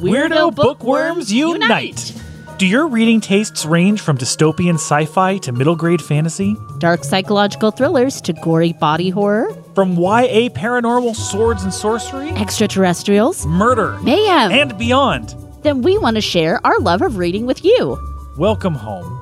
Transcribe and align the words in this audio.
Weirdo 0.00 0.54
bookworms 0.54 1.32
unite! 1.32 2.14
Do 2.58 2.66
your 2.66 2.86
reading 2.88 3.20
tastes 3.20 3.64
range 3.66 4.00
from 4.00 4.16
dystopian 4.18 4.74
sci 4.74 5.04
fi 5.06 5.38
to 5.38 5.52
middle 5.52 5.76
grade 5.76 6.00
fantasy? 6.00 6.56
Dark 6.78 7.04
psychological 7.04 7.70
thrillers 7.70 8.20
to 8.22 8.32
gory 8.32 8.72
body 8.72 9.10
horror, 9.10 9.52
From 9.74 9.92
YA 9.96 10.48
paranormal 10.50 11.14
swords 11.14 11.62
and 11.64 11.72
sorcery, 11.72 12.30
extraterrestrials, 12.30 13.44
murder, 13.46 13.98
mayhem. 14.02 14.50
and 14.52 14.76
beyond? 14.78 15.34
then 15.62 15.82
we 15.82 15.98
want 15.98 16.14
to 16.16 16.22
share 16.22 16.64
our 16.66 16.78
love 16.80 17.02
of 17.02 17.18
reading 17.18 17.44
with 17.44 17.62
you. 17.64 17.98
Welcome 18.38 18.74
home. 18.74 19.20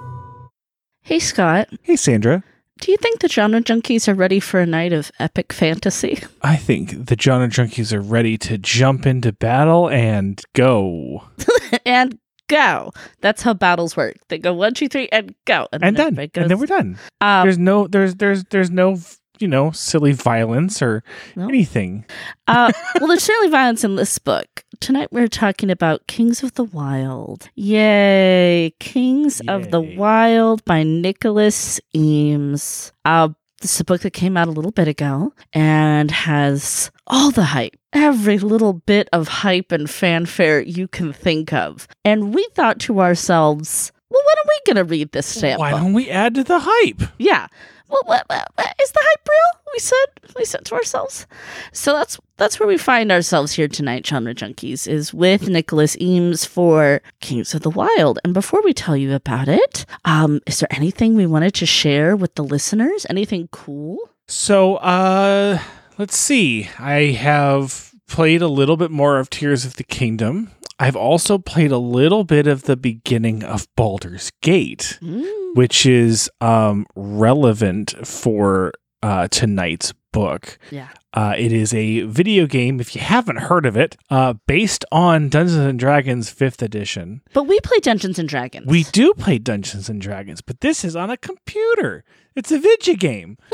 Hey, 1.03 1.19
Scott, 1.19 1.69
Hey, 1.83 1.97
Sandra. 1.97 2.45
Do 2.81 2.91
you 2.91 2.97
think 2.99 3.21
the 3.21 3.29
genre 3.29 3.61
junkies 3.61 4.09
are 4.09 4.15
ready 4.15 4.41
for 4.41 4.61
a 4.61 4.67
night 4.67 4.93
of 4.93 5.11
epic 5.19 5.53
fantasy? 5.53 6.19
I 6.43 6.57
think 6.57 7.07
the 7.07 7.17
genre 7.19 7.49
junkies 7.49 7.93
are 7.93 8.01
ready 8.01 8.39
to 8.39 8.59
jump 8.59 9.07
into 9.07 9.33
battle 9.33 9.89
and 9.91 10.41
go. 10.55 11.25
and 11.87 12.19
go. 12.49 12.93
That's 13.21 13.43
how 13.43 13.55
battles 13.55 13.97
work. 13.97 14.17
They 14.29 14.39
go 14.39 14.55
one, 14.55 14.75
two, 14.75 14.89
three, 14.89 15.09
and 15.13 15.35
go. 15.45 15.69
And 15.73 15.83
done. 15.83 16.01
everybody 16.19 16.31
and 16.41 16.51
then 16.51 16.59
we're 16.59 16.67
done. 16.67 16.99
Um, 17.21 17.45
there's 17.47 17.59
no 17.59 17.87
there's 17.87 18.15
there's 18.17 18.45
there's 18.45 18.71
no 18.71 18.99
you 19.39 19.47
know 19.49 19.71
silly 19.71 20.13
violence 20.13 20.83
or 20.83 21.05
No. 21.37 21.49
anything. 21.49 22.05
uh, 22.49 22.73
well, 22.99 23.09
there's 23.09 23.23
certainly 23.23 23.51
violence 23.51 23.85
in 23.85 23.97
this 23.97 24.19
book. 24.19 24.58
Tonight 24.81 25.09
we're 25.13 25.29
talking 25.29 25.71
about 25.71 26.07
Kings 26.07 26.43
of 26.43 26.55
the 26.55 26.65
Wyld. 26.65 27.49
Yay! 27.57 28.73
Kings 28.79 29.41
of 29.49 29.71
the 29.71 29.83
Wyld 29.83 30.65
by 30.65 30.83
Nicholas 30.85 31.81
Eames. 31.95 32.93
Uh, 33.05 33.31
this 33.61 33.75
is 33.75 33.81
a 33.81 33.85
book 33.85 34.03
that 34.03 34.13
came 34.13 34.37
out 34.37 34.47
a 34.47 34.53
little 34.53 34.71
bit 34.71 34.87
ago 34.87 35.35
and 35.53 36.11
has 36.13 36.93
all 37.09 37.33
the 37.33 37.43
hype, 37.45 37.77
every 37.93 38.39
little 38.39 38.73
bit 38.73 39.09
of 39.13 39.27
hype 39.29 39.73
and 39.73 39.91
fanfare 39.91 40.61
you 40.61 40.87
can 40.87 41.13
think 41.13 41.53
of. 41.53 41.89
And 42.05 42.33
we 42.33 42.47
thought 42.55 42.79
to 42.81 43.01
ourselves, 43.01 43.91
well, 44.11 44.23
when 44.25 44.37
are 44.39 44.49
we 44.49 44.73
going 44.75 44.87
to 44.87 44.91
read 44.91 45.11
this 45.13 45.27
stamp 45.27 45.59
Why 45.59 45.73
book? 45.73 45.81
don't 45.81 45.93
we 45.93 46.09
add 46.09 46.37
to 46.37 46.45
the 46.45 46.61
hype? 46.63 47.03
Yeah. 47.19 47.49
Well, 47.89 48.03
what, 48.05 48.25
what, 48.29 48.49
what, 48.55 48.75
is 48.83 48.93
the 48.93 49.01
hype 49.03 49.29
real? 49.29 49.63
We 49.73 49.79
said 49.79 50.07
we 50.37 50.45
said 50.45 50.65
to 50.67 50.75
ourselves. 50.75 51.27
So 51.73 51.95
that's 51.95 52.19
that's 52.37 52.61
where 52.61 52.67
we 52.67 52.79
find 52.79 53.11
ourselves 53.11 53.53
here 53.53 53.69
tonight, 53.69 54.07
genre 54.07 54.35
junkies, 54.35 54.87
is 54.87 55.15
with 55.15 55.49
Nicholas 55.49 55.97
Eames 56.01 56.45
for 56.45 57.01
Kings 57.21 57.55
of 57.55 57.63
the 57.63 57.71
Wyld. 57.71 58.19
And 58.25 58.35
before 58.35 58.63
we 58.63 58.73
tell 58.73 58.97
you 58.97 59.15
about 59.15 59.49
it, 59.49 59.87
um, 60.05 60.41
is 60.47 60.61
there 60.61 60.73
anything 60.73 61.15
we 61.15 61.27
wanted 61.27 61.55
to 61.55 61.67
share 61.67 62.15
with 62.17 62.35
the 62.35 62.45
listeners? 62.45 63.07
Anything 63.09 63.49
cool? 63.53 63.99
So, 64.27 64.77
uh, 64.77 65.59
let's 65.97 66.17
see. 66.17 66.69
I 66.79 67.13
have 67.13 67.93
played 68.07 68.43
a 68.43 68.49
little 68.49 68.77
bit 68.77 68.91
more 68.91 69.19
of 69.19 69.31
Tears 69.31 69.65
of 69.65 69.77
the 69.77 69.85
Kingdom. 69.85 70.51
I've 70.81 70.97
also 70.97 71.39
played 71.39 71.73
a 71.73 71.79
little 71.79 72.25
bit 72.25 72.47
of 72.47 72.63
the 72.63 72.77
beginning 72.77 73.43
of 73.43 73.67
Baldur's 73.77 74.31
Gate, 74.43 74.99
Mm. 75.03 75.55
which 75.55 75.85
is 75.87 76.31
um, 76.41 76.87
relevant 76.95 77.95
for 78.07 78.73
uh, 79.03 79.29
tonight's 79.29 79.93
book. 80.13 80.59
Yeah. 80.71 80.89
Uh, 81.15 81.35
it 81.37 81.53
is 81.53 81.73
a 81.75 82.03
video 82.03 82.47
game, 82.47 82.81
if 82.81 82.95
you 82.95 83.01
haven't 83.01 83.37
heard 83.39 83.65
of 83.67 83.77
it, 83.77 83.97
uh, 84.11 84.35
based 84.47 84.85
on 84.93 85.29
Dungeons 85.29 85.57
and 85.59 85.79
Dragons 85.79 86.33
5th 86.33 86.63
edition. 86.63 87.23
But 87.33 87.45
we 87.45 87.59
play 87.61 87.79
Dungeons 87.81 88.19
and 88.19 88.29
Dragons. 88.29 88.67
We 88.67 88.85
do 88.85 89.15
play 89.15 89.39
Dungeons 89.39 89.89
and 89.89 90.01
Dragons, 90.01 90.41
but 90.41 90.61
this 90.61 90.85
is 90.85 90.95
on 90.95 91.11
a 91.11 91.17
computer. 91.17 92.05
It's 92.37 92.53
a 92.53 92.59
video 92.59 92.95
game. 92.95 93.39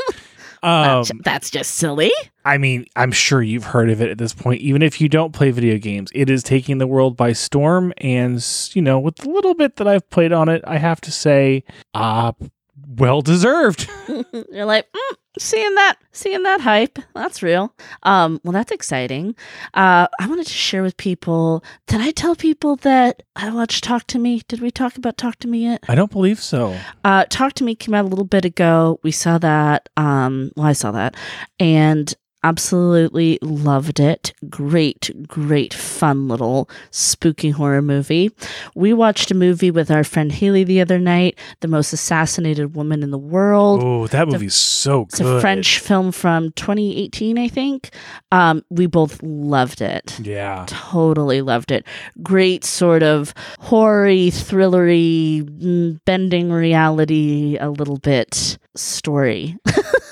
um, 0.65 1.03
that's, 1.03 1.11
that's 1.23 1.49
just 1.51 1.75
silly. 1.75 2.11
I 2.43 2.57
mean, 2.57 2.85
I'm 2.95 3.11
sure 3.11 3.41
you've 3.41 3.63
heard 3.63 3.89
of 3.89 4.01
it 4.01 4.09
at 4.09 4.17
this 4.17 4.33
point. 4.33 4.61
Even 4.61 4.81
if 4.81 4.99
you 4.99 5.09
don't 5.09 5.31
play 5.33 5.51
video 5.51 5.77
games, 5.77 6.11
it 6.13 6.29
is 6.29 6.43
taking 6.43 6.77
the 6.77 6.87
world 6.87 7.15
by 7.15 7.33
storm. 7.33 7.93
And, 7.97 8.45
you 8.73 8.81
know, 8.81 8.99
with 8.99 9.15
the 9.17 9.29
little 9.29 9.53
bit 9.53 9.77
that 9.77 9.87
I've 9.87 10.09
played 10.09 10.31
on 10.31 10.49
it, 10.49 10.63
I 10.65 10.77
have 10.77 11.01
to 11.01 11.11
say, 11.11 11.63
uh, 11.93 12.33
well 12.97 13.21
deserved. 13.21 13.89
You're 14.51 14.65
like, 14.65 14.87
mm, 14.91 15.15
seeing 15.39 15.75
that, 15.75 15.95
seeing 16.11 16.43
that 16.43 16.61
hype. 16.61 16.99
That's 17.13 17.43
real. 17.43 17.73
Um, 18.03 18.39
well, 18.43 18.51
that's 18.53 18.71
exciting. 18.71 19.35
Uh, 19.73 20.07
I 20.19 20.27
wanted 20.27 20.47
to 20.47 20.53
share 20.53 20.83
with 20.83 20.97
people. 20.97 21.63
Did 21.87 22.01
I 22.01 22.11
tell 22.11 22.35
people 22.35 22.75
that 22.77 23.23
I 23.35 23.51
watched 23.51 23.83
Talk 23.83 24.07
to 24.07 24.19
Me? 24.19 24.41
Did 24.47 24.61
we 24.61 24.71
talk 24.71 24.97
about 24.97 25.17
Talk 25.17 25.37
to 25.39 25.47
Me 25.47 25.59
yet? 25.63 25.83
I 25.87 25.95
don't 25.95 26.11
believe 26.11 26.39
so. 26.39 26.77
Uh, 27.03 27.25
Talk 27.29 27.53
to 27.53 27.63
Me 27.63 27.75
came 27.75 27.93
out 27.93 28.05
a 28.05 28.07
little 28.07 28.25
bit 28.25 28.45
ago. 28.45 28.99
We 29.03 29.11
saw 29.11 29.37
that. 29.39 29.89
Um, 29.97 30.51
well, 30.55 30.67
I 30.67 30.73
saw 30.73 30.91
that, 30.91 31.15
and 31.59 32.13
absolutely 32.45 33.39
loved 33.41 33.99
it. 33.99 34.31
Great, 34.49 35.09
great, 35.27 35.73
fun 35.73 36.27
little 36.27 36.69
spooky 36.91 37.49
horror 37.49 37.81
movie. 37.81 38.29
We 38.75 38.93
watched 38.93 39.31
a 39.31 39.35
movie 39.35 39.71
with 39.71 39.89
our 39.89 40.03
friend 40.03 40.31
Haley 40.31 40.63
the 40.63 40.79
other 40.79 40.99
night, 40.99 41.39
The 41.61 41.67
Most 41.67 41.91
Assassinated 41.91 42.75
Woman 42.75 43.01
in 43.01 43.09
the 43.09 43.17
World. 43.17 43.81
Oh, 43.83 44.05
that 44.07 44.27
movie's 44.27 44.53
so 44.53 45.05
good. 45.05 45.13
It's 45.13 45.19
a 45.21 45.41
French 45.41 45.79
film 45.79 46.11
from 46.11 46.51
2018, 46.51 47.39
I 47.39 47.47
think. 47.47 47.89
Um, 48.31 48.63
we 48.69 48.85
both 48.85 49.23
loved 49.23 49.81
it. 49.81 50.19
Yeah. 50.19 50.65
Totally 50.67 51.41
loved 51.41 51.71
it. 51.71 51.83
Great 52.21 52.63
sort 52.63 53.01
of 53.01 53.33
hoary, 53.59 54.29
thrillery, 54.29 55.41
mm, 55.41 55.99
bending 56.05 56.51
reality 56.51 57.57
a 57.59 57.71
little 57.71 57.97
bit 57.97 58.59
story. 58.75 59.57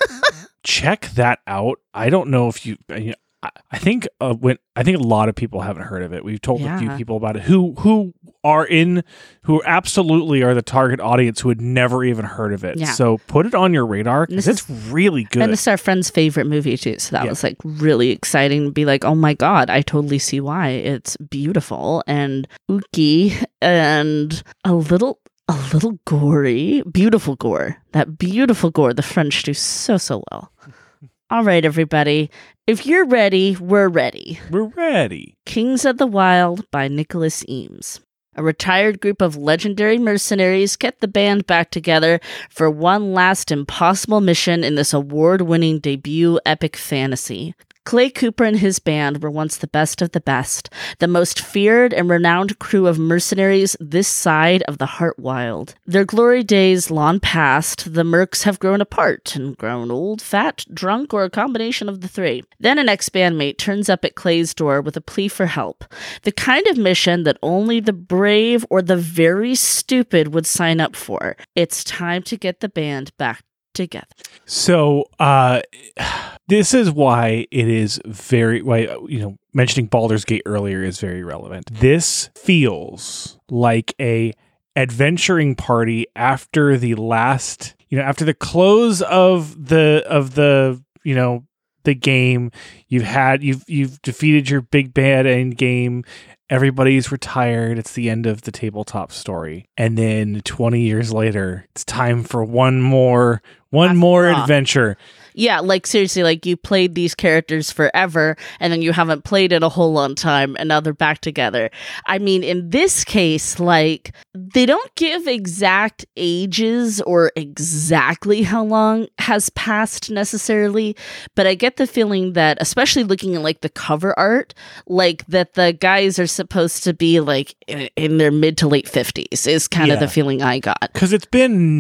check 0.64 1.10
that 1.16 1.40
out. 1.48 1.80
I 1.94 2.10
don't 2.10 2.30
know 2.30 2.48
if 2.48 2.66
you. 2.66 2.78
I- 2.90 3.14
I 3.74 3.78
think 3.78 4.08
uh, 4.22 4.34
when 4.36 4.58
I 4.78 4.84
think 4.84 4.98
a 4.98 5.04
lot 5.04 5.28
of 5.28 5.36
people 5.36 5.60
haven't 5.60 5.84
heard 5.84 6.02
of 6.02 6.14
it. 6.14 6.24
We've 6.24 6.40
told 6.40 6.62
a 6.62 6.78
few 6.80 6.90
people 6.92 7.18
about 7.18 7.36
it 7.36 7.42
who 7.42 7.74
who 7.80 8.14
are 8.42 8.66
in 8.66 9.04
who 9.42 9.62
absolutely 9.66 10.42
are 10.44 10.54
the 10.54 10.62
target 10.62 11.02
audience 11.02 11.42
who 11.42 11.50
had 11.50 11.60
never 11.60 12.06
even 12.06 12.24
heard 12.24 12.54
of 12.54 12.64
it. 12.64 12.78
Yeah. 12.78 12.86
So 12.94 13.18
put 13.28 13.46
it 13.46 13.54
on 13.54 13.74
your 13.74 13.86
radar 13.86 14.28
because 14.28 14.48
it's 14.48 14.70
really 14.70 15.26
good. 15.26 15.44
And 15.44 15.52
it's 15.52 15.68
our 15.68 15.76
friend's 15.76 16.10
favorite 16.10 16.46
movie 16.48 16.78
too. 16.78 16.98
So 17.00 17.18
that 17.18 17.26
Yeah. 17.26 17.30
was 17.32 17.44
like 17.44 17.58
really 17.66 18.12
exciting 18.12 18.64
to 18.68 18.72
be 18.72 18.86
like, 18.86 19.04
oh 19.04 19.14
my 19.16 19.34
God, 19.34 19.70
I 19.70 19.82
totally 19.82 20.20
see 20.20 20.40
why. 20.40 20.70
It's 20.70 21.18
beautiful 21.18 22.02
and 22.08 22.48
ooky 22.72 23.44
and 23.62 24.42
a 24.64 24.74
little 24.74 25.20
a 25.48 25.56
little 25.74 26.00
gory. 26.06 26.84
Beautiful 26.92 27.36
gore. 27.36 27.78
That 27.92 28.18
beautiful 28.18 28.72
gore 28.72 28.94
the 28.94 29.02
French 29.02 29.44
do 29.44 29.54
so 29.54 29.98
so 29.98 30.24
well. 30.32 30.52
All 31.30 31.44
right, 31.44 31.66
everybody. 31.66 32.30
If 32.68 32.86
you're 32.86 33.06
ready, 33.06 33.58
we're 33.60 33.90
ready. 33.90 34.40
We're 34.52 34.64
ready. 34.64 35.36
Kings 35.46 35.86
of 35.86 35.98
the 35.98 36.08
Wyld 36.08 36.70
by 36.72 36.88
Nicholas 36.88 37.44
Eames. 37.50 38.00
A 38.36 38.44
retired 38.44 39.00
group 39.00 39.22
of 39.22 39.38
legendary 39.38 40.00
mercenaries 40.00 40.76
get 40.76 41.02
the 41.02 41.08
band 41.08 41.46
back 41.46 41.70
together 41.70 42.20
for 42.50 42.70
one 42.70 43.14
last 43.14 43.52
impossible 43.52 44.22
mission 44.22 44.64
in 44.64 44.76
this 44.76 44.94
award 44.94 45.42
winning 45.44 45.80
debut 45.80 46.40
epic 46.46 46.76
fantasy. 46.76 47.54
Clay 47.86 48.10
Cooper 48.10 48.44
and 48.44 48.58
his 48.60 48.80
band 48.80 49.22
were 49.22 49.30
once 49.30 49.58
the 49.58 49.68
best 49.68 50.02
of 50.02 50.12
the 50.12 50.22
best, 50.22 50.70
the 51.00 51.08
most 51.08 51.40
feared 51.40 51.94
and 51.94 52.10
renowned 52.10 52.60
crew 52.60 52.88
of 52.88 52.98
mercenaries 52.98 53.76
this 53.80 54.08
side 54.08 54.64
of 54.64 54.78
the 54.78 54.86
Heartwyld. 54.86 55.74
Their 55.86 56.06
glory 56.06 56.44
days 56.44 56.90
long 56.90 57.20
past, 57.20 57.94
the 57.94 58.04
Mercs 58.04 58.44
have 58.44 58.60
grown 58.60 58.82
apart 58.82 59.36
and 59.36 59.58
grown 59.58 59.92
old, 59.92 60.22
fat, 60.22 60.66
drunk, 60.74 61.14
or 61.14 61.24
a 61.24 61.30
combination 61.30 61.90
of 61.90 62.02
the 62.02 62.08
three. 62.08 62.44
Then 62.60 62.80
an 62.80 62.90
ex 62.90 63.10
bandmate 63.10 63.58
turns 63.58 63.90
up 63.90 64.06
at 64.06 64.16
Clay's 64.16 64.54
door 64.54 64.82
with 64.82 64.96
a 64.96 65.02
plea 65.02 65.28
for 65.28 65.46
help. 65.46 65.84
The 66.24 66.32
kind 66.32 66.66
of 66.68 66.78
mission 66.78 67.24
that 67.24 67.38
only 67.42 67.80
the 67.80 67.94
brave 67.94 68.66
or 68.70 68.82
the 68.82 68.98
very 68.98 69.56
stupid 69.56 70.34
would 70.34 70.46
sign 70.46 70.80
up 70.80 70.96
for. 70.96 71.36
It's 71.56 71.84
time 71.84 72.24
to 72.24 72.38
get 72.38 72.62
the 72.62 72.70
band 72.70 73.16
back 73.18 73.44
together. 73.74 74.08
So 74.46 75.06
uh 75.20 75.62
this 76.48 76.74
is 76.74 76.92
why 76.92 77.48
it 77.52 77.68
is 77.68 78.02
very 78.06 78.62
why 78.62 78.82
you 79.08 79.20
know 79.20 79.38
mentioning 79.54 79.88
Baldur's 79.88 80.26
Gate 80.26 80.44
earlier 80.46 80.84
is 80.84 81.00
very 81.00 81.24
relevant. 81.24 81.70
This 81.72 82.30
feels 82.36 83.40
like 83.50 83.94
a 84.00 84.34
adventuring 84.76 85.56
party 85.56 86.08
after 86.16 86.78
the 86.78 86.96
last 86.96 87.76
you 87.90 87.98
know 87.98 88.04
after 88.04 88.26
the 88.26 88.34
close 88.34 89.02
of 89.04 89.68
the 89.68 90.04
of 90.08 90.36
the 90.36 90.82
you 91.04 91.16
know 91.16 91.46
the 91.84 91.96
game. 91.96 92.52
You've 92.88 93.04
had 93.04 93.44
you've 93.44 93.64
you've 93.68 94.02
defeated 94.02 94.50
your 94.50 94.62
big 94.62 94.94
bad 94.94 95.26
end 95.26 95.58
game. 95.58 96.04
Everybody's 96.50 97.12
retired. 97.12 97.80
It's 97.80 97.94
the 97.94 98.10
end 98.10 98.26
of 98.26 98.44
the 98.44 98.52
tabletop 98.52 99.12
story. 99.12 99.70
And 99.78 99.98
then 99.98 100.42
20 100.44 100.82
years 100.82 101.12
later 101.14 101.68
it's 101.72 101.86
time 101.86 102.24
for 102.24 102.44
one 102.44 102.82
more 102.82 103.42
one 103.70 103.96
more 103.98 104.28
adventure 104.28 104.98
Yeah, 105.34 105.60
like 105.60 105.88
seriously, 105.88 106.24
like 106.24 106.46
you 106.46 106.58
played 106.58 106.96
these 106.96 107.16
characters 107.16 107.72
forever 107.72 108.38
and 108.60 108.72
then 108.72 108.82
you 108.82 108.94
haven't 108.94 109.24
played 109.24 109.52
in 109.52 109.64
a 109.64 109.70
whole 109.70 109.92
long 109.92 110.16
time 110.16 110.56
and 110.60 110.70
now 110.70 110.80
they're 110.80 110.94
back 110.94 111.20
together. 111.22 111.70
I 112.06 112.20
mean, 112.20 112.44
in 112.44 112.70
this 112.70 113.04
case, 113.04 113.60
like 113.60 114.14
they 114.34 114.66
don't 114.66 114.94
give 114.96 115.28
exact 115.28 116.06
ages 116.16 117.02
or 117.02 117.32
exactly 117.36 118.44
how 118.44 118.64
long 118.64 119.08
has 119.20 119.50
passed 119.52 120.10
necessarily, 120.10 120.96
but 121.36 121.48
I 121.48 121.56
get 121.56 121.78
the 121.78 121.88
feeling 121.88 122.34
that, 122.34 122.58
especially 122.62 123.04
looking 123.04 123.36
at 123.36 123.42
like 123.42 123.62
the 123.62 123.70
cover 123.70 124.18
art, 124.18 124.54
like 124.88 125.26
that 125.28 125.54
the 125.54 125.74
guys 125.74 126.20
are 126.20 126.28
supposed 126.28 126.84
to 126.84 126.94
be 126.94 127.20
like 127.20 127.56
in, 127.68 127.90
in 127.96 128.18
their 128.18 128.32
mid 128.32 128.58
to 128.60 128.68
late 128.68 128.86
50s, 128.86 129.48
is 129.48 129.68
kind 129.68 129.92
of 129.92 130.00
the 130.00 130.08
feeling 130.08 130.42
I 130.42 130.60
got. 130.60 130.92
Because 130.94 131.14
it's 131.14 131.26
been 131.26 131.78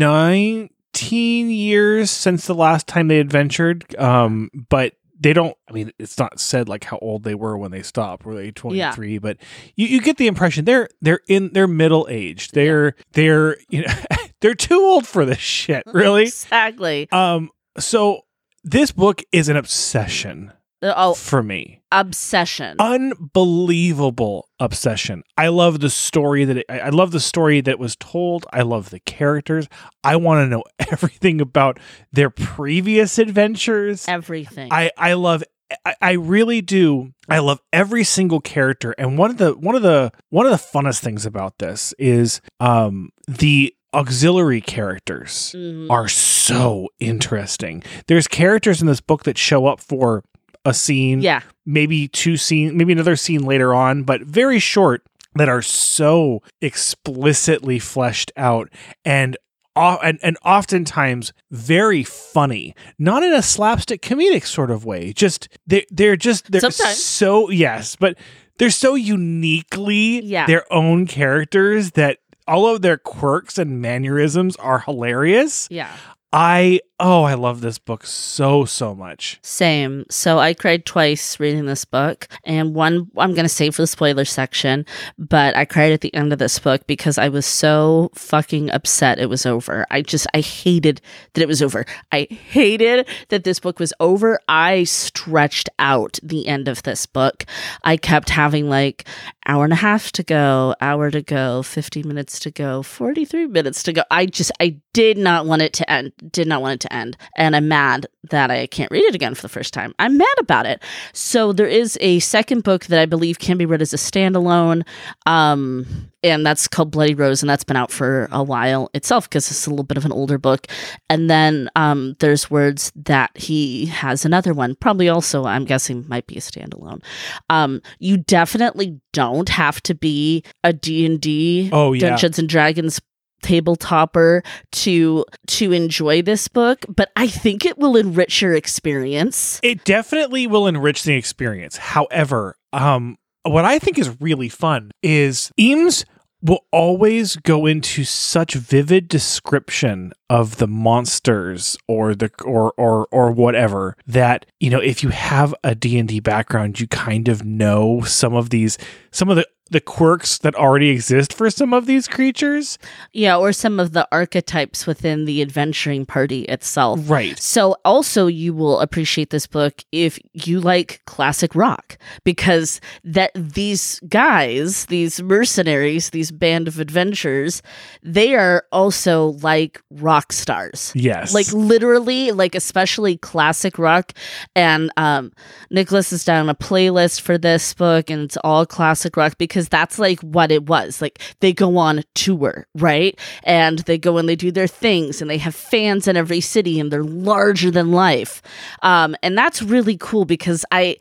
19 0.93 1.49
years 1.49 2.11
since 2.11 2.45
the 2.45 2.55
last 2.55 2.87
time 2.87 3.07
they 3.07 3.19
adventured. 3.19 3.95
Um, 3.97 4.49
but 4.69 4.93
they 5.19 5.33
don't, 5.33 5.55
I 5.69 5.73
mean, 5.73 5.91
it's 5.99 6.17
not 6.17 6.39
said 6.39 6.67
like 6.67 6.83
how 6.83 6.97
old 6.97 7.23
they 7.23 7.35
were 7.35 7.57
when 7.57 7.71
they 7.71 7.81
stopped. 7.81 8.25
Were 8.25 8.35
they 8.35 8.51
23? 8.51 9.17
But 9.19 9.37
you, 9.75 9.87
you 9.87 10.01
get 10.01 10.17
the 10.17 10.27
impression 10.27 10.65
they're, 10.65 10.89
they're 11.01 11.21
in, 11.27 11.51
they're 11.53 11.67
middle 11.67 12.07
aged. 12.09 12.53
They're, 12.53 12.95
they're, 13.13 13.57
you 13.69 13.83
know, 13.83 13.93
they're 14.41 14.55
too 14.55 14.79
old 14.79 15.07
for 15.07 15.25
this 15.25 15.39
shit, 15.39 15.83
really. 15.87 16.23
Exactly. 16.33 17.07
um, 17.11 17.49
so 17.79 18.21
this 18.63 18.91
book 18.91 19.21
is 19.31 19.49
an 19.49 19.57
obsession 19.57 20.51
Oh, 20.83 21.13
for 21.13 21.41
me. 21.41 21.81
obsession. 21.91 22.75
unbelievable 22.79 24.49
obsession. 24.59 25.23
I 25.37 25.47
love 25.49 25.79
the 25.79 25.89
story 25.89 26.45
that 26.45 26.57
it, 26.57 26.65
I 26.69 26.89
love 26.89 27.11
the 27.11 27.19
story 27.19 27.61
that 27.61 27.79
was 27.79 27.95
told. 27.95 28.45
I 28.51 28.61
love 28.61 28.89
the 28.89 28.99
characters. 28.99 29.67
I 30.03 30.15
want 30.15 30.45
to 30.45 30.47
know 30.49 30.63
everything 30.91 31.41
about 31.41 31.79
their 32.11 32.29
previous 32.29 33.17
adventures. 33.19 34.07
Everything. 34.07 34.69
I 34.71 34.91
I 34.97 35.13
love 35.13 35.43
I, 35.85 35.95
I 36.01 36.11
really 36.13 36.61
do. 36.61 37.13
I 37.29 37.39
love 37.39 37.59
every 37.71 38.03
single 38.03 38.39
character. 38.39 38.91
And 38.97 39.17
one 39.17 39.31
of 39.31 39.37
the 39.37 39.51
one 39.53 39.75
of 39.75 39.81
the 39.81 40.11
one 40.29 40.45
of 40.45 40.51
the 40.51 40.57
funnest 40.57 40.99
things 40.99 41.25
about 41.25 41.57
this 41.59 41.93
is 41.97 42.41
um 42.59 43.09
the 43.27 43.73
auxiliary 43.93 44.59
characters 44.61 45.53
Mhm. 45.55 45.87
are 45.89 46.07
so 46.07 46.89
interesting. 46.99 47.83
There's 48.07 48.27
characters 48.27 48.81
in 48.81 48.87
this 48.87 49.01
book 49.01 49.23
that 49.23 49.37
show 49.37 49.67
up 49.67 49.79
for 49.79 50.23
a 50.65 50.73
scene 50.73 51.21
yeah. 51.21 51.41
maybe 51.65 52.07
two 52.07 52.37
scene 52.37 52.77
maybe 52.77 52.93
another 52.93 53.15
scene 53.15 53.43
later 53.43 53.73
on 53.73 54.03
but 54.03 54.21
very 54.21 54.59
short 54.59 55.03
that 55.35 55.49
are 55.49 55.61
so 55.61 56.41
explicitly 56.61 57.79
fleshed 57.79 58.31
out 58.37 58.69
and 59.03 59.35
and, 59.75 60.19
and 60.21 60.37
oftentimes 60.45 61.33
very 61.51 62.03
funny 62.03 62.75
not 62.99 63.23
in 63.23 63.33
a 63.33 63.41
slapstick 63.41 64.01
comedic 64.01 64.45
sort 64.45 64.69
of 64.69 64.85
way 64.85 65.11
just 65.13 65.49
they 65.65 65.85
they're 65.89 66.15
just 66.15 66.51
they're 66.51 66.61
Sometimes. 66.61 67.03
so 67.03 67.49
yes 67.49 67.95
but 67.95 68.17
they're 68.59 68.69
so 68.69 68.93
uniquely 68.95 70.21
Yeah. 70.23 70.45
their 70.45 70.71
own 70.71 71.07
characters 71.07 71.91
that 71.91 72.19
all 72.47 72.67
of 72.67 72.81
their 72.83 72.97
quirks 72.97 73.57
and 73.57 73.81
mannerisms 73.81 74.55
are 74.57 74.79
hilarious 74.79 75.67
Yeah. 75.71 75.89
i 76.31 76.79
oh 77.03 77.23
i 77.23 77.35
love 77.35 77.61
this 77.61 77.77
book 77.77 78.05
so 78.05 78.65
so 78.65 78.95
much 78.95 79.33
Same. 79.43 80.05
So 80.09 80.39
I 80.39 80.53
cried 80.53 80.85
twice 80.85 81.39
reading 81.39 81.65
this 81.65 81.85
book, 81.85 82.27
and 82.43 82.73
one 82.73 83.09
I'm 83.17 83.33
going 83.33 83.43
to 83.43 83.49
save 83.49 83.75
for 83.75 83.81
the 83.81 83.87
spoiler 83.87 84.25
section, 84.25 84.85
but 85.17 85.55
I 85.57 85.65
cried 85.65 85.91
at 85.91 86.01
the 86.01 86.13
end 86.13 86.31
of 86.31 86.39
this 86.39 86.57
book 86.59 86.87
because 86.87 87.17
I 87.17 87.29
was 87.29 87.45
so 87.45 88.09
fucking 88.15 88.71
upset 88.71 89.19
it 89.19 89.29
was 89.29 89.45
over. 89.45 89.85
I 89.91 90.01
just, 90.01 90.27
I 90.33 90.39
hated 90.39 91.01
that 91.33 91.41
it 91.41 91.47
was 91.47 91.61
over. 91.61 91.85
I 92.11 92.27
hated 92.31 93.07
that 93.29 93.43
this 93.43 93.59
book 93.59 93.79
was 93.79 93.93
over. 93.99 94.39
I 94.47 94.85
stretched 94.85 95.69
out 95.77 96.19
the 96.23 96.47
end 96.47 96.67
of 96.67 96.83
this 96.83 97.05
book. 97.05 97.45
I 97.83 97.97
kept 97.97 98.29
having 98.29 98.69
like 98.69 99.05
hour 99.45 99.63
and 99.65 99.73
a 99.73 99.77
half 99.77 100.11
to 100.13 100.23
go, 100.23 100.75
hour 100.79 101.11
to 101.11 101.21
go, 101.21 101.63
50 101.63 102.03
minutes 102.03 102.39
to 102.39 102.51
go, 102.51 102.81
43 102.81 103.47
minutes 103.47 103.83
to 103.83 103.93
go. 103.93 104.03
I 104.09 104.25
just, 104.25 104.51
I 104.59 104.77
did 104.93 105.17
not 105.17 105.45
want 105.45 105.61
it 105.61 105.73
to 105.73 105.91
end, 105.91 106.13
did 106.31 106.47
not 106.47 106.61
want 106.61 106.75
it 106.75 106.87
to 106.87 106.92
end. 106.93 107.17
And 107.35 107.55
I'm 107.55 107.67
mad 107.67 108.07
that 108.29 108.51
I 108.51 108.67
can't 108.67 108.91
read 108.91 109.03
it 109.03 109.15
again 109.15 109.35
for 109.35 109.41
the 109.41 109.49
first 109.49 109.73
time. 109.73 109.93
I'm 109.99 110.17
mad 110.17 110.35
about 110.39 110.65
it. 110.65 110.81
So 111.11 111.51
there 111.51 111.67
is 111.67 111.97
a 112.01 112.19
second 112.19 112.63
book 112.63 112.85
that 112.85 112.99
I 112.99 113.05
believe 113.05 113.39
can 113.39 113.57
be 113.57 113.65
read 113.65 113.81
as 113.81 113.93
a 113.93 113.97
standalone. 113.97 114.83
Um, 115.25 116.09
and 116.23 116.45
that's 116.45 116.69
called 116.69 116.91
Bloody 116.91 117.15
Rose, 117.15 117.43
and 117.43 117.49
that's 117.49 117.65
been 117.65 117.75
out 117.75 117.91
for 117.91 118.29
a 118.31 118.41
while 118.41 118.89
itself 118.93 119.29
because 119.29 119.51
it's 119.51 119.67
a 119.67 119.69
little 119.69 119.83
bit 119.83 119.97
of 119.97 120.05
an 120.05 120.13
older 120.13 120.37
book. 120.37 120.67
And 121.09 121.29
then 121.29 121.69
um, 121.75 122.15
there's 122.19 122.49
words 122.49 122.93
that 122.95 123.31
he 123.35 123.87
has 123.87 124.23
another 124.23 124.53
one, 124.53 124.75
probably 124.75 125.09
also 125.09 125.43
I'm 125.43 125.65
guessing 125.65 126.05
might 126.07 126.25
be 126.27 126.37
a 126.37 126.39
standalone. 126.39 127.03
Um, 127.49 127.81
you 127.99 128.15
definitely 128.17 129.01
don't 129.11 129.49
have 129.49 129.83
to 129.83 129.95
be 129.95 130.43
a 130.63 130.71
D 130.71 131.05
and 131.05 131.19
D 131.19 131.69
Oh, 131.73 131.91
yeah. 131.91 132.09
Dungeons 132.09 132.39
and 132.39 132.47
Dragons 132.47 133.01
tabletopper 133.43 134.45
to 134.71 135.25
to 135.47 135.71
enjoy 135.71 136.21
this 136.21 136.47
book, 136.47 136.85
but 136.87 137.11
I 137.15 137.27
think 137.27 137.65
it 137.65 137.77
will 137.77 137.95
enrich 137.95 138.41
your 138.41 138.53
experience. 138.55 139.59
It 139.61 139.83
definitely 139.83 140.47
will 140.47 140.67
enrich 140.67 141.03
the 141.03 141.13
experience. 141.13 141.77
However, 141.77 142.55
um, 142.71 143.17
what 143.43 143.65
I 143.65 143.79
think 143.79 143.99
is 143.99 144.19
really 144.21 144.49
fun 144.49 144.91
is 145.01 145.51
Eames 145.59 146.05
will 146.43 146.65
always 146.71 147.37
go 147.37 147.65
into 147.65 148.03
such 148.03 148.53
vivid 148.53 149.07
description 149.07 150.11
of 150.29 150.57
the 150.57 150.67
monsters 150.67 151.77
or 151.87 152.13
the 152.13 152.29
or 152.43 152.73
or 152.77 153.07
or 153.11 153.31
whatever 153.31 153.95
that 154.05 154.45
you 154.59 154.69
know 154.69 154.79
if 154.79 155.01
you 155.01 155.09
have 155.09 155.55
a 155.63 155.73
D&D 155.73 156.19
background 156.19 156.79
you 156.79 156.87
kind 156.87 157.29
of 157.29 157.45
know 157.45 158.01
some 158.01 158.33
of 158.33 158.49
these 158.49 158.77
some 159.11 159.29
of 159.29 159.37
the 159.37 159.47
the 159.71 159.79
quirks 159.81 160.37
that 160.39 160.53
already 160.55 160.89
exist 160.89 161.33
for 161.33 161.49
some 161.49 161.73
of 161.73 161.85
these 161.85 162.07
creatures 162.07 162.77
Yeah, 163.11 163.37
or 163.37 163.53
some 163.53 163.79
of 163.79 163.93
the 163.93 164.07
archetypes 164.11 164.85
within 164.85 165.25
the 165.25 165.41
adventuring 165.41 166.05
party 166.05 166.43
itself. 166.43 166.99
right 167.09 167.39
So, 167.39 167.77
also, 167.85 168.27
you 168.27 168.53
will 168.53 168.79
appreciate 168.81 169.29
this 169.29 169.47
book 169.47 169.83
if 169.91 170.19
you 170.33 170.59
like 170.59 171.01
classic 171.05 171.55
rock, 171.55 171.97
because 172.23 172.81
that 173.03 173.31
these 173.35 173.99
guys, 174.09 174.85
these 174.87 175.21
mercenaries, 175.21 176.09
these 176.11 176.31
band 176.31 176.67
of 176.67 176.79
adventurers, 176.79 177.61
they 178.03 178.35
are 178.35 178.65
also 178.71 179.37
like 179.41 179.81
rock 179.89 180.33
stars. 180.33 180.91
yes 180.93 181.33
Like 181.33 181.51
literally, 181.53 182.31
like 182.31 182.53
especially 182.53 183.17
classic 183.17 183.79
rock. 183.79 184.13
And 184.55 184.91
um, 184.97 185.31
Nicholas 185.71 186.11
has 186.11 186.25
done 186.25 186.49
a 186.49 186.55
playlist 186.55 187.21
for 187.21 187.37
this 187.37 187.73
book, 187.73 188.09
and 188.09 188.23
it's 188.23 188.37
all 188.43 188.65
classic 188.65 189.15
rock 189.17 189.37
because 189.37 189.52
that's 189.61 189.99
like 189.99 190.19
what 190.21 190.51
it 190.51 190.65
was. 190.67 191.01
Like 191.01 191.21
they 191.39 191.53
go 191.53 191.77
on 191.77 192.03
tour, 192.13 192.67
right? 192.75 193.17
And 193.43 193.79
they 193.79 193.97
go 193.97 194.17
and 194.17 194.27
they 194.27 194.35
do 194.35 194.51
their 194.51 194.67
things, 194.67 195.21
and 195.21 195.29
they 195.29 195.37
have 195.37 195.55
fans 195.55 196.07
in 196.07 196.17
every 196.17 196.41
city, 196.41 196.79
and 196.79 196.91
they're 196.91 197.03
larger 197.03 197.71
than 197.71 197.91
life. 197.91 198.41
Um, 198.81 199.15
and 199.23 199.37
that's 199.37 199.61
really 199.61 199.97
cool 199.97 200.25
because 200.25 200.65
I 200.71 200.97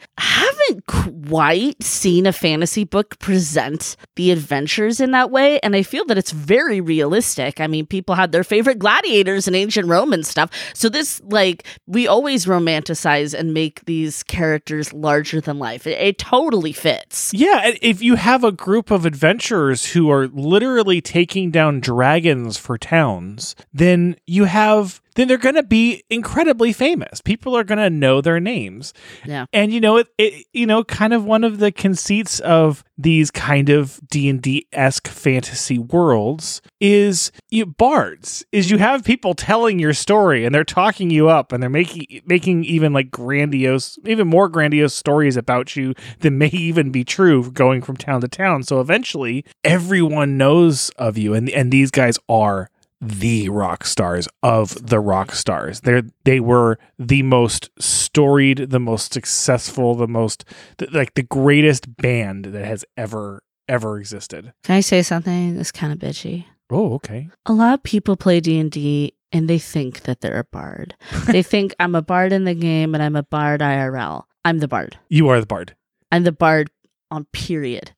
haven't 0.72 1.28
quite 1.28 1.82
seen 1.82 2.26
a 2.26 2.32
fantasy 2.32 2.84
book 2.84 3.18
present 3.18 3.96
the 4.16 4.30
adventures 4.30 5.00
in 5.00 5.10
that 5.12 5.30
way, 5.30 5.58
and 5.60 5.76
I 5.76 5.82
feel 5.82 6.04
that 6.06 6.18
it's 6.18 6.30
very 6.30 6.80
realistic. 6.80 7.60
I 7.60 7.66
mean, 7.66 7.86
people 7.86 8.14
had 8.14 8.32
their 8.32 8.44
favorite 8.44 8.78
gladiators 8.78 9.46
and 9.46 9.56
ancient 9.56 9.88
Roman 9.88 10.22
stuff. 10.22 10.50
So 10.74 10.88
this, 10.88 11.20
like, 11.24 11.66
we 11.86 12.06
always 12.06 12.46
romanticize 12.46 13.38
and 13.38 13.54
make 13.54 13.84
these 13.84 14.22
characters 14.22 14.92
larger 14.92 15.40
than 15.40 15.58
life. 15.58 15.86
It, 15.86 15.98
it 16.00 16.18
totally 16.18 16.72
fits. 16.72 17.32
Yeah, 17.34 17.72
if 17.80 18.02
you 18.02 18.16
have 18.16 18.44
a 18.44 18.52
group 18.52 18.90
of 18.90 19.06
adventurers 19.06 19.92
who 19.92 20.10
are 20.10 20.28
literally 20.28 21.00
taking 21.00 21.50
down 21.50 21.80
dragons 21.80 22.56
for 22.58 22.78
towns, 22.78 23.54
then 23.72 24.16
you 24.26 24.44
have 24.44 25.00
then 25.14 25.28
they're 25.28 25.38
going 25.38 25.54
to 25.54 25.62
be 25.62 26.04
incredibly 26.10 26.72
famous. 26.72 27.20
People 27.20 27.56
are 27.56 27.64
going 27.64 27.78
to 27.78 27.90
know 27.90 28.20
their 28.20 28.40
names. 28.40 28.92
Yeah. 29.24 29.46
And 29.52 29.72
you 29.72 29.80
know 29.80 29.96
it, 29.96 30.08
it 30.18 30.46
you 30.52 30.66
know 30.66 30.84
kind 30.84 31.12
of 31.12 31.24
one 31.24 31.44
of 31.44 31.58
the 31.58 31.72
conceits 31.72 32.40
of 32.40 32.84
these 33.02 33.30
kind 33.30 33.68
of 33.68 34.00
D&D-esque 34.08 35.08
fantasy 35.08 35.78
worlds 35.78 36.62
is 36.80 37.32
you 37.50 37.66
bards 37.66 38.44
is 38.52 38.70
you 38.70 38.78
have 38.78 39.04
people 39.04 39.34
telling 39.34 39.78
your 39.78 39.92
story 39.92 40.44
and 40.44 40.54
they're 40.54 40.62
talking 40.62 41.10
you 41.10 41.28
up 41.28 41.52
and 41.52 41.62
they're 41.62 41.70
making 41.70 42.20
making 42.26 42.64
even 42.64 42.92
like 42.92 43.10
grandiose 43.10 43.98
even 44.06 44.28
more 44.28 44.48
grandiose 44.48 44.94
stories 44.94 45.36
about 45.36 45.74
you 45.74 45.94
that 46.20 46.30
may 46.30 46.48
even 46.48 46.90
be 46.90 47.02
true 47.02 47.50
going 47.50 47.82
from 47.82 47.96
town 47.96 48.20
to 48.20 48.28
town 48.28 48.62
so 48.62 48.80
eventually 48.80 49.44
everyone 49.64 50.36
knows 50.36 50.90
of 50.90 51.18
you 51.18 51.34
and 51.34 51.50
and 51.50 51.72
these 51.72 51.90
guys 51.90 52.18
are 52.28 52.68
the 53.02 53.48
rock 53.48 53.84
stars 53.84 54.28
of 54.44 54.86
the 54.88 55.00
rock 55.00 55.32
stars. 55.32 55.80
They 55.80 56.02
they 56.24 56.38
were 56.40 56.78
the 56.98 57.22
most 57.22 57.68
storied, 57.78 58.70
the 58.70 58.78
most 58.78 59.12
successful, 59.12 59.96
the 59.96 60.06
most 60.06 60.44
like 60.92 61.14
the 61.14 61.24
greatest 61.24 61.96
band 61.96 62.46
that 62.46 62.64
has 62.64 62.84
ever 62.96 63.42
ever 63.68 63.98
existed. 63.98 64.52
Can 64.62 64.76
I 64.76 64.80
say 64.80 65.02
something 65.02 65.56
that's 65.56 65.72
kind 65.72 65.92
of 65.92 65.98
bitchy? 65.98 66.46
Oh, 66.70 66.94
okay. 66.94 67.28
A 67.46 67.52
lot 67.52 67.74
of 67.74 67.82
people 67.82 68.16
play 68.16 68.40
D&D 68.40 69.14
and 69.30 69.48
they 69.48 69.58
think 69.58 70.02
that 70.02 70.20
they're 70.20 70.38
a 70.38 70.44
bard. 70.44 70.94
they 71.26 71.42
think 71.42 71.74
I'm 71.78 71.94
a 71.94 72.02
bard 72.02 72.32
in 72.32 72.44
the 72.44 72.54
game 72.54 72.94
and 72.94 73.02
I'm 73.02 73.16
a 73.16 73.22
bard 73.22 73.60
IRL. 73.60 74.24
I'm 74.44 74.58
the 74.58 74.68
bard. 74.68 74.96
You 75.08 75.28
are 75.28 75.40
the 75.40 75.46
bard. 75.46 75.74
I'm 76.10 76.24
the 76.24 76.32
bard 76.32 76.70
on 77.12 77.26
period. 77.32 77.92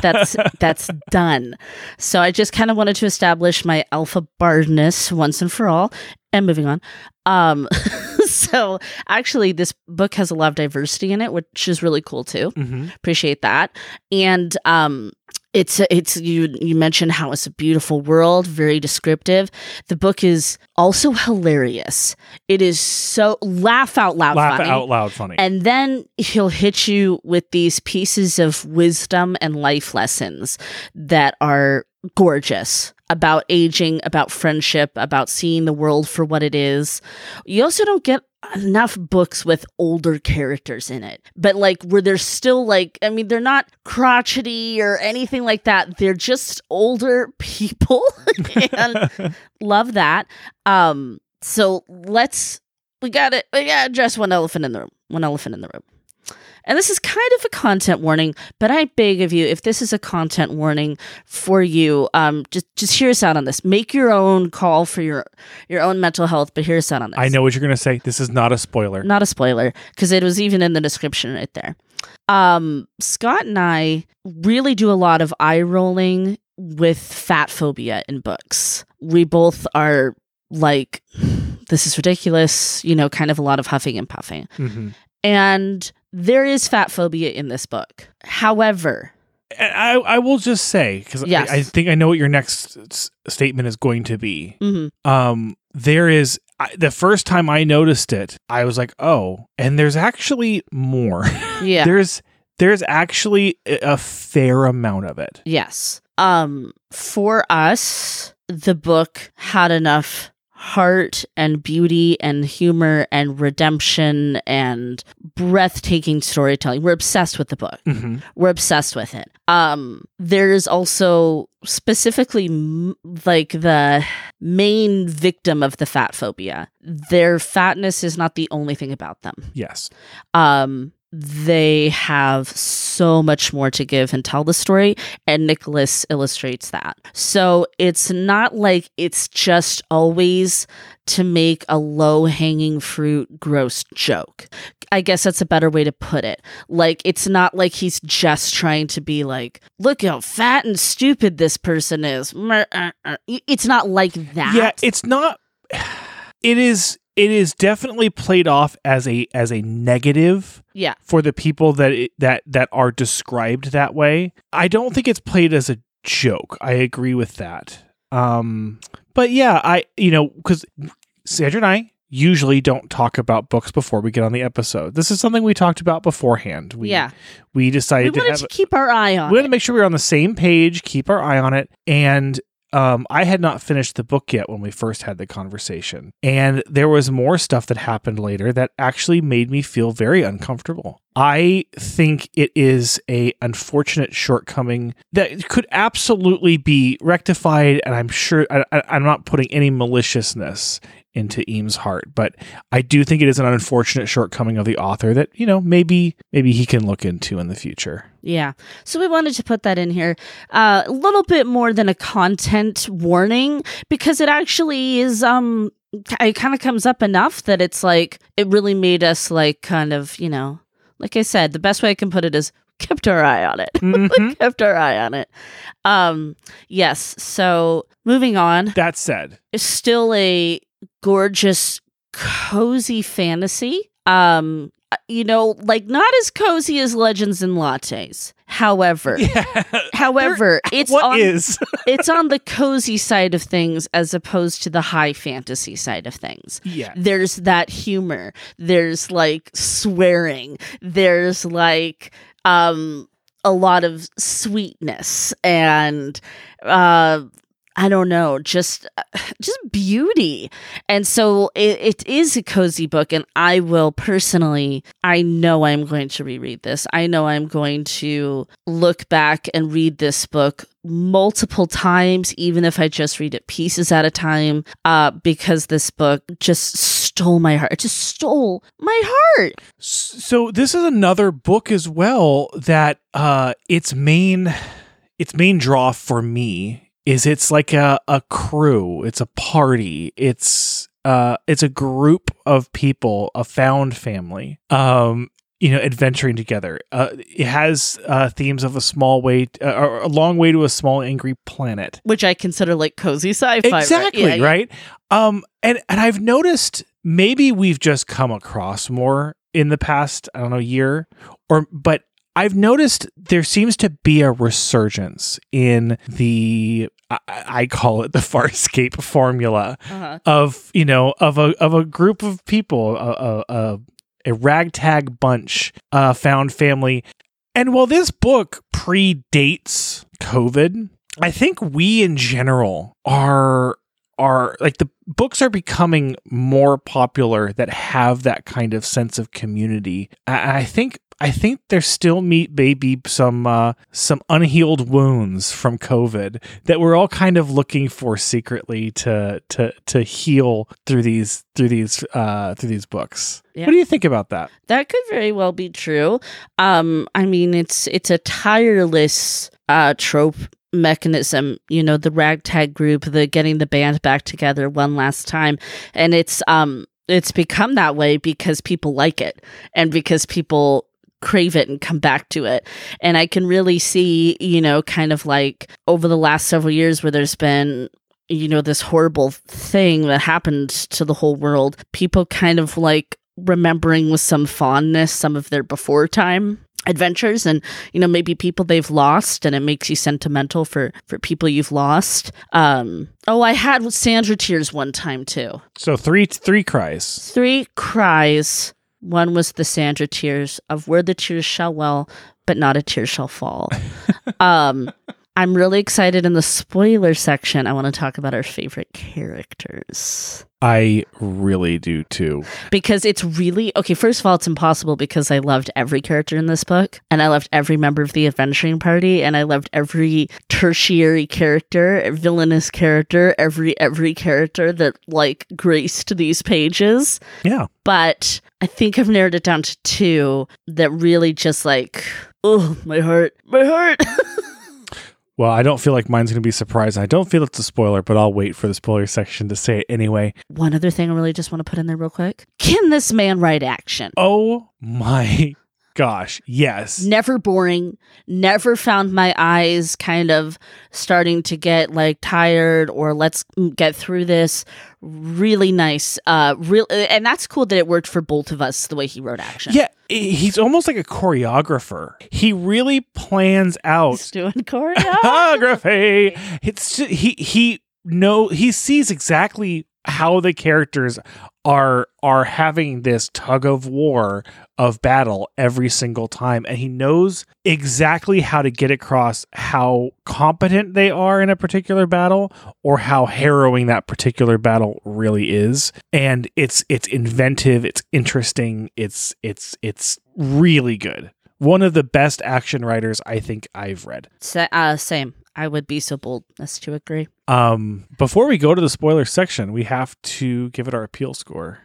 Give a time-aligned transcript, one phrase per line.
[0.00, 1.56] That's that's done.
[1.98, 5.92] So I just kind of wanted to establish my alpha bardness once and for all.
[6.32, 6.80] And moving on.
[7.26, 7.68] Um
[8.50, 12.24] so actually this book has a lot of diversity in it, which is really cool
[12.24, 12.50] too.
[12.50, 13.76] hmm Appreciate that.
[14.10, 15.12] And um
[15.52, 19.52] it's it's you you mentioned how it's a beautiful world, very descriptive.
[19.86, 22.16] The book is also hilarious.
[22.48, 24.70] It is so laugh out loud Laugh funny.
[24.70, 25.36] out loud funny.
[25.38, 30.58] And then he'll hit you with these pieces of wisdom and life lessons
[30.96, 31.86] that are
[32.16, 37.02] gorgeous about aging, about friendship, about seeing the world for what it is.
[37.44, 38.22] You also don't get
[38.54, 43.28] enough books with older characters in it, but like where they're still like, I mean,
[43.28, 45.98] they're not crotchety or anything like that.
[45.98, 48.02] They're just older people
[48.72, 49.10] and
[49.60, 50.26] love that.
[50.66, 52.60] Um, so let's
[53.02, 53.46] we got it.
[53.52, 54.90] We got to address one elephant in the room.
[55.08, 55.82] One elephant in the room.
[56.66, 59.82] And this is kind of a content warning, but I beg of you, if this
[59.82, 63.64] is a content warning for you, um, just just hear us out on this.
[63.64, 65.26] Make your own call for your
[65.68, 67.18] your own mental health, but hear us out on this.
[67.18, 67.98] I know what you're going to say.
[67.98, 69.02] This is not a spoiler.
[69.02, 71.76] Not a spoiler, because it was even in the description right there.
[72.28, 78.20] Um, Scott and I really do a lot of eye rolling with fat phobia in
[78.20, 78.84] books.
[79.00, 80.14] We both are
[80.50, 81.02] like,
[81.68, 84.48] this is ridiculous, you know, kind of a lot of huffing and puffing.
[84.56, 84.88] hmm
[85.22, 88.08] And there is fat phobia in this book.
[88.22, 89.10] However,
[89.58, 91.50] I, I will just say because Yes.
[91.50, 94.56] I, I think I know what your next s- statement is going to be.
[94.60, 99.46] mhm, Um, there is I, the first time I noticed it, I was like, oh,
[99.58, 101.24] and there's actually more.
[101.62, 102.22] yeah, there's
[102.58, 105.42] there's actually a a fair amount of it.
[105.44, 106.00] yes.
[106.16, 110.30] Um, for us, the book had enough
[110.64, 115.04] heart and beauty and humor and redemption and
[115.36, 116.80] breathtaking storytelling.
[116.80, 117.78] We're obsessed with the book.
[117.84, 119.30] hmm We're obsessed with it.
[119.46, 124.04] Um, there's also specifically m- like the
[124.40, 126.68] main victim of the fat phobia.
[126.80, 129.34] Their fatness is not the only thing about them.
[129.52, 129.90] Yes.
[130.32, 136.70] Um, they have so much more to give and tell the story, and Nicholas illustrates
[136.70, 136.98] that.
[137.12, 140.66] So it's not like it's just always
[141.06, 144.46] to make a low hanging fruit gross joke.
[144.90, 146.40] I guess that's a better way to put it.
[146.68, 151.36] Like, it's not like he's just trying to be like, look how fat and stupid
[151.36, 152.32] this person is.
[152.34, 154.54] Uh, uh." It's not like that.
[154.54, 155.40] Yeah, it's not.
[156.42, 156.98] It is.
[157.16, 160.94] It is definitely played off as a as a negative yeah.
[161.00, 164.32] for the people that it, that that are described that way.
[164.52, 166.58] I don't think it's played as a joke.
[166.60, 167.84] I agree with that.
[168.10, 168.80] Um,
[169.14, 170.64] but yeah, I you know because
[171.24, 174.94] Sandra and I usually don't talk about books before we get on the episode.
[174.94, 176.74] This is something we talked about beforehand.
[176.74, 177.10] We, yeah.
[177.54, 179.42] we We decided to have to keep our eye on we wanted it.
[179.42, 182.40] to make sure we were on the same page, keep our eye on it, and
[182.74, 186.62] um, I had not finished the book yet when we first had the conversation, and
[186.66, 191.00] there was more stuff that happened later that actually made me feel very uncomfortable.
[191.14, 198.44] I think it is a unfortunate shortcoming that could absolutely be rectified, and I'm sure
[198.50, 200.80] I, I'm not putting any maliciousness
[201.14, 202.34] into Eames' heart, but
[202.72, 206.16] I do think it is an unfortunate shortcoming of the author that you know maybe
[206.32, 208.06] maybe he can look into in the future.
[208.22, 208.52] Yeah.
[208.84, 210.16] So we wanted to put that in here.
[210.50, 215.70] Uh, a little bit more than a content warning because it actually is um
[216.20, 219.92] it kind of comes up enough that it's like it really made us like kind
[219.92, 220.58] of, you know,
[220.98, 223.60] like I said, the best way I can put it is kept our eye on
[223.60, 223.70] it.
[223.80, 224.36] Mhm.
[224.38, 225.28] kept our eye on it.
[225.84, 226.34] Um
[226.68, 228.72] yes, so moving on.
[228.74, 230.60] That said, It's still a
[231.02, 231.80] gorgeous
[232.12, 233.90] cozy fantasy.
[234.06, 234.70] Um
[235.08, 238.32] you know, like not as cozy as Legends and Lattes.
[238.46, 239.18] However,
[239.92, 241.18] however, it's what on
[241.86, 246.14] it's on the cozy side of things as opposed to the high fantasy side of
[246.14, 246.60] things.
[246.64, 246.92] yeah.
[246.96, 248.32] There's that humor.
[248.58, 250.58] There's like swearing.
[250.80, 252.12] There's like
[252.44, 253.08] um
[253.42, 256.20] a lot of sweetness and
[256.62, 257.22] uh
[257.76, 258.86] I don't know, just
[259.40, 260.50] just beauty.
[260.88, 265.84] And so it, it is a cozy book and I will personally I know I'm
[265.86, 266.86] going to reread this.
[266.92, 272.78] I know I'm going to look back and read this book multiple times even if
[272.78, 277.56] I just read it pieces at a time uh because this book just stole my
[277.56, 277.72] heart.
[277.72, 279.54] It just stole my heart.
[279.78, 284.54] So this is another book as well that uh its main
[285.18, 290.88] its main draw for me is it's like a, a crew, it's a party, it's
[291.04, 294.58] uh it's a group of people, a found family.
[294.70, 295.30] Um
[295.60, 296.78] you know, adventuring together.
[296.92, 300.62] Uh, it has uh, themes of a small way, uh, or a long way to
[300.64, 302.02] a small angry planet.
[302.02, 303.78] Which I consider like cozy sci-fi.
[303.78, 304.44] Exactly, Yeah, yeah.
[304.44, 304.70] right?
[305.10, 310.40] Um, and and I've noticed maybe we've just come across more in the past, I
[310.40, 311.08] don't know, year
[311.48, 312.02] or but
[312.36, 318.18] I've noticed there seems to be a resurgence in the I, I call it the
[318.32, 320.18] Farscape formula Uh-huh.
[320.26, 323.78] of you know of a of a group of people, a a, a,
[324.26, 327.04] a ragtag bunch, uh, found family.
[327.54, 330.88] And while this book predates COVID,
[331.20, 333.76] I think we in general are
[334.16, 339.32] are like the books are becoming more popular that have that kind of sense of
[339.32, 340.08] community.
[340.26, 345.78] I, I think I think there still meet maybe some uh, some unhealed wounds from
[345.78, 351.44] COVID that we're all kind of looking for secretly to to to heal through these
[351.54, 353.42] through these uh, through these books.
[353.54, 353.66] Yeah.
[353.66, 354.50] What do you think about that?
[354.66, 356.20] That could very well be true.
[356.58, 360.36] Um, I mean, it's it's a tireless uh, trope
[360.72, 361.58] mechanism.
[361.68, 365.58] You know, the ragtag group, the getting the band back together one last time,
[365.94, 369.42] and it's um, it's become that way because people like it
[369.74, 370.86] and because people
[371.20, 372.66] crave it and come back to it.
[373.00, 377.02] And I can really see, you know, kind of like over the last several years
[377.02, 377.88] where there's been
[378.28, 383.18] you know this horrible thing that happened to the whole world people kind of like
[383.36, 388.64] remembering with some fondness some of their before time adventures and you know maybe people
[388.64, 393.52] they've lost and it makes you sentimental for for people you've lost um oh i
[393.52, 397.30] had sandra tears one time too So three three cries.
[397.32, 398.72] three cries
[399.04, 402.08] one was the sandra tears of where the tears shall well
[402.46, 403.70] but not a tear shall fall.
[404.40, 404.90] Um
[405.36, 410.44] i'm really excited in the spoiler section i want to talk about our favorite characters
[410.64, 412.42] I really do too.
[412.70, 413.92] because it's really okay.
[413.92, 417.28] First of all, it's impossible because I loved every character in this book, and I
[417.28, 423.34] loved every member of the adventuring party, and I loved every tertiary character, villainous character,
[423.36, 427.20] every every character that like graced these pages.
[427.44, 427.66] Yeah.
[427.84, 432.06] But I think I've narrowed it down to two that really just like,
[432.42, 434.00] oh, my heart, my heart.
[435.36, 436.96] Well, I don't feel like mine's going to be surprised.
[436.96, 439.80] I don't feel it's a spoiler, but I'll wait for the spoiler section to say
[439.80, 440.32] it anyway.
[440.46, 443.12] One other thing I really just want to put in there real quick: Can this
[443.12, 444.12] man write action?
[444.16, 445.54] Oh my
[445.94, 446.40] gosh.
[446.46, 447.02] Yes.
[447.04, 450.58] never boring never found my eyes kind of
[450.90, 453.44] starting to get like tired or let's
[453.76, 454.64] get through this
[455.00, 458.96] really nice uh real and that's cool that it worked for both of us the
[458.96, 462.14] way he wrote action Yeah, he's almost like a choreographer.
[462.30, 464.52] He really plans out he's doing
[465.32, 466.38] choreography.
[466.62, 471.18] It's ju- he he know he sees exactly how the characters
[471.64, 474.44] are are having this tug of war
[474.76, 476.66] of battle every single time.
[476.68, 482.06] And he knows exactly how to get across how competent they are in a particular
[482.06, 485.92] battle or how harrowing that particular battle really is.
[486.12, 491.30] And it's it's inventive it's interesting it's it's it's really good.
[491.58, 494.28] One of the best action writers i think i've read.
[494.40, 498.74] Sa- uh, same i would be so bold as to agree um, before we go
[498.74, 501.80] to the spoiler section, we have to give it our appeal score.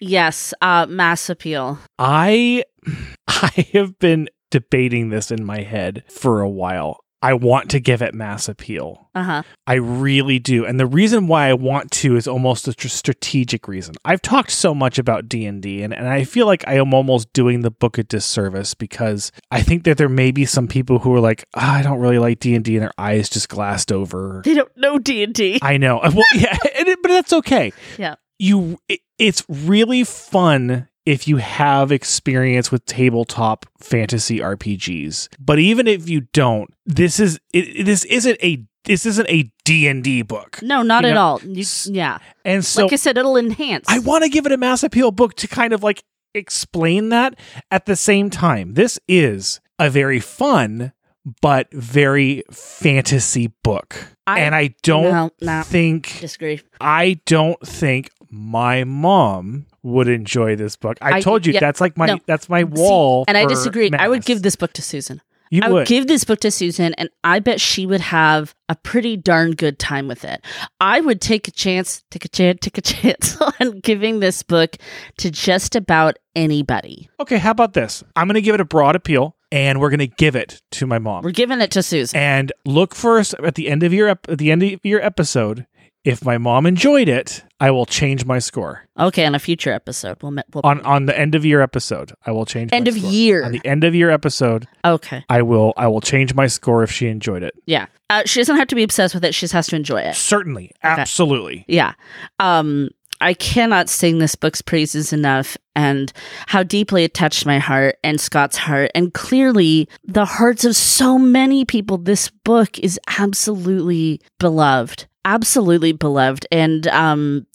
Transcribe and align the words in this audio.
yes 0.00 0.54
uh 0.62 0.86
mass 0.88 1.28
appeal 1.28 1.78
I 1.98 2.64
I 3.28 3.66
have 3.74 3.98
been 3.98 4.28
debating 4.50 5.10
this 5.10 5.30
in 5.30 5.44
my 5.44 5.60
head 5.62 6.04
for 6.08 6.40
a 6.40 6.48
while. 6.48 7.03
I 7.24 7.32
want 7.34 7.70
to 7.70 7.80
give 7.80 8.02
it 8.02 8.14
mass 8.14 8.48
appeal. 8.48 9.08
uh-huh 9.14 9.42
I 9.66 9.74
really 9.74 10.38
do. 10.38 10.66
And 10.66 10.78
the 10.78 10.86
reason 10.86 11.26
why 11.26 11.48
I 11.48 11.54
want 11.54 11.90
to 12.02 12.16
is 12.16 12.28
almost 12.28 12.68
a 12.68 12.74
tr- 12.74 12.88
strategic 12.88 13.66
reason. 13.66 13.94
I've 14.04 14.20
talked 14.20 14.50
so 14.50 14.74
much 14.74 14.98
about 14.98 15.28
D&D 15.28 15.82
and, 15.82 15.94
and 15.94 16.06
I 16.06 16.24
feel 16.24 16.46
like 16.46 16.62
I 16.68 16.74
am 16.74 16.92
almost 16.92 17.32
doing 17.32 17.62
the 17.62 17.70
book 17.70 17.96
a 17.96 18.04
disservice 18.04 18.74
because 18.74 19.32
I 19.50 19.62
think 19.62 19.84
that 19.84 19.96
there 19.96 20.08
may 20.10 20.30
be 20.32 20.44
some 20.44 20.68
people 20.68 20.98
who 20.98 21.14
are 21.14 21.20
like, 21.20 21.44
"Ah, 21.54 21.76
I 21.76 21.82
don't 21.82 21.98
really 21.98 22.18
like 22.18 22.40
D&D 22.40 22.76
and 22.76 22.82
their 22.82 22.92
eyes 22.98 23.28
just 23.30 23.48
glassed 23.48 23.90
over. 23.90 24.42
they 24.44 24.54
don't 24.54 24.76
know 24.76 24.98
d&d 24.98 25.58
I 25.62 25.76
know. 25.78 26.00
Well, 26.14 26.24
yeah, 26.34 26.56
and 26.78 26.88
it- 26.88 26.98
but 27.02 27.08
that's 27.08 27.32
okay. 27.32 27.72
Yeah. 27.98 28.16
You, 28.38 28.78
it, 28.88 29.00
it's 29.18 29.44
really 29.48 30.04
fun 30.04 30.88
if 31.06 31.28
you 31.28 31.36
have 31.36 31.92
experience 31.92 32.70
with 32.72 32.84
tabletop 32.86 33.66
fantasy 33.78 34.38
RPGs. 34.38 35.28
But 35.38 35.58
even 35.58 35.86
if 35.86 36.08
you 36.08 36.22
don't, 36.32 36.72
this 36.86 37.20
is 37.20 37.38
it, 37.52 37.84
this 37.84 38.04
isn't 38.04 38.38
a 38.42 38.64
this 38.84 39.06
isn't 39.06 39.28
a 39.30 39.50
D&D 39.64 40.22
book. 40.22 40.60
no 40.62 40.82
not 40.82 41.04
at 41.06 41.14
know, 41.14 41.20
all 41.20 41.40
you, 41.42 41.64
yeah 41.86 42.18
And 42.44 42.62
so 42.62 42.82
like 42.84 42.92
i 42.92 42.96
said 42.96 43.16
it'll 43.16 43.38
enhance 43.38 43.86
I 43.88 43.98
want 43.98 44.24
to 44.24 44.28
give 44.30 44.44
it 44.44 44.52
a 44.52 44.58
mass 44.58 44.82
appeal 44.82 45.10
book 45.10 45.34
to 45.36 45.48
kind 45.48 45.72
of 45.72 45.82
like 45.82 46.04
explain 46.34 47.08
that 47.10 47.38
at 47.70 47.86
the 47.86 47.96
same 47.96 48.28
time. 48.28 48.74
This 48.74 48.98
is 49.08 49.60
a 49.78 49.88
very 49.88 50.20
fun 50.20 50.92
but 51.40 51.72
very 51.72 52.42
fantasy 52.50 53.46
book. 53.62 54.08
I- 54.26 54.40
and 54.40 54.54
I 54.54 54.74
don't 54.82 55.04
no 55.10 55.30
no 55.40 55.62
think 55.62 56.20
disagree 56.20 56.60
I 56.80 57.20
don't 57.26 57.60
think 57.66 58.10
my 58.30 58.84
mom 58.84 59.66
would 59.84 60.08
enjoy 60.08 60.56
this 60.56 60.74
book. 60.74 60.98
I, 61.00 61.18
I- 61.18 61.20
told 61.20 61.46
you 61.46 61.52
yeah, 61.52 61.60
that's 61.60 61.80
like 61.80 61.96
my 61.96 62.06
no. 62.06 62.18
that's 62.26 62.48
my 62.48 62.60
See, 62.62 62.64
wall. 62.64 63.24
and 63.28 63.36
I 63.38 63.44
disagree. 63.46 63.90
I 63.96 64.08
would 64.08 64.24
give 64.24 64.42
this 64.42 64.56
book 64.56 64.72
to 64.72 64.82
Susan. 64.82 65.20
You 65.50 65.60
I 65.62 65.68
would. 65.68 65.74
would 65.80 65.86
give 65.86 66.08
this 66.08 66.24
book 66.24 66.40
to 66.40 66.50
Susan, 66.50 66.94
and 66.94 67.10
I 67.22 67.38
bet 67.38 67.60
she 67.60 67.86
would 67.86 68.00
have 68.00 68.54
a 68.68 68.74
pretty 68.74 69.16
darn 69.16 69.52
good 69.52 69.78
time 69.78 70.08
with 70.08 70.24
it. 70.24 70.42
I 70.80 71.00
would 71.00 71.20
take 71.20 71.46
a 71.46 71.52
chance, 71.52 72.02
take 72.10 72.24
a 72.24 72.28
chance, 72.28 72.58
take 72.62 72.78
a 72.78 72.80
chance 72.94 73.40
on 73.40 73.78
giving 73.80 74.18
this 74.18 74.42
book 74.42 74.76
to 75.18 75.30
just 75.30 75.76
about 75.76 76.16
anybody. 76.34 77.08
okay, 77.20 77.36
how 77.38 77.50
about 77.52 77.74
this? 77.74 78.02
I'm 78.16 78.26
going 78.26 78.34
to 78.34 78.42
give 78.42 78.54
it 78.54 78.60
a 78.60 78.64
broad 78.64 78.96
appeal, 78.96 79.36
and 79.52 79.80
we're 79.80 79.90
going 79.90 80.00
to 80.00 80.06
give 80.08 80.34
it 80.34 80.60
to 80.72 80.86
my 80.86 80.98
mom. 80.98 81.22
We're 81.22 81.30
giving 81.30 81.60
it 81.60 81.70
to 81.72 81.82
Susan. 81.82 82.18
and 82.18 82.50
look 82.64 82.94
for 82.94 83.18
us 83.20 83.34
at 83.44 83.54
the 83.54 83.68
end 83.68 83.82
of 83.84 83.92
your 83.92 84.08
ep- 84.08 84.28
at 84.28 84.38
the 84.38 84.50
end 84.50 84.62
of 84.62 84.80
your 84.82 85.02
episode. 85.02 85.66
If 86.04 86.22
my 86.24 86.36
mom 86.36 86.66
enjoyed 86.66 87.08
it, 87.08 87.42
I 87.58 87.70
will 87.70 87.86
change 87.86 88.26
my 88.26 88.38
score. 88.38 88.86
Okay, 89.00 89.24
on 89.24 89.34
a 89.34 89.38
future 89.38 89.72
episode, 89.72 90.22
we'll, 90.22 90.32
we'll 90.52 90.60
On 90.64 90.80
on 90.82 91.06
the 91.06 91.18
end 91.18 91.34
of 91.34 91.44
year 91.46 91.62
episode, 91.62 92.12
I 92.26 92.30
will 92.30 92.44
change 92.44 92.72
end 92.74 92.88
of 92.88 92.94
score. 92.94 93.10
year. 93.10 93.44
On 93.44 93.52
the 93.52 93.64
end 93.64 93.84
of 93.84 93.94
year 93.94 94.10
episode, 94.10 94.66
Okay, 94.84 95.24
I 95.30 95.40
will 95.42 95.72
I 95.78 95.86
will 95.88 96.02
change 96.02 96.34
my 96.34 96.46
score 96.46 96.82
if 96.82 96.90
she 96.92 97.06
enjoyed 97.08 97.42
it. 97.42 97.54
yeah. 97.66 97.86
Uh, 98.10 98.22
she 98.26 98.38
doesn't 98.38 98.56
have 98.56 98.68
to 98.68 98.74
be 98.74 98.82
obsessed 98.82 99.14
with 99.14 99.24
it. 99.24 99.34
She 99.34 99.40
just 99.44 99.54
has 99.54 99.66
to 99.68 99.76
enjoy 99.76 100.02
it. 100.02 100.14
Certainly, 100.14 100.72
absolutely. 100.82 101.64
Yeah. 101.66 101.94
Um, 102.38 102.90
I 103.22 103.32
cannot 103.32 103.88
sing 103.88 104.18
this 104.18 104.34
book's 104.34 104.60
praises 104.60 105.12
enough 105.12 105.56
and 105.74 106.12
how 106.46 106.62
deeply 106.62 107.04
it 107.04 107.14
touched 107.14 107.46
my 107.46 107.58
heart 107.58 107.96
and 108.04 108.20
Scott's 108.20 108.58
heart. 108.58 108.90
And 108.94 109.14
clearly, 109.14 109.88
the 110.04 110.26
hearts 110.26 110.66
of 110.66 110.76
so 110.76 111.18
many 111.18 111.64
people. 111.64 111.96
This 111.96 112.28
book 112.28 112.78
is 112.78 113.00
absolutely 113.18 114.20
beloved. 114.38 115.06
Absolutely 115.24 115.92
beloved. 115.92 116.46
And 116.52 116.86
um, 116.88 117.46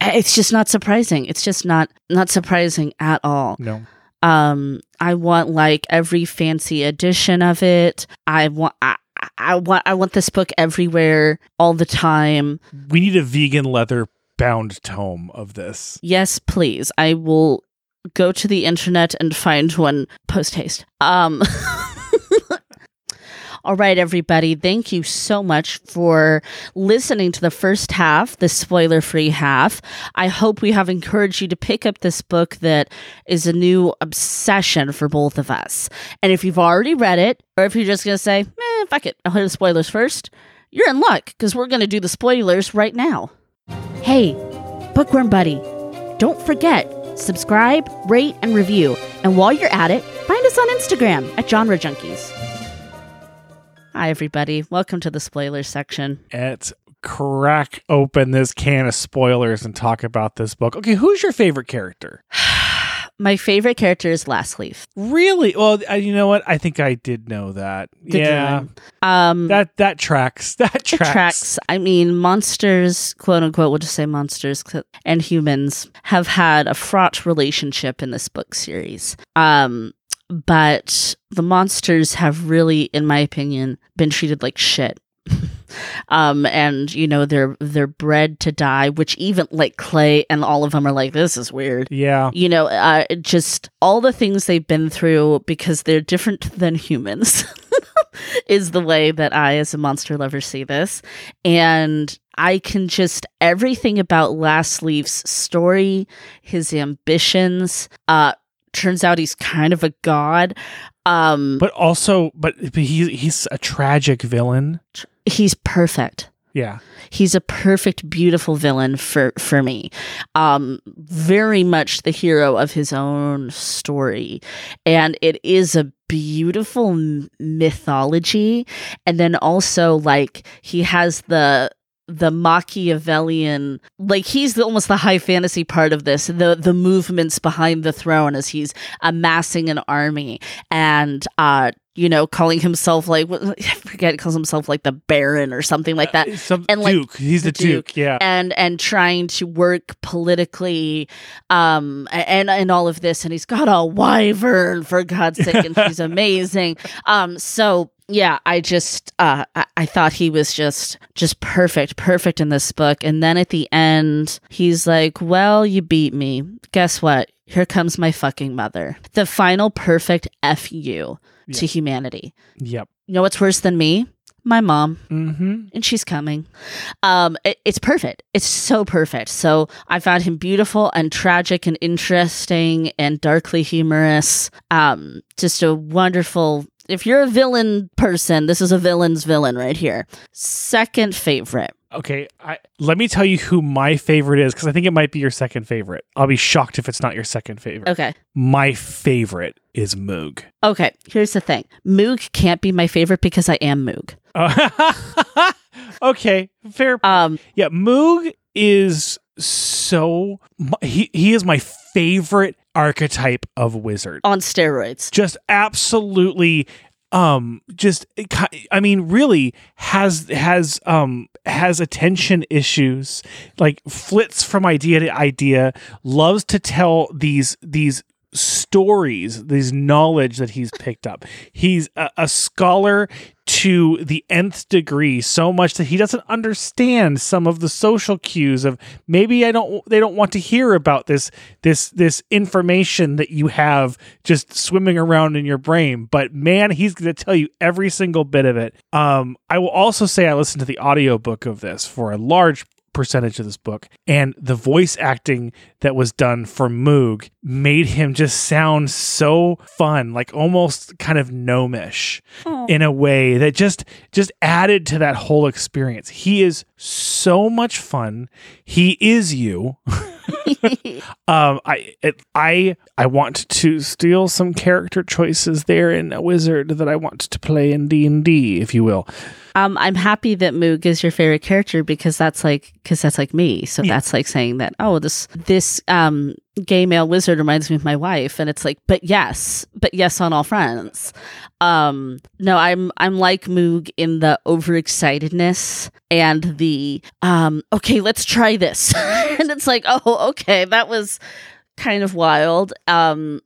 it's 0.00 0.34
just 0.34 0.52
not 0.52 0.68
surprising. 0.68 1.26
It's 1.26 1.42
just 1.42 1.64
not 1.64 1.90
not 2.10 2.28
surprising 2.30 2.92
at 3.00 3.20
all. 3.24 3.56
No. 3.58 3.82
Um, 4.22 4.80
I 5.00 5.14
want 5.14 5.50
like 5.50 5.86
every 5.90 6.24
fancy 6.24 6.82
edition 6.84 7.42
of 7.42 7.62
it. 7.62 8.06
I 8.26 8.48
want 8.48 8.74
I, 8.82 8.92
I- 8.92 8.96
I 9.38 9.54
want 9.54 9.84
I 9.86 9.94
want 9.94 10.12
this 10.14 10.28
book 10.30 10.50
everywhere 10.58 11.38
all 11.58 11.74
the 11.74 11.86
time. 11.86 12.58
We 12.88 12.98
need 12.98 13.14
a 13.16 13.22
vegan 13.22 13.64
leather 13.64 14.08
bound 14.36 14.82
tome 14.82 15.30
of 15.32 15.54
this. 15.54 15.96
Yes, 16.02 16.40
please. 16.40 16.90
I 16.98 17.14
will 17.14 17.62
go 18.14 18.32
to 18.32 18.48
the 18.48 18.64
internet 18.64 19.14
and 19.20 19.34
find 19.36 19.70
one 19.74 20.08
post 20.26 20.56
haste. 20.56 20.84
Um 21.00 21.40
All 23.64 23.76
right, 23.76 23.96
everybody. 23.96 24.56
Thank 24.56 24.90
you 24.90 25.04
so 25.04 25.40
much 25.40 25.78
for 25.78 26.42
listening 26.74 27.30
to 27.30 27.40
the 27.40 27.50
first 27.50 27.92
half, 27.92 28.36
the 28.38 28.48
spoiler 28.48 29.00
free 29.00 29.30
half. 29.30 29.80
I 30.16 30.26
hope 30.26 30.62
we 30.62 30.72
have 30.72 30.88
encouraged 30.88 31.40
you 31.40 31.46
to 31.46 31.54
pick 31.54 31.86
up 31.86 31.98
this 31.98 32.22
book 32.22 32.56
that 32.56 32.90
is 33.26 33.46
a 33.46 33.52
new 33.52 33.94
obsession 34.00 34.90
for 34.90 35.08
both 35.08 35.38
of 35.38 35.48
us. 35.48 35.88
And 36.24 36.32
if 36.32 36.42
you've 36.42 36.58
already 36.58 36.94
read 36.94 37.20
it, 37.20 37.40
or 37.56 37.64
if 37.64 37.76
you're 37.76 37.84
just 37.84 38.04
going 38.04 38.16
to 38.16 38.18
say, 38.18 38.40
eh, 38.40 38.84
fuck 38.88 39.06
it, 39.06 39.16
I'll 39.24 39.30
hit 39.30 39.42
the 39.42 39.48
spoilers 39.48 39.88
first, 39.88 40.30
you're 40.72 40.90
in 40.90 40.98
luck 40.98 41.26
because 41.26 41.54
we're 41.54 41.68
going 41.68 41.80
to 41.80 41.86
do 41.86 42.00
the 42.00 42.08
spoilers 42.08 42.74
right 42.74 42.96
now. 42.96 43.30
Hey, 44.02 44.32
Bookworm 44.96 45.30
Buddy, 45.30 45.60
don't 46.18 46.40
forget, 46.42 46.90
subscribe, 47.16 47.88
rate, 48.08 48.34
and 48.42 48.56
review. 48.56 48.96
And 49.22 49.36
while 49.36 49.52
you're 49.52 49.72
at 49.72 49.92
it, 49.92 50.02
find 50.02 50.44
us 50.46 50.58
on 50.58 50.68
Instagram 50.70 51.38
at 51.38 51.48
Genre 51.48 51.78
Junkies. 51.78 52.41
Hi, 53.94 54.08
everybody. 54.08 54.64
Welcome 54.70 55.00
to 55.00 55.10
the 55.10 55.20
spoilers 55.20 55.68
section. 55.68 56.24
Let's 56.32 56.72
crack 57.02 57.84
open 57.90 58.30
this 58.30 58.52
can 58.52 58.86
of 58.86 58.94
spoilers 58.94 59.66
and 59.66 59.76
talk 59.76 60.02
about 60.02 60.36
this 60.36 60.54
book. 60.54 60.76
Okay, 60.76 60.94
who's 60.94 61.22
your 61.22 61.32
favorite 61.32 61.68
character? 61.68 62.24
My 63.18 63.36
favorite 63.36 63.76
character 63.76 64.10
is 64.10 64.24
Lastleaf. 64.24 64.86
Really? 64.96 65.54
Well, 65.54 65.82
you 65.94 66.14
know 66.14 66.26
what? 66.26 66.42
I 66.46 66.56
think 66.56 66.80
I 66.80 66.94
did 66.94 67.28
know 67.28 67.52
that. 67.52 67.90
Did 68.02 68.22
yeah. 68.22 68.64
Um, 69.02 69.48
that 69.48 69.76
that 69.76 69.98
tracks. 69.98 70.56
That 70.58 70.84
tracks. 70.84 71.12
tracks. 71.12 71.58
I 71.68 71.76
mean, 71.76 72.16
monsters, 72.16 73.12
quote 73.14 73.42
unquote, 73.42 73.70
we'll 73.70 73.78
just 73.78 73.94
say 73.94 74.06
monsters 74.06 74.64
and 75.04 75.20
humans 75.20 75.90
have 76.04 76.26
had 76.26 76.66
a 76.66 76.74
fraught 76.74 77.26
relationship 77.26 78.02
in 78.02 78.10
this 78.10 78.28
book 78.28 78.54
series. 78.54 79.18
Um, 79.36 79.92
but 80.32 81.14
the 81.30 81.42
monsters 81.42 82.14
have 82.14 82.48
really, 82.48 82.84
in 82.84 83.06
my 83.06 83.18
opinion, 83.18 83.78
been 83.96 84.10
treated 84.10 84.42
like 84.42 84.58
shit. 84.58 84.98
um 86.08 86.44
and 86.46 86.92
you 86.94 87.06
know 87.08 87.24
they're 87.24 87.56
they're 87.60 87.86
bred 87.86 88.38
to 88.40 88.52
die 88.52 88.90
which 88.90 89.16
even 89.16 89.46
like 89.50 89.76
clay 89.78 90.24
and 90.28 90.44
all 90.44 90.64
of 90.64 90.72
them 90.72 90.86
are 90.86 90.92
like 90.92 91.12
this 91.14 91.36
is 91.38 91.50
weird 91.50 91.88
Yeah. 91.90 92.30
you 92.34 92.48
know 92.48 92.66
uh, 92.66 93.06
just 93.22 93.70
all 93.80 94.02
the 94.02 94.12
things 94.12 94.44
they've 94.44 94.66
been 94.66 94.90
through 94.90 95.44
because 95.46 95.84
they're 95.84 96.02
different 96.02 96.52
than 96.58 96.74
humans 96.74 97.44
is 98.48 98.72
the 98.72 98.82
way 98.82 99.12
that 99.12 99.34
i 99.34 99.56
as 99.56 99.72
a 99.72 99.78
monster 99.78 100.18
lover 100.18 100.42
see 100.42 100.62
this 100.64 101.00
and 101.44 102.18
i 102.36 102.58
can 102.58 102.86
just 102.86 103.24
everything 103.40 103.98
about 103.98 104.32
last 104.36 104.82
leaf's 104.82 105.28
story 105.30 106.06
his 106.42 106.74
ambitions 106.74 107.88
uh 108.08 108.32
turns 108.72 109.04
out 109.04 109.18
he's 109.18 109.34
kind 109.34 109.72
of 109.72 109.82
a 109.84 109.92
god. 110.02 110.56
Um 111.06 111.58
But 111.58 111.72
also, 111.72 112.30
but, 112.34 112.54
he, 112.74 113.14
he's 113.16 113.48
a 113.50 113.58
tragic 113.58 114.22
villain. 114.22 114.80
he's 115.26 115.54
perfect. 115.54 116.28
Yeah. 116.54 116.80
he's 117.08 117.34
a 117.34 117.40
perfect 117.40 118.08
beautiful 118.10 118.56
villain 118.56 118.96
for 118.98 119.32
for 119.38 119.62
me. 119.62 119.90
Um 120.34 120.80
very 120.86 121.64
much 121.64 122.02
the 122.02 122.10
hero 122.10 122.56
of 122.58 122.72
his 122.72 122.92
own 122.92 123.50
story. 123.50 124.40
And 124.84 125.16
it 125.22 125.40
is 125.42 125.74
a 125.76 125.90
beautiful 126.08 126.94
mythology. 127.40 128.66
And 129.06 129.18
then 129.18 129.34
also 129.36 129.96
like 129.96 130.46
he 130.62 130.82
has 130.82 131.22
the 131.22 131.70
the 132.18 132.30
Machiavellian, 132.30 133.80
like 133.98 134.26
he's 134.26 134.54
the, 134.54 134.64
almost 134.64 134.88
the 134.88 134.96
high 134.96 135.18
fantasy 135.18 135.64
part 135.64 135.92
of 135.92 136.04
this. 136.04 136.26
The 136.26 136.56
the 136.58 136.74
movements 136.74 137.38
behind 137.38 137.84
the 137.84 137.92
throne 137.92 138.34
as 138.34 138.48
he's 138.48 138.74
amassing 139.00 139.68
an 139.68 139.80
army 139.88 140.40
and 140.70 141.26
uh 141.38 141.72
you 141.94 142.08
know 142.08 142.26
calling 142.26 142.60
himself 142.60 143.06
like 143.08 143.30
I 143.30 143.54
forget 143.74 144.18
calls 144.18 144.34
himself 144.34 144.68
like 144.68 144.82
the 144.82 144.92
Baron 144.92 145.52
or 145.52 145.62
something 145.62 145.94
like 145.96 146.12
that 146.12 146.32
Some 146.38 146.64
and, 146.68 146.80
like, 146.80 146.94
Duke. 146.94 147.16
He's 147.16 147.42
the, 147.42 147.52
Duke. 147.52 147.86
Duke. 147.88 147.96
Yeah. 147.96 148.18
and 148.20 148.52
and 148.58 148.80
trying 148.80 149.26
to 149.28 149.46
work 149.46 150.00
politically 150.00 151.08
um 151.50 152.08
and 152.10 152.48
and 152.48 152.70
all 152.70 152.88
of 152.88 153.00
this 153.00 153.24
and 153.24 153.32
he's 153.32 153.44
got 153.44 153.68
a 153.68 153.84
wyvern 153.84 154.84
for 154.84 155.04
god's 155.04 155.44
sake 155.44 155.64
and 155.64 155.76
he's 155.76 156.00
amazing 156.12 156.76
um 157.06 157.38
so 157.38 157.90
yeah 158.08 158.38
i 158.46 158.60
just 158.60 159.12
uh 159.18 159.44
I, 159.54 159.66
I 159.76 159.86
thought 159.86 160.12
he 160.12 160.30
was 160.30 160.52
just 160.54 160.98
just 161.14 161.40
perfect 161.40 161.96
perfect 161.96 162.40
in 162.40 162.48
this 162.48 162.72
book 162.72 163.04
and 163.04 163.22
then 163.22 163.36
at 163.36 163.50
the 163.50 163.68
end 163.72 164.40
he's 164.48 164.86
like 164.86 165.20
well 165.20 165.66
you 165.66 165.82
beat 165.82 166.14
me 166.14 166.42
guess 166.72 167.02
what 167.02 167.30
here 167.44 167.66
comes 167.66 167.98
my 167.98 168.12
fucking 168.12 168.54
mother 168.54 168.96
the 169.12 169.26
final 169.26 169.70
perfect 169.70 170.28
to 171.52 171.66
humanity 171.66 172.34
Yep. 172.58 172.88
you 173.06 173.14
know 173.14 173.22
what's 173.22 173.40
worse 173.40 173.60
than 173.60 173.76
me 173.78 174.06
my 174.44 174.60
mom 174.60 174.98
Mm-hmm. 175.08 175.66
and 175.72 175.84
she's 175.84 176.02
coming. 176.02 176.46
Um, 177.04 177.36
it- 177.44 177.60
it's 177.64 177.78
perfect. 177.78 178.24
It's 178.34 178.44
so 178.44 178.84
perfect. 178.84 179.28
So 179.28 179.68
I 179.86 180.00
found 180.00 180.24
him 180.24 180.36
beautiful 180.36 180.90
and 180.96 181.12
tragic 181.12 181.64
and 181.68 181.78
interesting 181.80 182.90
and 182.98 183.20
darkly 183.20 183.62
humorous. 183.62 184.50
Um, 184.72 185.20
just 185.36 185.62
a 185.62 185.72
wonderful. 185.72 186.66
If 186.88 187.06
you're 187.06 187.22
a 187.22 187.28
villain 187.28 187.88
person, 187.96 188.46
this 188.46 188.60
is 188.60 188.72
a 188.72 188.78
villain's 188.78 189.22
villain 189.22 189.56
right 189.56 189.76
here. 189.76 190.08
Second 190.32 191.14
favorite. 191.14 191.70
Okay. 191.94 192.28
I, 192.40 192.58
let 192.78 192.98
me 192.98 193.08
tell 193.08 193.24
you 193.24 193.38
who 193.38 193.62
my 193.62 193.96
favorite 193.96 194.40
is 194.40 194.52
because 194.54 194.66
I 194.68 194.72
think 194.72 194.86
it 194.86 194.92
might 194.92 195.12
be 195.12 195.18
your 195.18 195.30
second 195.30 195.66
favorite. 195.66 196.04
I'll 196.16 196.26
be 196.26 196.36
shocked 196.36 196.78
if 196.78 196.88
it's 196.88 197.02
not 197.02 197.14
your 197.14 197.24
second 197.24 197.60
favorite. 197.60 197.88
Okay. 197.90 198.14
My 198.34 198.72
favorite 198.72 199.58
is 199.74 199.94
Moog. 199.94 200.42
Okay. 200.62 200.92
Here's 201.08 201.32
the 201.32 201.40
thing. 201.40 201.64
Moog 201.86 202.32
can't 202.32 202.60
be 202.60 202.72
my 202.72 202.86
favorite 202.86 203.20
because 203.20 203.48
I 203.48 203.54
am 203.56 203.84
Moog. 203.86 204.14
Uh, 204.34 205.52
okay. 206.02 206.50
Fair. 206.70 206.98
Um, 207.04 207.38
Yeah, 207.54 207.68
Moog 207.68 208.32
is 208.54 209.18
so 209.38 210.38
he 210.82 211.08
he 211.12 211.32
is 211.32 211.44
my 211.44 211.58
favorite 211.58 212.56
archetype 212.74 213.46
of 213.56 213.74
wizard. 213.74 214.20
on 214.24 214.40
steroids. 214.40 215.10
Just 215.10 215.36
absolutely 215.48 216.66
um 217.12 217.60
just 217.74 218.06
I 218.70 218.80
mean 218.80 219.02
really 219.02 219.54
has 219.76 220.28
has 220.28 220.80
um 220.86 221.28
has 221.46 221.80
attention 221.80 222.44
issues 222.50 223.22
like 223.58 223.82
flits 223.88 224.42
from 224.42 224.66
idea 224.66 225.00
to 225.00 225.08
idea 225.10 225.72
loves 226.02 226.44
to 226.44 226.58
tell 226.58 227.08
these 227.12 227.56
these 227.62 228.02
stories 228.34 229.46
these 229.46 229.72
knowledge 229.72 230.38
that 230.38 230.50
he's 230.50 230.70
picked 230.78 231.06
up. 231.06 231.24
He's 231.52 231.88
a, 231.96 232.08
a 232.16 232.28
scholar 232.28 233.08
to 233.62 233.96
the 233.98 234.24
nth 234.28 234.68
degree 234.68 235.20
so 235.20 235.52
much 235.52 235.74
that 235.74 235.84
he 235.84 235.96
doesn't 235.96 236.24
understand 236.28 237.20
some 237.20 237.46
of 237.46 237.60
the 237.60 237.68
social 237.68 238.18
cues 238.18 238.64
of 238.64 238.76
maybe 239.06 239.46
I 239.46 239.52
don't 239.52 239.88
they 239.88 240.00
don't 240.00 240.16
want 240.16 240.32
to 240.32 240.40
hear 240.40 240.74
about 240.74 241.06
this 241.06 241.30
this 241.62 241.90
this 241.90 242.24
information 242.28 243.14
that 243.16 243.30
you 243.30 243.46
have 243.46 243.96
just 244.24 244.52
swimming 244.52 244.98
around 244.98 245.36
in 245.36 245.46
your 245.46 245.58
brain. 245.58 246.06
But 246.06 246.34
man 246.34 246.72
he's 246.72 246.92
going 246.92 247.14
to 247.14 247.24
tell 247.24 247.36
you 247.36 247.50
every 247.60 247.88
single 247.88 248.24
bit 248.24 248.46
of 248.46 248.56
it. 248.56 248.74
Um 248.92 249.36
I 249.48 249.58
will 249.58 249.70
also 249.70 250.06
say 250.06 250.26
I 250.26 250.34
listened 250.34 250.58
to 250.58 250.66
the 250.66 250.80
audiobook 250.80 251.46
of 251.46 251.60
this 251.60 251.86
for 251.86 252.10
a 252.10 252.18
large 252.18 252.66
percentage 252.92 253.38
of 253.38 253.46
this 253.46 253.56
book. 253.56 253.88
And 254.06 254.34
the 254.38 254.54
voice 254.54 254.96
acting 254.98 255.52
that 255.80 255.94
was 255.94 256.12
done 256.12 256.44
for 256.44 256.68
Moog 256.68 257.30
made 257.42 257.86
him 257.86 258.14
just 258.14 258.44
sound 258.44 258.90
so 258.90 259.58
fun, 259.76 260.12
like 260.12 260.32
almost 260.34 260.98
kind 260.98 261.18
of 261.18 261.32
gnomish 261.32 262.22
in 262.68 262.82
a 262.82 262.92
way 262.92 263.38
that 263.38 263.54
just 263.54 263.84
just 264.12 264.32
added 264.40 264.86
to 264.86 264.98
that 264.98 265.16
whole 265.16 265.46
experience. 265.46 266.08
He 266.08 266.42
is 266.42 266.64
so 266.76 267.50
much 267.50 267.78
fun. 267.78 268.28
He 268.64 268.96
is 269.00 269.34
you. 269.34 269.76
um, 271.28 271.60
I 271.64 271.94
it, 272.02 272.22
I 272.34 272.76
I 272.96 273.06
want 273.06 273.48
to 273.48 273.80
steal 273.80 274.28
some 274.28 274.54
character 274.54 275.02
choices 275.02 275.64
there 275.64 275.90
in 275.90 276.12
a 276.12 276.22
wizard 276.22 276.70
that 276.70 276.88
I 276.88 276.96
want 276.96 277.20
to 277.20 277.38
play 277.38 277.72
in 277.72 277.88
D 277.88 278.06
and 278.06 278.24
D, 278.24 278.60
if 278.60 278.74
you 278.74 278.84
will. 278.84 279.06
Um, 279.54 279.76
I'm 279.78 279.94
happy 279.94 280.34
that 280.36 280.54
Moog 280.54 280.86
is 280.86 281.02
your 281.02 281.12
favorite 281.12 281.42
character 281.42 281.82
because 281.84 282.16
that's 282.16 282.42
like 282.44 282.72
because 282.82 283.02
that's 283.02 283.18
like 283.18 283.34
me. 283.34 283.64
So 283.66 283.82
Yeah. 283.82 283.94
that's 283.94 284.12
like 284.12 284.26
saying 284.26 284.58
that 284.58 284.74
oh 284.78 284.98
this 284.98 285.26
this 285.46 285.80
um 285.88 286.34
gay 286.64 286.84
male 286.86 287.08
wizard 287.08 287.38
reminds 287.38 287.68
me 287.70 287.76
of 287.76 287.84
my 287.84 287.96
wife, 287.96 288.38
and 288.38 288.48
it's 288.48 288.64
like 288.64 288.78
but 288.86 289.02
yes, 289.04 289.66
but 289.74 289.92
yes 289.94 290.20
on 290.20 290.32
all 290.32 290.44
fronts. 290.44 291.12
Um, 291.60 292.18
no, 292.40 292.56
I'm 292.56 292.90
I'm 292.96 293.18
like 293.18 293.44
Moog 293.44 293.90
in 293.96 294.20
the 294.20 294.38
overexcitedness 294.46 295.90
and 296.10 296.42
the 296.58 297.02
um 297.22 297.62
okay 297.72 298.00
let's 298.00 298.24
try 298.24 298.56
this, 298.56 298.94
and 298.96 299.50
it's 299.50 299.66
like 299.66 299.84
oh 299.86 300.28
okay 300.30 300.64
that 300.64 300.88
was 300.88 301.18
kind 301.76 302.02
of 302.02 302.14
wild. 302.14 302.72
Um, 302.88 303.40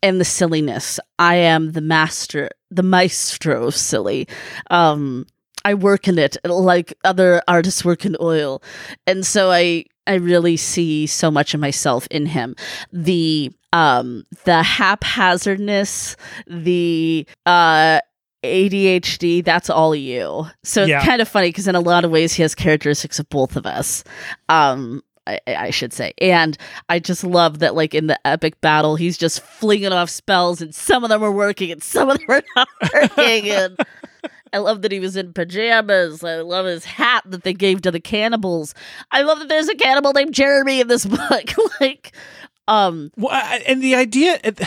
and 0.00 0.20
the 0.20 0.24
silliness. 0.24 1.00
I 1.18 1.34
am 1.36 1.72
the 1.72 1.80
master, 1.80 2.50
the 2.70 2.84
maestro 2.84 3.66
of 3.66 3.74
silly. 3.74 4.28
Um, 4.70 5.26
I 5.64 5.74
work 5.74 6.08
in 6.08 6.18
it 6.18 6.36
like 6.44 6.94
other 7.04 7.42
artists 7.48 7.84
work 7.84 8.04
in 8.04 8.16
oil. 8.20 8.62
And 9.06 9.26
so 9.26 9.50
I 9.50 9.84
I 10.06 10.14
really 10.14 10.56
see 10.56 11.06
so 11.06 11.30
much 11.30 11.54
of 11.54 11.60
myself 11.60 12.06
in 12.10 12.26
him. 12.26 12.56
The 12.92 13.52
um 13.72 14.24
the 14.44 14.62
haphazardness, 14.62 16.16
the 16.46 17.26
uh 17.46 18.00
ADHD, 18.44 19.44
that's 19.44 19.68
all 19.68 19.94
you. 19.94 20.46
So 20.62 20.84
it's 20.84 21.04
kind 21.04 21.20
of 21.20 21.28
funny 21.28 21.48
because 21.48 21.66
in 21.66 21.74
a 21.74 21.80
lot 21.80 22.04
of 22.04 22.10
ways 22.10 22.32
he 22.32 22.42
has 22.42 22.54
characteristics 22.54 23.18
of 23.18 23.28
both 23.28 23.56
of 23.56 23.66
us. 23.66 24.04
Um 24.48 25.02
I, 25.28 25.40
I 25.46 25.70
should 25.70 25.92
say. 25.92 26.14
And 26.18 26.56
I 26.88 26.98
just 26.98 27.22
love 27.22 27.58
that, 27.58 27.74
like 27.74 27.94
in 27.94 28.06
the 28.06 28.18
epic 28.26 28.60
battle, 28.60 28.96
he's 28.96 29.18
just 29.18 29.40
flinging 29.40 29.92
off 29.92 30.08
spells, 30.08 30.62
and 30.62 30.74
some 30.74 31.04
of 31.04 31.10
them 31.10 31.22
are 31.22 31.30
working, 31.30 31.70
and 31.70 31.82
some 31.82 32.08
of 32.08 32.18
them 32.18 32.26
are 32.30 32.42
not 32.56 32.68
working. 32.94 33.50
and 33.50 33.78
I 34.52 34.58
love 34.58 34.82
that 34.82 34.92
he 34.92 35.00
was 35.00 35.16
in 35.16 35.32
pajamas. 35.32 36.22
I 36.24 36.36
love 36.40 36.66
his 36.66 36.84
hat 36.84 37.22
that 37.26 37.42
they 37.42 37.52
gave 37.54 37.82
to 37.82 37.90
the 37.90 38.00
cannibals. 38.00 38.74
I 39.10 39.22
love 39.22 39.38
that 39.40 39.48
there's 39.48 39.68
a 39.68 39.74
cannibal 39.74 40.12
named 40.12 40.34
Jeremy 40.34 40.80
in 40.80 40.88
this 40.88 41.04
book. 41.06 41.50
like, 41.80 42.12
um, 42.66 43.10
Well, 43.16 43.32
I- 43.32 43.62
and 43.66 43.82
the 43.82 43.94
idea 43.94 44.38
it, 44.44 44.60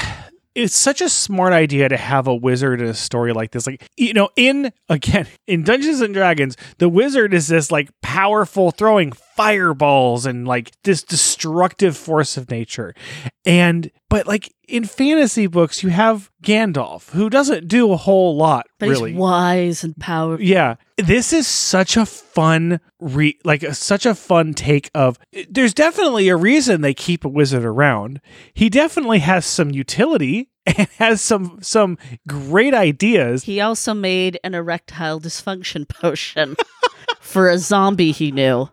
it's 0.54 0.76
such 0.76 1.00
a 1.02 1.08
smart 1.10 1.54
idea 1.54 1.88
to 1.88 1.96
have 1.98 2.28
a 2.28 2.36
wizard 2.36 2.82
in 2.82 2.88
a 2.88 2.94
story 2.94 3.32
like 3.34 3.52
this. 3.52 3.66
Like 3.66 3.88
you 3.96 4.14
know, 4.14 4.30
in 4.36 4.72
again 4.90 5.28
in 5.48 5.64
Dungeons 5.64 6.02
and 6.02 6.14
Dragons, 6.14 6.58
the 6.78 6.90
wizard 6.90 7.34
is 7.34 7.48
this 7.48 7.72
like 7.72 7.90
powerful 8.02 8.72
throwing 8.72 9.14
fireballs 9.36 10.26
and 10.26 10.48
like 10.48 10.72
this 10.84 11.04
destructive 11.04 11.96
force 11.98 12.38
of 12.38 12.50
nature. 12.50 12.94
And 13.46 13.92
but 14.10 14.28
like 14.28 14.54
in 14.68 14.86
fantasy 14.86 15.48
books, 15.48 15.84
you 15.84 15.90
have 15.90 16.30
Gandalf 16.44 17.12
who 17.12 17.30
doesn't 17.30 17.68
do 17.68 17.92
a 17.92 17.98
whole 17.98 18.36
lot 18.36 18.68
but 18.80 18.90
really. 18.90 19.12
he's 19.12 19.20
wise 19.20 19.84
and 19.84 19.98
powerful. 19.98 20.46
Yeah, 20.46 20.76
this 20.98 21.34
is 21.34 21.48
such 21.48 21.98
a 21.98 22.06
fun 22.06 22.80
re 23.00 23.38
like 23.44 23.64
a, 23.64 23.74
such 23.74 24.06
a 24.06 24.16
fun 24.16 24.54
take 24.54 24.90
of. 24.94 25.18
There's 25.50 25.74
definitely 25.74 26.30
a 26.30 26.36
reason 26.36 26.82
they 26.82 26.94
keep 26.94 27.26
a 27.26 27.30
wizard 27.30 27.66
around. 27.66 28.22
He 28.54 28.70
definitely 28.70 29.20
has 29.20 29.46
some 29.46 29.72
utility 29.72 30.50
and 30.66 30.88
has 30.98 31.22
some 31.22 31.60
some 31.62 31.98
great 32.28 32.74
ideas. 32.74 33.44
He 33.44 33.62
also 33.62 33.94
made 33.94 34.40
an 34.44 34.54
erectile 34.54 35.20
dysfunction 35.20 35.88
potion 35.88 36.56
for 37.20 37.50
a 37.50 37.58
zombie 37.58 38.12
he 38.12 38.32
knew. 38.32 38.70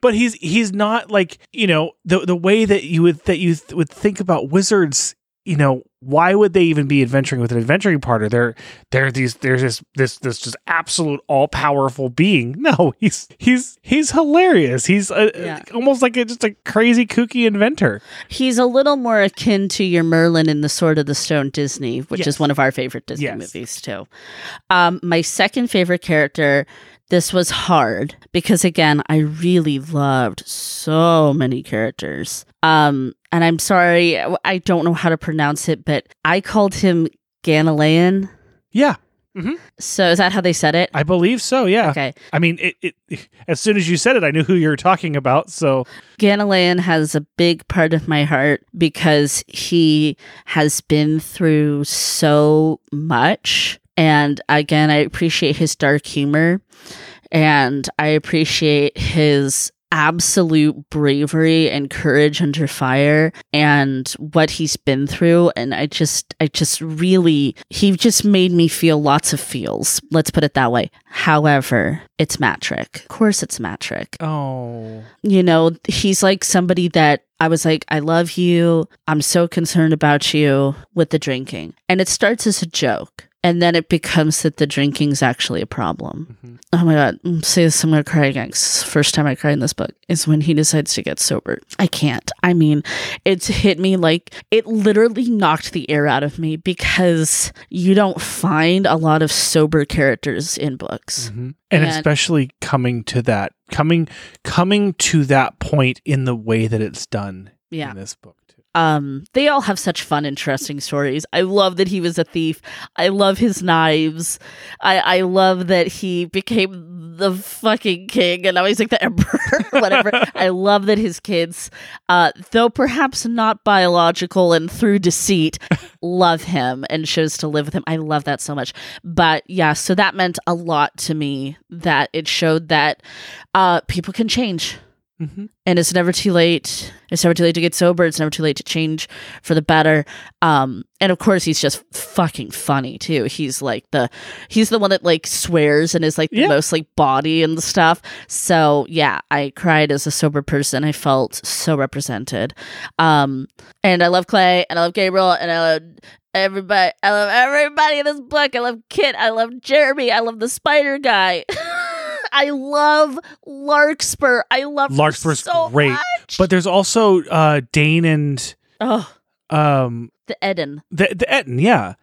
But 0.00 0.14
he's 0.14 0.34
he's 0.34 0.72
not 0.72 1.10
like 1.10 1.38
you 1.52 1.66
know 1.66 1.92
the 2.04 2.20
the 2.20 2.36
way 2.36 2.64
that 2.64 2.84
you 2.84 3.02
would 3.02 3.18
that 3.24 3.38
you 3.38 3.54
th- 3.54 3.72
would 3.74 3.88
think 3.90 4.20
about 4.20 4.50
wizards 4.50 5.14
you 5.44 5.56
know 5.56 5.82
why 6.00 6.32
would 6.34 6.52
they 6.52 6.62
even 6.62 6.86
be 6.86 7.00
adventuring 7.02 7.40
with 7.40 7.50
an 7.50 7.58
adventuring 7.58 8.00
partner 8.00 8.28
they're 8.28 8.54
they're 8.90 9.10
these 9.10 9.34
there's 9.36 9.62
this 9.62 9.82
this 9.94 10.18
this 10.18 10.38
just 10.38 10.56
absolute 10.66 11.20
all 11.26 11.48
powerful 11.48 12.08
being 12.10 12.54
no 12.58 12.92
he's 12.98 13.26
he's 13.38 13.78
he's 13.82 14.10
hilarious 14.10 14.84
he's 14.86 15.10
a, 15.10 15.30
Yeah. 15.34 15.62
almost 15.72 16.02
like 16.02 16.16
a, 16.18 16.24
just 16.26 16.44
a 16.44 16.54
crazy 16.66 17.06
kooky 17.06 17.46
inventor 17.46 18.02
He's 18.28 18.58
a 18.58 18.66
little 18.66 18.96
more 18.96 19.22
akin 19.22 19.68
to 19.70 19.84
your 19.84 20.04
Merlin 20.04 20.48
in 20.50 20.60
the 20.60 20.68
Sword 20.68 20.98
of 20.98 21.06
the 21.06 21.14
Stone 21.14 21.50
Disney, 21.50 22.00
which 22.00 22.20
Yes. 22.20 22.26
is 22.28 22.40
one 22.40 22.50
of 22.50 22.58
our 22.58 22.70
favorite 22.70 23.06
Disney 23.06 23.24
Yes. 23.24 23.38
movies 23.38 23.80
too. 23.80 24.06
Um, 24.70 25.00
my 25.02 25.22
second 25.22 25.68
favorite 25.70 26.02
character. 26.02 26.66
This 27.10 27.32
was 27.32 27.50
hard 27.50 28.14
because 28.32 28.64
again, 28.64 29.02
I 29.08 29.18
really 29.18 29.78
loved 29.78 30.46
so 30.46 31.32
many 31.32 31.62
characters. 31.62 32.44
Um, 32.62 33.14
and 33.32 33.42
I'm 33.44 33.58
sorry, 33.58 34.18
I 34.44 34.58
don't 34.58 34.84
know 34.84 34.92
how 34.94 35.08
to 35.08 35.16
pronounce 35.18 35.68
it, 35.68 35.84
but 35.84 36.06
I 36.24 36.40
called 36.40 36.74
him 36.74 37.08
Ganalean. 37.44 38.28
yeah 38.72 38.96
So 39.78 40.08
is 40.10 40.18
that 40.18 40.32
how 40.32 40.40
they 40.40 40.52
said 40.52 40.74
it? 40.74 40.90
i 40.92 41.04
believe 41.04 41.40
so 41.40 41.64
yeah 41.66 41.90
Okay. 41.90 42.12
i 42.32 42.38
mean 42.40 42.58
it, 42.60 42.74
it 42.82 43.28
as 43.46 43.60
soon 43.60 43.76
as 43.76 43.88
you 43.88 43.96
said 43.96 44.16
it 44.16 44.24
i 44.24 44.32
knew 44.32 44.42
who 44.42 44.54
you 44.54 44.68
were 44.68 44.76
talking 44.76 45.14
about 45.14 45.48
so 45.50 45.84
Ganalayan 46.18 46.80
has 46.80 47.14
a 47.14 47.20
big 47.36 47.66
part 47.68 47.94
of 47.94 48.08
my 48.08 48.24
heart 48.24 48.64
because 48.76 49.44
he 49.46 50.16
has 50.46 50.80
been 50.80 51.20
through 51.20 51.84
so 51.84 52.80
much. 52.90 53.78
And 53.98 54.40
again, 54.48 54.90
I 54.90 54.98
appreciate 54.98 55.56
his 55.56 55.74
dark 55.74 56.06
humor 56.06 56.60
and 57.32 57.88
I 57.98 58.06
appreciate 58.06 58.96
his 58.96 59.72
absolute 59.90 60.88
bravery 60.90 61.68
and 61.68 61.90
courage 61.90 62.40
under 62.40 62.68
fire 62.68 63.32
and 63.52 64.08
what 64.18 64.50
he's 64.50 64.76
been 64.76 65.06
through 65.06 65.50
and 65.56 65.74
I 65.74 65.86
just 65.86 66.34
I 66.42 66.48
just 66.48 66.82
really 66.82 67.56
he 67.70 67.92
just 67.92 68.22
made 68.22 68.52
me 68.52 68.68
feel 68.68 69.00
lots 69.00 69.32
of 69.32 69.40
feels 69.40 69.98
let's 70.10 70.30
put 70.30 70.44
it 70.44 70.52
that 70.52 70.70
way 70.70 70.90
however 71.06 72.02
it's 72.18 72.38
Matrick 72.38 72.96
of 72.96 73.08
course 73.08 73.42
it's 73.42 73.58
Matrick 73.58 74.18
oh 74.20 75.02
you 75.22 75.42
know, 75.42 75.72
he's 75.86 76.22
like 76.22 76.44
somebody 76.44 76.88
that 76.88 77.24
I 77.40 77.48
was 77.48 77.64
like, 77.64 77.84
I 77.88 77.98
love 78.00 78.32
you. 78.32 78.88
I'm 79.06 79.22
so 79.22 79.46
concerned 79.46 79.92
about 79.92 80.32
you 80.34 80.74
with 80.94 81.10
the 81.10 81.18
drinking. 81.18 81.74
And 81.88 82.00
it 82.00 82.08
starts 82.08 82.46
as 82.46 82.62
a 82.62 82.66
joke. 82.66 83.27
And 83.44 83.62
then 83.62 83.76
it 83.76 83.88
becomes 83.88 84.42
that 84.42 84.56
the 84.56 84.66
drinking's 84.66 85.22
actually 85.22 85.62
a 85.62 85.66
problem. 85.66 86.36
Mhm. 86.44 86.58
Oh 86.72 86.84
my 86.84 86.94
God. 86.94 87.44
Say 87.44 87.62
this, 87.64 87.82
I'm 87.84 87.90
going 87.90 88.02
to 88.02 88.10
cry 88.10 88.26
again. 88.26 88.50
First 88.52 89.14
time 89.14 89.26
I 89.26 89.36
cried 89.36 89.52
in 89.52 89.60
this 89.60 89.72
book 89.72 89.92
is 90.08 90.26
when 90.26 90.40
he 90.40 90.54
decides 90.54 90.92
to 90.94 91.02
get 91.02 91.20
sober. 91.20 91.60
I 91.78 91.86
can't. 91.86 92.28
I 92.42 92.52
mean, 92.52 92.82
it's 93.24 93.46
hit 93.46 93.78
me 93.78 93.96
like 93.96 94.34
it 94.50 94.66
literally 94.66 95.30
knocked 95.30 95.70
the 95.72 95.88
air 95.88 96.08
out 96.08 96.24
of 96.24 96.38
me 96.40 96.56
because 96.56 97.52
you 97.70 97.94
don't 97.94 98.20
find 98.20 98.86
a 98.86 98.96
lot 98.96 99.22
of 99.22 99.30
sober 99.30 99.84
characters 99.84 100.58
in 100.58 100.76
books. 100.76 101.30
Mhm. 101.30 101.54
and, 101.70 101.84
And- 101.84 101.90
especially 101.90 102.50
coming 102.60 103.04
to 103.04 103.20
that 103.22 103.52
coming 103.70 104.08
coming 104.42 104.94
to 104.94 105.24
that 105.26 105.58
point 105.58 106.00
in 106.06 106.24
the 106.24 106.34
way 106.34 106.66
that 106.66 106.80
it's 106.80 107.04
done 107.06 107.50
Yeah. 107.70 107.90
in 107.90 107.96
this 107.96 108.14
book 108.14 108.36
Um, 108.74 109.24
they 109.32 109.48
all 109.48 109.62
have 109.62 109.78
such 109.78 110.02
fun, 110.02 110.24
interesting 110.24 110.80
stories. 110.80 111.24
I 111.32 111.40
love 111.40 111.76
that 111.76 111.88
he 111.88 112.00
was 112.00 112.18
a 112.18 112.24
thief. 112.24 112.60
I 112.96 113.08
love 113.08 113.38
his 113.38 113.62
knives. 113.62 114.38
I 114.80 114.98
I 114.98 115.20
love 115.22 115.68
that 115.68 115.86
he 115.86 116.26
became 116.26 117.16
the 117.16 117.34
fucking 117.34 118.08
king, 118.08 118.46
and 118.46 118.54
now 118.54 118.64
he's 118.64 118.78
like 118.78 118.90
the 118.90 119.02
emperor, 119.02 119.40
whatever. 119.70 120.10
I 120.34 120.48
love 120.48 120.86
that 120.86 120.98
his 120.98 121.18
kids, 121.20 121.70
uh, 122.08 122.32
though 122.52 122.70
perhaps 122.70 123.26
not 123.26 123.64
biological 123.64 124.52
and 124.52 124.70
through 124.70 125.00
deceit, 125.00 125.58
love 126.00 126.42
him 126.42 126.84
and 126.88 127.06
chose 127.06 127.36
to 127.38 127.48
live 127.48 127.66
with 127.66 127.74
him. 127.74 127.84
I 127.86 127.96
love 127.96 128.24
that 128.24 128.40
so 128.40 128.54
much. 128.54 128.72
But 129.02 129.42
yeah, 129.48 129.72
so 129.72 129.94
that 129.94 130.14
meant 130.14 130.38
a 130.46 130.54
lot 130.54 130.96
to 130.98 131.14
me. 131.14 131.56
That 131.70 132.10
it 132.12 132.28
showed 132.28 132.68
that 132.68 133.02
uh, 133.54 133.80
people 133.82 134.12
can 134.12 134.28
change 134.28 134.78
mm-hmm. 135.20 135.46
and 135.66 135.78
it's 135.78 135.94
never 135.94 136.12
too 136.12 136.32
late. 136.32 136.92
It's 137.10 137.24
never 137.24 137.34
too 137.34 137.42
late 137.42 137.54
to 137.54 137.60
get 137.60 137.74
sober. 137.74 138.04
It's 138.04 138.18
never 138.18 138.30
too 138.30 138.42
late 138.42 138.56
to 138.56 138.62
change 138.62 139.08
for 139.42 139.54
the 139.54 139.62
better. 139.62 140.04
Um, 140.42 140.84
and 141.00 141.12
of 141.12 141.18
course, 141.18 141.44
he's 141.44 141.60
just 141.60 141.82
fucking 141.94 142.50
funny 142.50 142.98
too. 142.98 143.24
He's 143.24 143.62
like 143.62 143.90
the 143.90 144.10
he's 144.48 144.68
the 144.68 144.78
one 144.78 144.90
that 144.90 145.04
like 145.04 145.26
swears 145.26 145.94
and 145.94 146.04
is 146.04 146.18
like 146.18 146.30
the 146.30 146.48
most 146.48 146.72
like 146.72 146.86
body 146.96 147.42
and 147.42 147.62
stuff. 147.62 148.02
So 148.26 148.86
yeah, 148.88 149.20
I 149.30 149.52
cried 149.56 149.92
as 149.92 150.06
a 150.06 150.10
sober 150.10 150.42
person. 150.42 150.84
I 150.84 150.92
felt 150.92 151.34
so 151.44 151.76
represented. 151.76 152.54
Um, 152.98 153.48
and 153.82 154.02
I 154.02 154.08
love 154.08 154.26
Clay 154.26 154.66
and 154.68 154.78
I 154.78 154.82
love 154.82 154.94
Gabriel 154.94 155.32
and 155.32 155.50
I 155.50 155.58
love 155.58 155.82
everybody. 156.34 156.92
I 157.02 157.10
love 157.10 157.30
everybody 157.30 157.98
in 157.98 158.04
this 158.04 158.20
book. 158.20 158.54
I 158.54 158.58
love 158.60 158.80
Kit. 158.88 159.14
I 159.16 159.30
love 159.30 159.60
Jeremy. 159.60 160.10
I 160.10 160.20
love 160.20 160.38
the 160.38 160.48
spider 160.48 160.98
guy. 160.98 161.44
I 162.32 162.50
love 162.50 163.18
Larkspur. 163.46 164.42
I 164.50 164.64
love 164.64 164.92
Larkspur's 164.96 165.40
so 165.40 165.68
great, 165.70 165.90
much. 165.90 166.36
But 166.38 166.50
there's 166.50 166.66
also 166.66 167.22
uh, 167.24 167.60
Dane 167.72 168.04
and 168.04 168.54
oh, 168.80 169.10
um, 169.50 170.10
the 170.26 170.36
Eden. 170.42 170.82
the 170.90 171.08
the 171.14 171.26
Etten. 171.26 171.60
Yeah, 171.60 171.94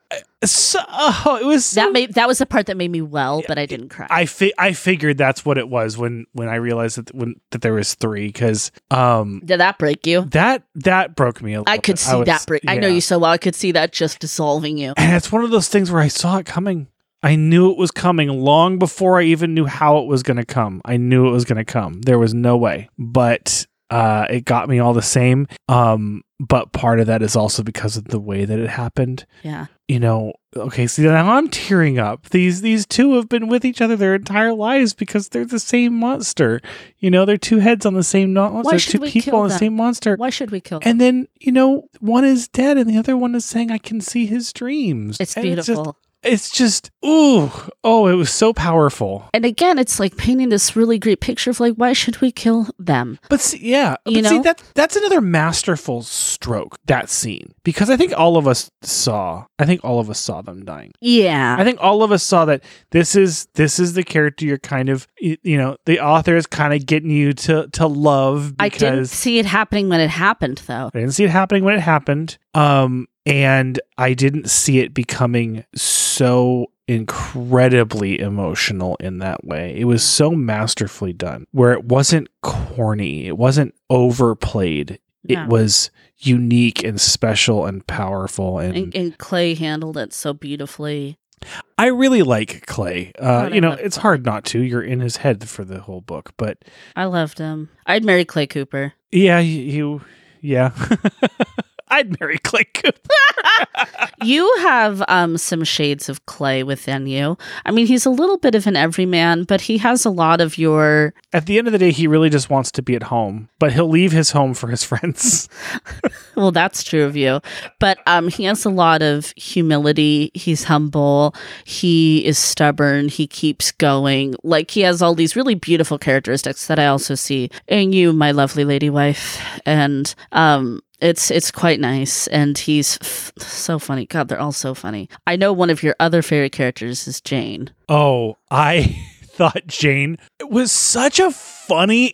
so, 0.44 0.80
oh, 0.88 1.40
it 1.42 1.46
was 1.46 1.72
That 1.72 1.92
made 1.92 2.14
that 2.14 2.28
was 2.28 2.38
the 2.38 2.46
part 2.46 2.68
that 2.68 2.78
made 2.78 2.92
me 2.92 3.02
well, 3.02 3.44
but 3.48 3.58
I 3.58 3.66
didn't 3.66 3.90
cry. 3.90 4.08
I 4.10 4.26
fi- 4.26 4.54
I 4.58 4.74
figured 4.74 5.18
that's 5.18 5.46
what 5.46 5.58
it 5.58 5.68
was 5.70 5.98
when 5.98 6.26
when 6.34 6.50
I 6.50 6.56
realized 6.56 6.98
that 6.98 7.14
when 7.16 7.36
that 7.52 7.62
there 7.62 7.74
was 7.74 7.96
three 7.96 8.28
because 8.28 8.72
um 8.92 9.42
Did 9.44 9.60
that 9.60 9.78
break 9.78 10.06
you? 10.06 10.22
that 10.26 10.64
that 10.76 11.16
broke 11.16 11.42
me 11.42 11.54
a 11.54 11.60
little 11.62 11.72
I 11.74 11.78
could 11.78 11.94
bit. 11.94 12.00
see 12.00 12.16
was- 12.16 12.26
that 12.28 12.46
break. 12.46 12.64
I 12.68 12.78
know 12.78 12.88
you 12.88 13.02
so 13.02 13.20
well. 13.20 13.32
I 13.32 13.38
could 13.38 13.56
see 13.56 13.72
that 13.74 13.92
just 13.92 14.20
dissolving 14.20 14.78
you. 14.78 14.94
and 14.98 15.16
it's 15.16 15.32
one 15.32 15.44
of 15.44 15.52
those 15.52 15.68
things 15.68 15.92
where 15.92 16.02
I 16.02 16.08
saw 16.10 16.38
it 16.38 16.46
coming. 16.46 16.88
I 17.24 17.36
knew 17.36 17.72
it 17.72 17.78
was 17.78 17.92
coming 17.92 18.30
long 18.30 18.78
before 18.78 19.20
I 19.20 19.24
even 19.24 19.54
knew 19.54 19.66
how 19.66 19.98
it 19.98 20.08
was 20.08 20.22
going 20.24 20.38
to 20.38 20.46
come. 20.46 20.82
I 20.86 20.98
knew 20.98 21.28
it 21.28 21.32
was 21.32 21.46
going 21.46 21.58
to 21.58 21.66
come. 21.66 22.02
There 22.02 22.20
was 22.20 22.34
no 22.34 22.56
way, 22.56 22.90
but 23.00 23.66
uh, 23.90 24.28
it 24.30 24.46
got 24.46 24.70
me 24.70 24.80
all 24.80 24.94
the 24.94 25.02
same. 25.02 25.48
Um, 25.68 26.24
but 26.40 26.72
part 26.72 27.00
of 27.00 27.08
that 27.08 27.22
is 27.22 27.36
also 27.36 27.64
because 27.64 27.98
of 27.98 28.06
the 28.06 28.20
way 28.20 28.46
that 28.46 28.60
it 28.60 28.70
happened. 28.70 29.26
Yeah. 29.44 29.68
you 29.88 30.00
know, 30.00 30.34
okay, 30.58 30.86
see 30.86 31.04
now 31.04 31.32
I'm 31.32 31.48
tearing 31.48 31.98
up. 31.98 32.30
These 32.30 32.62
these 32.62 32.86
two 32.86 33.16
have 33.16 33.30
been 33.30 33.48
with 33.48 33.64
each 33.64 33.82
other 33.82 33.96
their 33.96 34.16
entire 34.16 34.54
lives 34.54 34.94
because 34.94 35.30
they're 35.30 35.46
the 35.46 35.60
same 35.60 35.94
monster. 35.94 36.60
You 36.98 37.10
know, 37.10 37.24
they're 37.26 37.38
two 37.38 37.60
heads 37.60 37.86
on 37.86 37.94
the 37.94 38.04
same 38.04 38.34
monster, 38.34 38.70
Why 38.70 38.78
should 38.78 38.92
two 38.94 39.02
we 39.02 39.12
people 39.12 39.32
kill 39.32 39.40
on 39.42 39.50
the 39.50 39.58
same 39.58 39.76
monster. 39.76 40.16
Why 40.18 40.30
should 40.30 40.52
we 40.52 40.60
kill 40.60 40.80
them? 40.80 40.90
And 40.90 41.00
then, 41.02 41.28
you 41.40 41.52
know, 41.54 41.88
one 42.00 42.26
is 42.26 42.48
dead 42.50 42.78
and 42.78 42.90
the 42.90 42.98
other 42.98 43.16
one 43.16 43.34
is 43.36 43.46
saying 43.46 43.72
I 43.72 43.78
can 43.78 44.02
see 44.02 44.26
his 44.26 44.52
dreams. 44.52 45.18
It's 45.20 45.38
And 45.38 45.44
beautiful. 45.44 45.74
It's 45.74 45.88
just, 45.88 45.98
ooh, 47.06 47.52
oh, 47.84 48.08
it 48.08 48.16
was 48.16 48.32
so 48.32 48.54
powerful. 48.54 49.30
and 49.34 49.46
again, 49.46 49.78
it's 49.78 50.00
like 50.00 50.18
painting 50.18 50.50
this 50.50 50.76
really 50.76 50.98
great 51.00 51.22
picture 51.22 51.52
of 51.52 51.60
like, 51.60 51.76
why 51.76 51.94
should 51.94 52.22
we 52.22 52.32
kill 52.32 52.68
them? 52.80 53.20
But 53.30 53.42
see, 53.42 53.60
yeah, 53.62 53.96
You 54.06 54.22
but 54.22 54.30
see 54.30 54.40
that 54.40 54.64
that's 54.74 54.96
another 54.96 55.22
masterful 55.22 56.02
stroke 56.02 56.78
that 56.86 57.10
scene 57.10 57.54
because 57.64 57.90
I 57.90 57.98
think 57.98 58.14
all 58.18 58.38
of 58.38 58.48
us 58.48 58.70
saw. 58.82 59.46
I 59.60 59.66
think 59.66 59.84
all 59.84 60.00
of 60.00 60.10
us 60.10 60.20
saw 60.20 60.42
them 60.42 60.66
dying. 60.66 60.92
Yeah. 61.02 61.56
I 61.58 61.64
think 61.64 61.80
all 61.82 62.04
of 62.04 62.12
us 62.12 62.24
saw 62.24 62.46
that 62.46 62.64
this 62.92 63.16
is 63.16 63.48
this 63.56 63.80
is 63.80 63.94
the 63.94 64.04
character 64.04 64.46
you're 64.46 64.58
kind 64.58 64.90
of 64.90 65.08
you 65.20 65.58
know 65.58 65.78
the 65.86 66.00
author 66.00 66.36
is 66.36 66.46
kind 66.46 66.74
of 66.74 66.86
getting 66.86 67.10
you 67.10 67.34
to 67.34 67.68
to 67.74 67.88
love 67.88 68.54
I 68.60 68.70
didn't 68.70 69.08
see 69.08 69.40
it 69.40 69.46
happening 69.46 69.90
when 69.90 70.00
it 70.00 70.10
happened, 70.10 70.62
though. 70.66 70.90
I 70.94 71.00
didn't 71.00 71.14
see 71.14 71.24
it 71.24 71.30
happening 71.30 71.64
when 71.64 71.76
it 71.76 71.82
happened. 71.82 72.38
Um, 72.56 73.08
and 73.26 73.80
I 73.98 74.14
didn't 74.14 74.50
see 74.50 74.80
it 74.80 74.94
becoming 74.94 75.66
so 75.76 76.72
incredibly 76.88 78.20
emotional 78.20 78.96
in 78.98 79.18
that 79.20 79.44
way. 79.44 79.76
It 79.78 79.86
was 79.86 80.04
so 80.04 80.32
masterfully 80.32 81.14
done, 81.14 81.46
where 81.52 81.74
it 81.74 81.86
wasn't 81.86 82.30
corny, 82.42 83.28
it 83.28 83.38
wasn't 83.38 83.74
overplayed. 83.90 85.00
Yeah. 85.24 85.44
It 85.44 85.50
was 85.50 85.90
unique 86.20 86.84
and 86.84 87.02
special 87.02 87.66
and 87.66 87.86
powerful 87.88 88.60
and, 88.60 88.76
And, 88.78 88.96
and 88.96 89.18
Clay 89.18 89.56
handled 89.56 89.98
it 89.98 90.14
so 90.14 90.34
beautifully. 90.34 91.18
I 91.78 91.88
really 91.88 92.24
like 92.24 92.66
Clay. 92.68 93.12
Uh, 93.20 93.50
you 93.52 93.60
know, 93.60 93.72
it's 93.72 93.98
hard 93.98 94.26
not 94.26 94.46
to. 94.46 94.62
You're 94.62 94.84
in 94.84 95.00
his 95.00 95.18
head 95.18 95.48
for 95.50 95.64
the 95.64 95.82
whole 95.82 96.02
book, 96.02 96.32
but 96.38 96.64
I 96.96 97.06
loved 97.06 97.40
him. 97.40 97.70
I'd 97.86 98.06
marry 98.06 98.24
Clay 98.24 98.48
Cooper. 98.48 98.94
yeah, 99.12 99.40
you, 99.40 99.62
you 99.62 100.02
yeah. 100.42 100.72
I'd 101.96 102.20
marry 102.20 102.38
Clay 102.40 102.66
Cooper. 102.66 103.00
you 104.24 104.54
have 104.60 105.02
um, 105.08 105.38
some 105.38 105.64
shades 105.64 106.10
of 106.10 106.26
Clay 106.26 106.62
within 106.62 107.08
you. 107.08 107.38
I 107.66 107.72
mean, 107.72 107.88
he's 107.88 108.06
a 108.06 108.10
little 108.10 108.38
bit 108.38 108.54
of 108.54 108.68
an 108.68 108.76
everyman, 108.76 109.46
but 109.46 109.62
he 109.62 109.78
has 109.78 110.04
a 110.04 110.10
lot 110.10 110.42
of 110.42 110.58
your. 110.58 111.14
At 111.32 111.46
the 111.46 111.58
end 111.58 111.68
of 111.68 111.72
the 111.72 111.80
day, 111.80 111.92
he 111.92 112.06
really 112.06 112.30
just 112.30 112.50
wants 112.50 112.70
to 112.74 112.82
be 112.82 112.96
at 112.96 113.04
home, 113.04 113.48
but 113.60 113.72
he'll 113.72 113.88
leave 113.88 114.12
his 114.12 114.32
home 114.32 114.54
for 114.54 114.68
his 114.68 114.84
friends. 114.90 115.48
Well, 116.36 116.52
that's 116.52 116.84
true 116.84 117.06
of 117.06 117.16
you, 117.16 117.40
but 117.80 117.98
um, 118.08 118.28
he 118.28 118.44
has 118.44 118.66
a 118.66 118.70
lot 118.70 119.02
of 119.02 119.32
humility. 119.38 120.32
He's 120.34 120.66
humble. 120.66 121.34
He 121.64 122.26
is 122.26 122.38
stubborn. 122.38 123.08
He 123.08 123.26
keeps 123.26 123.72
going. 123.72 124.36
Like 124.44 124.70
he 124.70 124.82
has 124.82 125.02
all 125.02 125.16
these 125.16 125.38
really 125.38 125.56
beautiful 125.56 125.98
characteristics 125.98 126.68
that 126.68 126.78
I 126.78 126.88
also 126.88 127.16
see 127.16 127.50
in 127.70 127.94
you, 127.94 128.12
my 128.12 128.32
lovely 128.32 128.66
lady 128.66 128.90
wife, 128.90 129.42
and 129.66 130.14
um. 130.34 130.82
It's 131.02 131.30
it's 131.30 131.52
quite 131.52 131.80
nice, 131.80 132.28
and 132.28 132.58
he's 132.58 132.98
f- 133.02 133.32
so 133.38 133.80
funny. 133.80 134.06
God, 134.06 134.28
they're 134.30 134.40
all 134.40 134.52
so 134.54 134.74
funny. 134.74 135.10
I 135.28 135.36
know 135.36 135.52
one 135.52 135.70
of 135.70 135.84
your 135.84 135.96
other 136.00 136.22
favorite 136.22 136.52
characters 136.54 137.08
is 137.08 137.20
Jain. 137.22 137.72
oh, 137.90 138.38
I 138.50 139.04
thought 139.24 139.68
Jain 139.68 140.18
was 140.42 140.72
such 140.72 141.20
a 141.20 141.32
funny, 141.32 142.12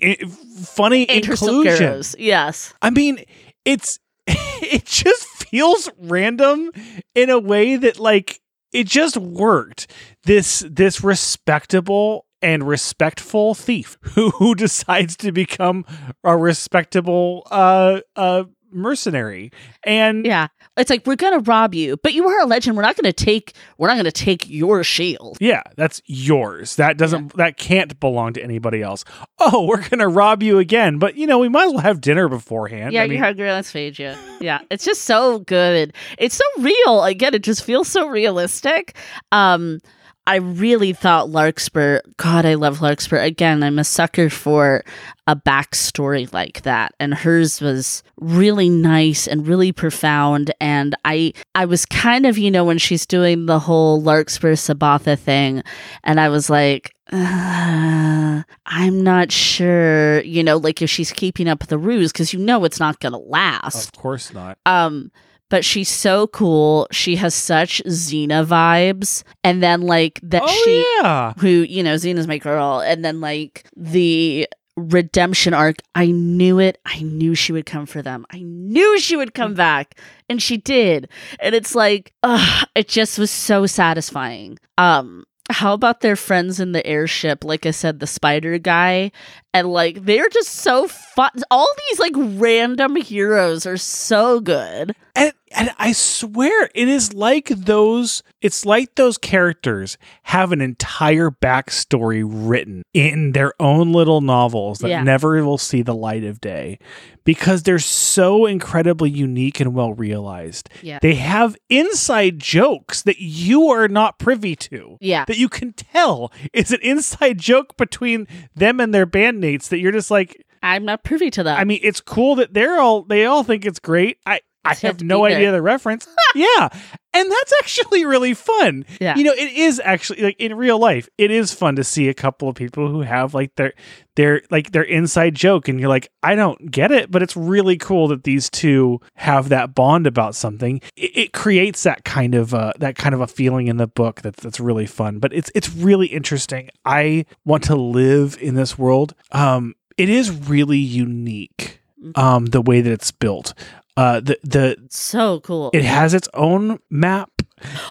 funny 0.64 1.06
inclusion. 1.10 2.02
Yes. 2.18 2.74
I 2.82 2.90
mean, 2.90 3.24
it's 3.66 4.00
it 4.28 4.86
just 4.86 5.26
feels 5.26 5.90
random 6.00 6.72
in 7.14 7.30
a 7.30 7.38
way 7.40 7.76
that 7.76 8.00
like 8.00 8.42
it 8.74 8.88
just 8.88 9.16
worked. 9.18 9.92
This 10.24 10.66
this 10.68 11.04
respectable 11.04 12.26
and 12.42 12.68
respectful 12.68 13.54
thief 13.54 13.98
who, 14.16 14.32
who 14.32 14.56
decides 14.56 15.16
to 15.18 15.32
become 15.32 15.86
a 16.24 16.36
respectable 16.36 17.46
uh 17.52 18.00
uh 18.16 18.46
mercenary 18.74 19.52
and 19.84 20.26
Yeah. 20.26 20.48
It's 20.78 20.90
like 20.90 21.06
we're 21.06 21.18
gonna 21.18 21.40
rob 21.40 21.74
you, 21.76 21.98
but 22.02 22.14
you 22.14 22.26
are 22.28 22.40
a 22.42 22.46
legend. 22.46 22.78
We're 22.78 22.84
not 22.84 22.96
gonna 22.96 23.12
take 23.12 23.54
we're 23.78 23.90
not 23.90 23.98
gonna 23.98 24.12
take 24.12 24.50
your 24.50 24.84
shield. 24.84 25.38
Yeah, 25.42 25.64
that's 25.76 26.02
yours. 26.06 26.78
That 26.78 26.98
doesn't 26.98 27.36
that 27.36 27.58
can't 27.58 28.00
belong 28.00 28.34
to 28.34 28.44
anybody 28.44 28.82
else. 28.82 29.04
Oh, 29.40 29.66
we're 29.68 29.88
gonna 29.90 30.08
rob 30.08 30.42
you 30.42 30.60
again, 30.60 30.98
but 30.98 31.16
you 31.16 31.28
know 31.28 31.40
we 31.40 31.50
might 31.50 31.66
as 31.68 31.74
well 31.74 31.82
have 31.82 32.00
dinner 32.00 32.30
beforehand. 32.30 32.94
Yeah, 32.94 33.04
I 33.04 33.08
mean, 33.08 33.18
you're 33.18 33.26
hungry, 33.26 33.52
let's 33.52 33.70
feed 33.70 34.00
you. 34.00 34.16
Yeah. 34.40 34.62
It's 34.72 34.86
just 34.86 35.04
so 35.04 35.40
good. 35.40 35.94
It's 36.18 36.36
so 36.36 36.44
real. 36.64 37.04
Again, 37.04 37.34
it 37.34 37.44
just 37.44 37.64
feels 37.64 37.90
so 37.90 38.08
realistic. 38.08 38.96
Um 39.34 39.80
I 40.28 40.36
really 40.36 40.94
thought 40.94 41.30
Larkspur, 41.30 42.00
God, 42.18 42.46
I 42.46 42.54
love 42.54 42.82
Larkspur. 42.82 43.18
Again, 43.18 43.64
I'm 43.64 43.80
a 43.80 43.84
sucker 43.84 44.30
for 44.30 44.84
a 45.26 45.36
backstory 45.36 46.32
like 46.32 46.62
that. 46.62 46.94
And 47.00 47.14
hers 47.14 47.60
was 47.60 48.04
really 48.18 48.70
nice 48.70 49.28
and 49.28 49.48
really 49.48 49.72
profound. 49.72 50.54
And 50.62 50.96
I 51.06 51.34
I 51.56 51.66
was 51.66 51.86
kind 51.86 52.28
of, 52.28 52.38
you 52.38 52.52
know, 52.52 52.64
when 52.64 52.78
she's 52.78 53.08
doing 53.08 53.48
the 53.48 53.60
whole 53.60 54.00
Larkspur 54.00 54.54
Sabatha 54.54 55.18
thing, 55.18 55.64
and 56.04 56.20
I 56.20 56.30
was 56.30 56.50
like, 56.50 56.94
uh, 57.12 58.44
I'm 58.68 59.04
not 59.04 59.32
sure, 59.32 60.22
you 60.22 60.44
know, 60.44 60.58
like 60.58 60.84
if 60.84 60.90
she's 60.90 61.12
keeping 61.12 61.48
up 61.48 61.68
the 61.68 61.80
ruse, 61.80 62.12
because 62.12 62.32
you 62.32 62.40
know 62.40 62.64
it's 62.64 62.80
not 62.80 63.00
gonna 63.00 63.18
last. 63.18 63.88
of 63.88 63.94
course 63.94 64.32
not. 64.34 64.60
Um, 64.68 65.12
but 65.52 65.66
she's 65.66 65.90
so 65.90 66.28
cool. 66.28 66.88
She 66.92 67.18
has 67.18 67.36
such 67.36 67.84
Xena 67.86 68.46
vibes. 68.46 69.24
And 69.44 69.62
then 69.62 69.82
like 69.82 70.20
that 70.24 70.44
oh 70.46 70.62
she 70.64 70.86
yeah. 71.02 71.34
who, 71.38 71.50
you 71.50 71.84
know, 71.84 71.96
Xena's 71.96 72.26
my 72.26 72.38
girl. 72.38 72.80
And 72.80 73.04
then 73.04 73.20
like 73.20 73.66
the 73.76 74.48
redemption 74.78 75.54
arc, 75.54 75.76
I 75.94 76.08
knew 76.08 76.60
it. 76.60 76.80
I 76.86 77.02
knew 77.02 77.36
she 77.36 77.52
would 77.52 77.66
come 77.66 77.86
for 77.86 78.02
them. 78.02 78.26
I 78.32 78.40
knew 78.40 78.98
she 79.02 79.18
would 79.18 79.34
come 79.34 79.54
back. 79.54 80.00
And 80.30 80.42
she 80.42 80.56
did. 80.56 81.10
And 81.42 81.54
it's 81.54 81.76
like, 81.76 82.14
ugh, 82.24 82.68
it 82.74 82.88
just 82.88 83.20
was 83.20 83.30
so 83.30 83.66
satisfying. 83.66 84.58
Um, 84.78 85.26
how 85.50 85.74
about 85.74 86.00
their 86.00 86.16
friends 86.16 86.62
in 86.62 86.72
the 86.72 86.86
airship? 86.88 87.44
Like 87.44 87.66
I 87.66 87.72
said, 87.72 88.00
the 88.00 88.08
spider 88.08 88.58
guy. 88.58 89.12
And 89.54 89.68
like 89.68 90.06
they're 90.06 90.30
just 90.30 90.50
so 90.50 90.88
fun. 90.88 91.32
All 91.52 91.68
these 91.90 92.00
like 92.00 92.14
random 92.16 92.96
heroes 92.96 93.66
are 93.66 93.78
so 93.78 94.40
good. 94.40 94.96
And 95.16 95.34
and 95.56 95.70
I 95.78 95.92
swear 95.92 96.70
it 96.74 96.88
is 96.88 97.14
like 97.14 97.48
those 97.50 98.24
it's 98.42 98.66
like 98.66 98.96
those 98.96 99.18
characters 99.18 99.98
have 100.24 100.52
an 100.52 100.62
entire 100.62 101.30
backstory 101.30 102.24
written 102.26 102.84
in 102.94 103.34
their 103.34 103.54
own 103.60 103.92
little 103.92 104.22
novels 104.22 104.80
that 104.80 104.90
Yeah. 104.90 105.04
never 105.04 105.44
will 105.44 105.58
see 105.58 105.82
the 105.82 105.94
light 105.96 106.24
of 106.24 106.42
day 106.42 106.80
because 107.24 107.64
they're 107.64 107.80
so 107.80 108.46
incredibly 108.46 109.10
unique 109.10 109.60
and 109.60 109.74
well 109.76 109.94
realized. 109.94 110.70
Yeah. 110.82 111.00
They 111.02 111.16
have 111.16 111.56
inside 111.70 112.40
jokes 112.40 113.02
that 113.04 113.20
you 113.20 113.68
are 113.70 113.88
not 113.88 114.18
privy 114.18 114.56
to. 114.56 114.98
Yeah. 115.00 115.26
That 115.26 115.38
you 115.38 115.50
can 115.50 115.74
tell 115.74 116.32
is 116.54 116.72
an 116.72 116.80
inside 116.82 117.38
joke 117.38 117.78
between 117.78 118.28
them 118.56 118.80
and 118.80 118.94
their 118.94 119.06
bandmates 119.06 119.70
that 119.70 119.80
you're 119.80 119.92
just 119.92 120.12
like 120.12 120.44
I'm 120.64 120.86
not 120.86 121.04
privy 121.04 121.32
to 121.32 121.44
that. 121.44 121.60
I 121.60 121.64
mean, 121.64 121.80
it's 121.82 122.02
cool 122.02 122.36
that 122.36 122.54
they're 122.54 122.80
all 122.80 123.02
they 123.04 123.26
all 123.26 123.44
think 123.44 123.66
it's 123.66 123.80
great. 123.80 124.18
I 124.26 124.42
I 124.64 124.76
have 124.76 125.02
no 125.02 125.26
there. 125.26 125.38
idea 125.38 125.52
the 125.52 125.62
reference. 125.62 126.08
yeah. 126.36 126.70
And 127.14 127.30
that's 127.30 127.54
actually 127.60 128.06
really 128.06 128.34
fun. 128.34 128.86
Yeah. 129.02 129.18
You 129.18 129.26
know, 129.26 129.34
it 129.34 129.52
is 129.52 129.82
actually 129.84 130.22
like 130.22 130.40
in 130.40 130.56
real 130.56 130.80
life, 130.80 131.10
it 131.18 131.30
is 131.32 131.54
fun 131.54 131.76
to 131.76 131.84
see 131.84 132.08
a 132.08 132.14
couple 132.14 132.48
of 132.48 132.56
people 132.56 132.88
who 132.90 133.02
have 133.02 133.34
like 133.34 133.56
their 133.56 133.74
their 134.16 134.44
like 134.50 134.72
their 134.72 134.84
inside 134.84 135.36
joke 135.36 135.68
and 135.68 135.80
you're 135.80 135.90
like, 135.90 136.10
I 136.24 136.36
don't 136.36 136.72
get 136.72 136.92
it, 136.92 137.12
but 137.12 137.22
it's 137.24 137.36
really 137.36 137.78
cool 137.78 138.08
that 138.10 138.24
these 138.24 138.50
two 138.50 139.02
have 139.16 139.50
that 139.50 139.74
bond 139.76 140.08
about 140.08 140.36
something. 140.36 140.80
It, 140.96 141.12
it 141.18 141.34
creates 141.34 141.84
that 141.84 142.06
kind 142.06 142.36
of 142.36 142.54
uh 142.54 142.74
that 142.80 142.96
kind 142.96 143.16
of 143.16 143.22
a 143.22 143.28
feeling 143.28 143.68
in 143.68 143.78
the 143.78 143.88
book 143.88 144.22
that's 144.22 144.42
that's 144.42 144.60
really 144.60 144.86
fun. 144.86 145.20
But 145.20 145.34
it's 145.34 145.52
it's 145.56 145.74
really 145.74 146.08
interesting. 146.08 146.70
I 146.86 147.26
want 147.46 147.64
to 147.66 147.76
live 147.76 148.38
in 148.40 148.56
this 148.56 148.78
world. 148.78 149.16
Um 149.32 149.76
it 149.98 150.08
is 150.08 150.32
really 150.32 150.78
unique 150.80 151.82
um 152.16 152.48
the 152.48 152.62
way 152.62 152.80
that 152.82 152.92
it's 152.92 153.12
built. 153.12 153.54
Uh 153.98 154.20
the 154.20 154.38
the 154.44 154.78
So 154.90 155.40
cool. 155.42 155.70
it 155.74 155.84
has 155.84 156.14
its 156.14 156.30
own 156.34 156.80
map. 156.90 157.30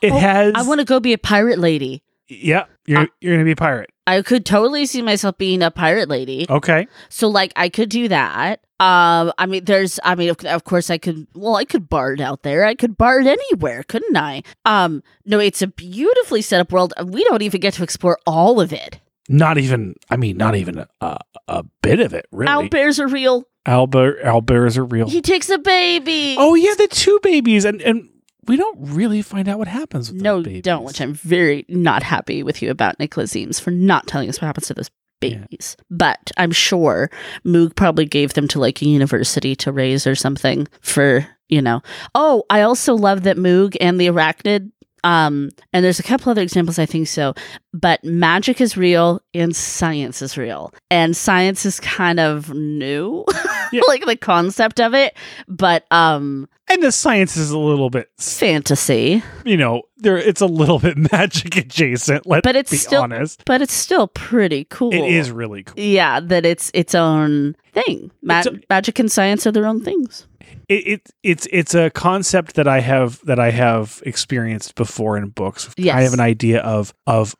It 0.02 0.12
Oh, 0.12 0.18
has. 0.18 0.54
I 0.56 0.62
want 0.62 0.80
to 0.80 0.84
go 0.84 0.98
be 1.00 1.12
a 1.12 1.18
pirate 1.18 1.58
lady. 1.58 2.02
Yeah, 2.28 2.66
you're 2.86 3.08
you're 3.20 3.34
gonna 3.34 3.44
be 3.44 3.52
a 3.52 3.56
pirate. 3.56 3.90
I 4.06 4.22
could 4.22 4.44
totally 4.46 4.86
see 4.86 5.02
myself 5.02 5.36
being 5.38 5.62
a 5.62 5.70
pirate 5.70 6.08
lady. 6.08 6.46
Okay. 6.48 6.86
So 7.08 7.28
like 7.28 7.52
I 7.56 7.68
could 7.68 7.88
do 7.88 8.08
that. 8.08 8.60
Um 8.80 9.32
I 9.36 9.46
mean 9.46 9.64
there's 9.64 9.98
I 10.04 10.14
mean 10.14 10.30
of, 10.30 10.44
of 10.44 10.64
course 10.64 10.90
I 10.90 10.98
could 10.98 11.26
well 11.34 11.56
I 11.56 11.64
could 11.64 11.88
bard 11.88 12.20
out 12.20 12.42
there. 12.42 12.64
I 12.64 12.74
could 12.74 12.96
bard 12.96 13.26
anywhere, 13.26 13.82
couldn't 13.82 14.16
I? 14.16 14.42
Um 14.64 15.02
no, 15.26 15.38
it's 15.38 15.60
a 15.62 15.66
beautifully 15.66 16.40
set 16.42 16.60
up 16.60 16.72
world. 16.72 16.92
We 17.04 17.24
don't 17.24 17.42
even 17.42 17.60
get 17.60 17.74
to 17.74 17.82
explore 17.82 18.18
all 18.26 18.60
of 18.60 18.72
it. 18.72 19.00
Not 19.28 19.58
even. 19.58 19.94
I 20.10 20.16
mean, 20.16 20.36
not 20.36 20.56
even 20.56 20.84
a 21.00 21.18
a 21.46 21.62
bit 21.82 22.00
of 22.00 22.12
it. 22.14 22.26
Really. 22.32 22.50
Owl 22.50 22.68
bears 22.68 22.98
are 22.98 23.06
real. 23.06 23.44
Albert 23.66 24.22
Albears 24.22 24.76
are 24.78 24.84
real. 24.84 25.08
He 25.08 25.20
takes 25.20 25.48
a 25.50 25.58
baby. 25.58 26.36
oh 26.38 26.54
yeah, 26.54 26.74
the 26.76 26.88
two 26.88 27.18
babies, 27.22 27.64
and 27.64 27.80
and 27.82 28.08
we 28.46 28.56
don't 28.56 28.78
really 28.80 29.22
find 29.22 29.48
out 29.48 29.58
what 29.58 29.68
happens. 29.68 30.10
With 30.12 30.22
no, 30.22 30.36
those 30.36 30.44
babies. 30.44 30.56
you 30.56 30.62
don't, 30.62 30.84
which 30.84 31.00
I'm 31.00 31.12
very 31.14 31.64
not 31.68 32.02
happy 32.02 32.42
with 32.42 32.62
you 32.62 32.70
about 32.70 32.98
Nicholas 32.98 33.36
Eames 33.36 33.60
for 33.60 33.70
not 33.70 34.06
telling 34.06 34.28
us 34.28 34.40
what 34.40 34.46
happens 34.46 34.66
to 34.68 34.74
those 34.74 34.90
Yeah. 35.22 35.38
babies. 35.40 35.76
But 35.90 36.30
I'm 36.38 36.50
sure 36.52 37.10
Moog 37.44 37.76
probably 37.76 38.06
gave 38.06 38.32
them 38.32 38.48
to 38.48 38.58
like 38.58 38.80
a 38.80 38.86
university 38.86 39.54
to 39.56 39.70
raise 39.72 40.06
or 40.06 40.14
something 40.14 40.66
for, 40.80 41.26
you 41.50 41.60
know. 41.60 41.82
Oh, 42.14 42.44
I 42.48 42.62
also 42.62 42.94
love 42.94 43.24
that 43.24 43.36
Moog 43.36 43.76
and 43.80 44.00
the 44.00 44.06
arachnid 44.06 44.70
um 45.04 45.50
and 45.72 45.84
there's 45.84 45.98
a 45.98 46.02
couple 46.02 46.30
other 46.30 46.42
examples 46.42 46.78
I 46.78 46.86
think 46.86 47.08
so, 47.08 47.34
but 47.72 48.02
magic 48.04 48.60
is 48.60 48.76
real 48.76 49.20
and 49.34 49.54
science 49.54 50.22
is 50.22 50.36
real. 50.36 50.72
And 50.90 51.16
science 51.16 51.64
is 51.66 51.80
kind 51.80 52.20
of 52.20 52.52
new. 52.54 53.24
Yeah. 53.72 53.82
like 53.86 54.04
the 54.04 54.16
concept 54.16 54.80
of 54.80 54.94
it, 54.94 55.16
but 55.46 55.84
um 55.92 56.48
And 56.68 56.82
the 56.82 56.90
science 56.90 57.36
is 57.36 57.52
a 57.52 57.58
little 57.58 57.88
bit, 57.88 58.10
fantasy. 58.18 59.22
you 59.44 59.56
know, 59.56 59.82
there. 59.98 60.16
It's 60.18 60.40
a 60.40 60.46
little 60.46 60.80
bit 60.80 60.96
magic 61.12 61.56
adjacent. 61.56 62.26
Let's 62.26 62.42
But 62.42 62.56
it's 62.56 62.72
be 62.72 62.76
still- 62.76 63.02
honest. 63.02 63.44
But 63.46 63.62
it's 63.62 63.72
still 63.72 64.08
pretty 64.08 64.64
cool. 64.70 64.92
It 64.92 65.04
is 65.14 65.30
really 65.30 65.62
cool. 65.62 65.78
Yeah, 65.78 66.18
that 66.18 66.44
it's 66.44 66.72
its 66.74 66.96
own 66.96 67.54
thing. 67.72 68.10
Ma- 68.22 68.38
It's 68.40 68.48
a- 68.48 68.58
magic 68.68 68.98
and 68.98 69.10
science 69.12 69.46
are 69.46 69.52
their 69.52 69.66
own 69.66 69.84
things. 69.84 70.26
It, 70.68 70.86
it 70.86 71.10
it's 71.22 71.48
it's 71.50 71.74
a 71.74 71.90
concept 71.90 72.54
that 72.54 72.68
I 72.68 72.80
have 72.80 73.20
that 73.26 73.38
I 73.38 73.50
have 73.50 74.02
experienced 74.06 74.74
before 74.74 75.16
in 75.16 75.28
books. 75.28 75.72
Yes. 75.76 75.96
I 75.96 76.02
have 76.02 76.12
an 76.12 76.20
idea 76.20 76.60
of 76.60 76.94
of 77.06 77.34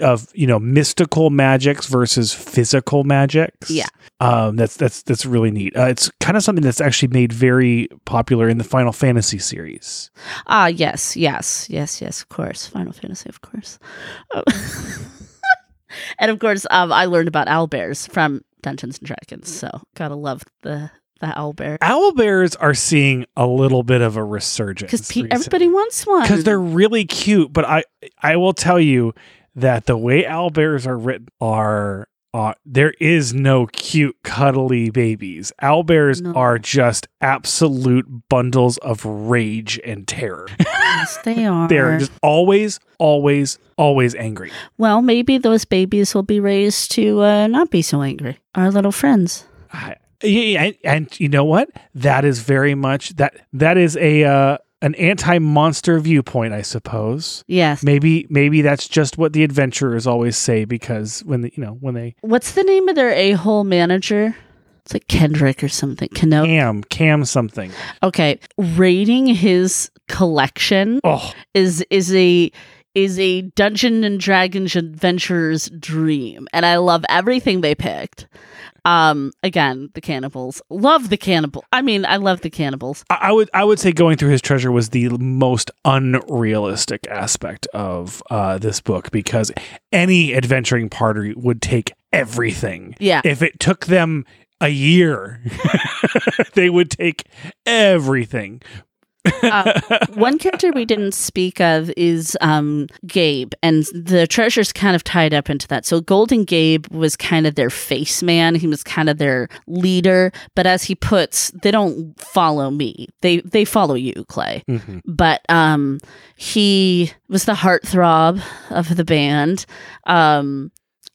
of 0.00 0.28
you 0.34 0.46
know 0.46 0.58
mystical 0.58 1.30
magics 1.30 1.86
versus 1.86 2.32
physical 2.32 3.04
magics. 3.04 3.70
Yeah. 3.70 3.86
um, 4.20 4.56
that's 4.56 4.76
that's 4.76 5.02
that's 5.02 5.24
really 5.24 5.50
neat. 5.50 5.76
Uh, 5.76 5.86
it's 5.86 6.10
kind 6.20 6.36
of 6.36 6.42
something 6.42 6.64
that's 6.64 6.80
actually 6.80 7.08
made 7.08 7.32
very 7.32 7.88
popular 8.04 8.48
in 8.48 8.58
the 8.58 8.64
Final 8.64 8.92
Fantasy 8.92 9.38
series. 9.38 10.10
Ah, 10.46 10.66
yes, 10.66 11.16
yes, 11.16 11.66
yes, 11.70 12.00
yes. 12.00 12.20
Of 12.20 12.28
course, 12.28 12.66
Final 12.66 12.92
Fantasy, 12.92 13.28
of 13.28 13.40
course. 13.40 13.78
And 16.18 16.30
of 16.30 16.38
course, 16.38 16.66
um, 16.70 16.92
I 16.92 17.04
learned 17.06 17.28
about 17.28 17.46
owlbears 17.46 18.08
from 18.10 18.42
Dungeons 18.62 18.98
and 18.98 19.06
Dragons. 19.06 19.54
So 19.54 19.70
gotta 19.94 20.14
love 20.16 20.42
the 20.62 20.90
the 21.20 21.26
owlbear 21.28 21.78
Owlbears 21.78 22.56
are 22.60 22.74
seeing 22.74 23.24
a 23.36 23.46
little 23.46 23.82
bit 23.82 24.00
of 24.00 24.16
a 24.16 24.24
resurgence 24.24 24.90
because 24.90 25.10
pe- 25.10 25.28
everybody 25.30 25.68
wants 25.68 26.06
one. 26.06 26.22
because 26.22 26.44
they're 26.44 26.60
really 26.60 27.04
cute. 27.04 27.52
But 27.52 27.64
I 27.64 27.84
I 28.22 28.36
will 28.36 28.52
tell 28.54 28.80
you 28.80 29.14
that 29.54 29.86
the 29.86 29.96
way 29.96 30.24
owlbears 30.24 30.86
are 30.86 30.98
written 30.98 31.28
are. 31.40 32.08
Uh, 32.34 32.52
there 32.66 32.92
is 32.98 33.32
no 33.32 33.64
cute, 33.66 34.16
cuddly 34.24 34.90
babies. 34.90 35.52
Owlbears 35.62 36.20
No. 36.20 36.32
are 36.32 36.58
just 36.58 37.06
absolute 37.20 38.04
bundles 38.28 38.76
of 38.78 39.04
rage 39.04 39.78
and 39.84 40.08
terror. 40.08 40.48
yes, 40.58 41.16
they 41.24 41.46
are. 41.46 41.68
They're 41.68 41.96
just 41.98 42.10
always, 42.24 42.80
always, 42.98 43.58
always 43.78 44.16
angry. 44.16 44.50
well, 44.78 45.00
maybe 45.00 45.38
those 45.38 45.64
babies 45.64 46.12
will 46.12 46.24
be 46.24 46.40
raised 46.40 46.90
to 46.92 47.20
uh, 47.22 47.46
not 47.46 47.70
be 47.70 47.82
so 47.82 48.02
angry. 48.02 48.40
Our 48.56 48.72
little 48.72 48.90
friends. 48.90 49.46
I, 49.72 49.94
yeah, 50.24 50.62
and, 50.62 50.76
and 50.84 51.20
you 51.20 51.28
know 51.28 51.44
what? 51.44 51.68
That 51.94 52.24
is 52.24 52.40
very 52.40 52.74
much 52.74 53.10
that. 53.16 53.34
That 53.52 53.76
is 53.76 53.96
a 53.96 54.24
uh, 54.24 54.58
an 54.82 54.94
anti-monster 54.96 55.98
viewpoint, 55.98 56.52
I 56.52 56.62
suppose. 56.62 57.42
Yes. 57.46 57.82
Maybe 57.82 58.26
maybe 58.28 58.60
that's 58.60 58.86
just 58.86 59.16
what 59.16 59.32
the 59.32 59.42
adventurers 59.42 60.06
always 60.06 60.36
say 60.36 60.64
because 60.64 61.20
when 61.24 61.40
the, 61.40 61.52
you 61.56 61.64
know 61.64 61.72
when 61.80 61.94
they 61.94 62.16
What's 62.20 62.52
the 62.52 62.64
name 62.64 62.88
of 62.88 62.94
their 62.96 63.10
a 63.10 63.32
hole 63.32 63.64
manager? 63.64 64.36
It's 64.84 64.92
like 64.92 65.08
Kendrick 65.08 65.64
or 65.64 65.68
something. 65.68 66.10
Keno. 66.10 66.44
cam 66.44 66.84
cam 66.84 67.24
something. 67.24 67.72
Okay, 68.02 68.38
rating 68.58 69.26
his 69.26 69.90
collection 70.08 71.00
Oh, 71.02 71.32
is 71.54 71.82
is 71.88 72.14
a 72.14 72.52
is 72.94 73.18
a 73.18 73.40
Dungeon 73.40 74.04
and 74.04 74.20
Dragons 74.20 74.76
adventurer's 74.76 75.70
dream, 75.70 76.46
and 76.52 76.66
I 76.66 76.76
love 76.76 77.04
everything 77.08 77.62
they 77.62 77.74
picked. 77.74 78.26
Um, 78.84 79.32
again, 79.42 79.90
the 79.94 80.00
cannibals. 80.00 80.60
Love 80.68 81.08
the 81.08 81.16
cannibal. 81.16 81.64
I 81.72 81.82
mean, 81.82 82.04
I 82.04 82.16
love 82.16 82.42
the 82.42 82.50
cannibals. 82.50 83.04
I, 83.10 83.18
I 83.22 83.32
would 83.32 83.50
I 83.54 83.64
would 83.64 83.78
say 83.78 83.92
going 83.92 84.16
through 84.16 84.30
his 84.30 84.42
treasure 84.42 84.70
was 84.70 84.90
the 84.90 85.08
most 85.10 85.70
unrealistic 85.84 87.06
aspect 87.08 87.66
of 87.72 88.22
uh, 88.30 88.58
this 88.58 88.80
book 88.80 89.10
because 89.10 89.50
any 89.92 90.34
adventuring 90.34 90.88
party 90.90 91.34
would 91.34 91.62
take 91.62 91.92
everything. 92.12 92.94
Yeah. 92.98 93.22
If 93.24 93.42
it 93.42 93.58
took 93.58 93.86
them 93.86 94.24
a 94.60 94.68
year, 94.68 95.40
they 96.54 96.70
would 96.70 96.90
take 96.90 97.24
everything. 97.66 98.62
Uh, 99.42 99.80
one 100.14 100.38
character 100.38 100.70
we 100.72 100.84
didn't 100.84 101.12
speak 101.12 101.60
of 101.60 101.90
is 101.96 102.36
um, 102.40 102.86
Gabe, 103.06 103.52
and 103.62 103.84
the 103.94 104.26
treasure's 104.26 104.72
kind 104.72 104.94
of 104.96 105.04
tied 105.04 105.32
up 105.34 105.48
into 105.50 105.66
that. 105.68 105.86
So 105.86 106.00
Golden 106.00 106.44
Gabe 106.44 106.86
was 106.88 107.16
kind 107.16 107.46
of 107.46 107.54
their 107.54 107.70
face 107.70 108.22
man. 108.22 108.54
He 108.54 108.66
was 108.66 108.82
kind 108.82 109.08
of 109.08 109.18
their 109.18 109.48
leader. 109.66 110.32
But 110.54 110.66
as 110.66 110.82
he 110.84 110.94
puts, 110.94 111.50
they 111.62 111.70
don't 111.70 112.18
follow 112.20 112.70
me. 112.70 113.08
They 113.22 113.40
they 113.40 113.64
follow 113.64 113.94
you, 113.94 114.24
Clay. 114.28 114.62
Mhm. 114.68 115.00
But 115.04 115.40
um, 115.48 116.00
he 116.36 117.12
was 117.28 117.44
the 117.44 117.52
heartthrob 117.54 118.42
of 118.70 118.96
the 118.96 119.04
band. 119.04 119.66
Um, 120.06 120.70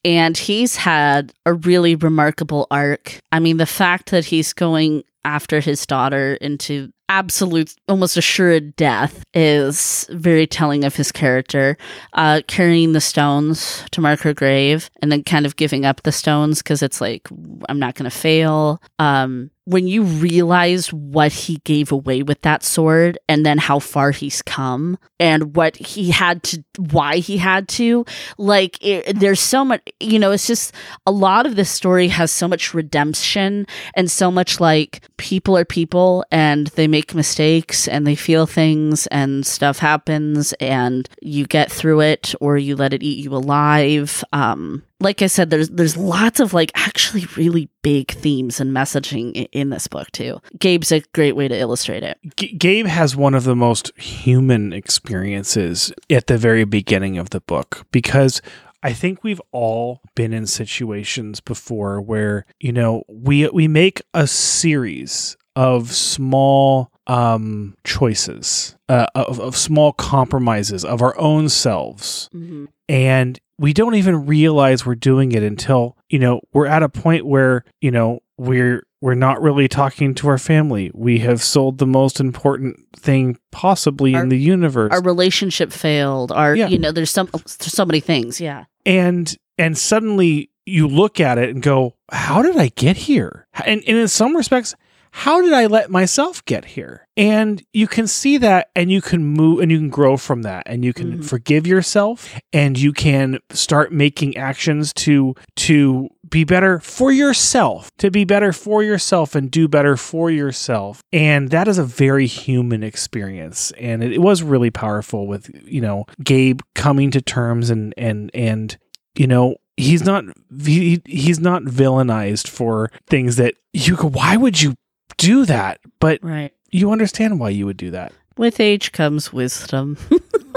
and 0.05 0.37
he's 0.37 0.77
had 0.77 1.33
a 1.45 1.53
really 1.53 1.95
remarkable 1.95 2.67
arc. 2.71 3.19
I 3.31 3.39
mean, 3.39 3.57
the 3.57 3.65
fact 3.65 4.11
that 4.11 4.25
he's 4.25 4.53
going 4.53 5.03
after 5.29 5.59
his 5.59 5.85
daughter 5.85 6.33
into 6.41 6.91
absolute, 7.07 7.75
almost 7.87 8.17
assured 8.17 8.75
death 8.75 9.23
is 9.33 10.07
very 10.11 10.47
telling 10.47 10.83
of 10.83 10.95
his 10.95 11.11
character. 11.11 11.77
Uh, 12.13 12.41
carrying 12.47 12.93
the 12.93 13.01
stones 13.01 13.83
to 13.91 14.01
mark 14.01 14.21
her 14.21 14.33
grave 14.33 14.89
and 15.01 15.11
then 15.11 15.23
kind 15.23 15.45
of 15.45 15.55
giving 15.55 15.85
up 15.85 16.01
the 16.01 16.11
stones 16.11 16.59
because 16.59 16.81
it's 16.81 16.99
like, 16.99 17.27
I'm 17.67 17.79
not 17.79 17.95
going 17.95 18.09
to 18.09 18.15
fail. 18.15 18.81
Um, 18.97 19.51
when 19.65 19.87
you 19.87 20.01
realize 20.01 20.91
what 20.91 21.31
he 21.31 21.57
gave 21.57 21.91
away 21.91 22.23
with 22.23 22.41
that 22.41 22.63
sword 22.63 23.19
and 23.27 23.45
then 23.45 23.59
how 23.59 23.77
far 23.77 24.09
he's 24.09 24.41
come 24.41 24.97
and 25.19 25.55
what 25.55 25.75
he 25.75 26.09
had 26.09 26.41
to, 26.41 26.63
why 26.91 27.17
he 27.17 27.37
had 27.37 27.67
to, 27.67 28.03
like, 28.39 28.83
it, 28.83 29.19
there's 29.19 29.39
so 29.39 29.63
much, 29.63 29.81
you 29.99 30.17
know, 30.17 30.31
it's 30.31 30.47
just 30.47 30.73
a 31.05 31.11
lot 31.11 31.45
of 31.45 31.55
this 31.55 31.69
story 31.69 32.07
has 32.07 32.31
so 32.31 32.47
much 32.47 32.73
redemption 32.73 33.67
and 33.93 34.09
so 34.09 34.31
much 34.31 34.59
like 34.59 35.03
people 35.19 35.55
are 35.57 35.65
people 35.65 36.25
and 36.31 36.67
they 36.67 36.87
make 36.87 37.13
mistakes 37.13 37.87
and 37.87 38.07
they 38.07 38.15
feel 38.15 38.47
things 38.47 39.05
and 39.07 39.45
stuff 39.45 39.77
happens 39.77 40.53
and 40.53 41.07
you 41.21 41.45
get 41.45 41.71
through 41.71 41.99
it 41.99 42.33
or 42.39 42.57
you 42.57 42.75
let 42.75 42.93
it 42.93 43.03
eat 43.03 43.23
you 43.23 43.35
alive. 43.35 44.23
Um, 44.31 44.81
like 45.01 45.21
I 45.21 45.27
said, 45.27 45.49
there's 45.49 45.69
there's 45.69 45.97
lots 45.97 46.39
of 46.39 46.53
like 46.53 46.71
actually 46.75 47.25
really 47.35 47.69
big 47.81 48.11
themes 48.11 48.59
and 48.59 48.71
messaging 48.71 49.47
in 49.51 49.69
this 49.69 49.87
book 49.87 50.09
too. 50.11 50.39
Gabe's 50.57 50.91
a 50.91 51.01
great 51.13 51.35
way 51.35 51.47
to 51.47 51.57
illustrate 51.57 52.03
it. 52.03 52.17
G- 52.37 52.55
Gabe 52.55 52.87
has 52.87 53.15
one 53.15 53.33
of 53.33 53.43
the 53.43 53.55
most 53.55 53.91
human 53.97 54.73
experiences 54.73 55.91
at 56.09 56.27
the 56.27 56.37
very 56.37 56.63
beginning 56.63 57.17
of 57.17 57.29
the 57.29 57.41
book 57.41 57.85
because 57.91 58.41
I 58.81 58.93
think 58.93 59.23
we've 59.23 59.41
all 59.51 60.01
been 60.15 60.33
in 60.33 60.47
situations 60.47 61.39
before 61.41 61.99
where, 62.01 62.45
you 62.59 62.71
know, 62.71 63.03
we 63.09 63.47
we 63.49 63.67
make 63.67 64.01
a 64.13 64.25
series 64.27 65.35
of 65.55 65.91
small 65.91 66.91
um, 67.07 67.75
choices, 67.83 68.75
uh, 68.87 69.07
of, 69.15 69.39
of 69.39 69.57
small 69.57 69.91
compromises 69.91 70.85
of 70.85 71.01
our 71.01 71.17
own 71.19 71.49
selves. 71.49 72.29
Mhm. 72.33 72.67
And 72.87 73.39
we 73.57 73.73
don't 73.73 73.95
even 73.95 74.25
realize 74.25 74.85
we're 74.85 74.95
doing 74.95 75.33
it 75.33 75.43
until, 75.43 75.97
you 76.09 76.19
know, 76.19 76.39
we're 76.53 76.67
at 76.67 76.83
a 76.83 76.87
point 76.89 77.25
where, 77.25 77.65
you 77.81 77.91
know, 77.91 78.19
we're 78.37 78.83
we're 79.01 79.15
not 79.15 79.41
really 79.41 79.67
talking 79.67 80.13
to 80.15 80.27
our 80.27 80.37
family. 80.37 80.91
We 80.93 81.19
have 81.19 81.41
sold 81.41 81.77
the 81.77 81.85
most 81.87 82.19
important 82.19 82.77
thing 82.97 83.37
possibly 83.51 84.13
Our- 84.15 84.23
in 84.23 84.29
the 84.29 84.37
universe. 84.37 84.91
Our 84.91 85.01
relationship 85.01 85.71
failed. 85.71 86.31
Our, 86.31 86.55
Yeah. 86.55 86.67
you 86.67 86.77
know, 86.79 86.91
there's 86.91 87.11
some 87.11 87.29
there's 87.31 87.73
so 87.73 87.85
many 87.85 87.99
things. 88.01 88.39
Yeah. 88.41 88.65
and 88.85 89.35
and 89.57 89.77
suddenly 89.77 90.49
you 90.65 90.87
look 90.87 91.19
at 91.19 91.37
it 91.37 91.49
and 91.49 91.61
go 91.63 91.95
how 92.11 92.41
did 92.41 92.55
i 92.55 92.69
get 92.75 92.95
here 92.95 93.45
and, 93.65 93.83
and 93.87 93.97
in 93.97 94.07
some 94.07 94.35
respects 94.37 94.73
how 95.11 95.41
did 95.41 95.51
i 95.51 95.65
let 95.65 95.89
myself 95.89 96.45
get 96.45 96.63
here 96.63 97.07
and 97.17 97.63
you 97.73 97.87
can 97.87 98.05
see 98.07 98.37
that 98.37 98.69
and 98.75 98.89
you 98.91 99.01
can 99.01 99.25
move 99.25 99.59
and 99.59 99.71
you 99.71 99.77
can 99.79 99.89
grow 99.89 100.15
from 100.15 100.43
that 100.43 100.63
and 100.67 100.85
you 100.85 100.93
can 100.93 101.17
Mhm. 101.17 101.25
forgive 101.25 101.65
yourself 101.67 102.39
and 102.53 102.77
you 102.79 102.93
can 102.93 103.39
start 103.51 103.91
making 103.91 104.37
actions 104.37 104.93
to 104.93 105.33
to 105.55 106.07
be 106.29 106.43
better 106.43 106.79
for 106.79 107.11
yourself 107.11 107.89
to 107.97 108.09
be 108.11 108.23
better 108.25 108.51
for 108.53 108.83
yourself 108.83 109.35
and 109.35 109.49
do 109.51 109.67
better 109.67 109.95
for 109.97 110.29
yourself 110.29 111.01
and 111.11 111.49
that 111.49 111.67
is 111.67 111.77
a 111.77 111.83
very 111.83 112.25
human 112.27 112.83
experience 112.83 113.71
and 113.71 114.03
it, 114.03 114.13
it 114.13 114.21
was 114.21 114.43
really 114.43 114.69
powerful 114.71 115.27
with 115.27 115.49
you 115.65 115.81
know 115.81 116.05
gabe 116.23 116.61
coming 116.75 117.11
to 117.11 117.21
terms 117.21 117.69
and 117.69 117.93
and 117.97 118.29
and 118.33 118.77
you 119.15 119.27
know 119.27 119.55
he's 119.77 120.03
not 120.03 120.23
he, 120.63 121.01
he's 121.05 121.39
not 121.39 121.63
villainized 121.63 122.47
for 122.47 122.91
things 123.07 123.35
that 123.37 123.53
you 123.73 123.95
go 123.95 124.07
why 124.09 124.35
would 124.35 124.61
you 124.61 124.75
do 125.17 125.45
that 125.45 125.79
but 125.99 126.19
Right. 126.23 126.51
you 126.71 126.91
understand 126.91 127.39
why 127.39 127.49
you 127.49 127.65
would 127.65 127.77
do 127.77 127.91
that 127.91 128.11
With 128.37 128.59
age 128.59 128.91
comes 128.91 129.33
wisdom. 129.33 129.97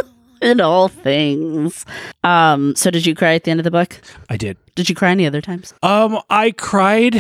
In 0.43 0.61
all 0.61 0.89
things. 0.89 1.87
Um, 2.25 2.75
so 2.77 2.91
did 2.91 3.07
you 3.07 3.15
cry 3.15 3.35
at 3.35 3.45
the 3.45 3.51
end 3.51 3.61
of 3.61 3.65
the 3.65 3.71
book? 3.71 4.01
i 4.29 4.37
did 4.37 4.57
Did 4.75 4.89
you 4.89 4.95
cry 4.95 5.11
any 5.11 5.27
other 5.27 5.41
times? 5.41 5.73
um 5.83 6.19
i 6.31 6.51
cried 6.51 7.15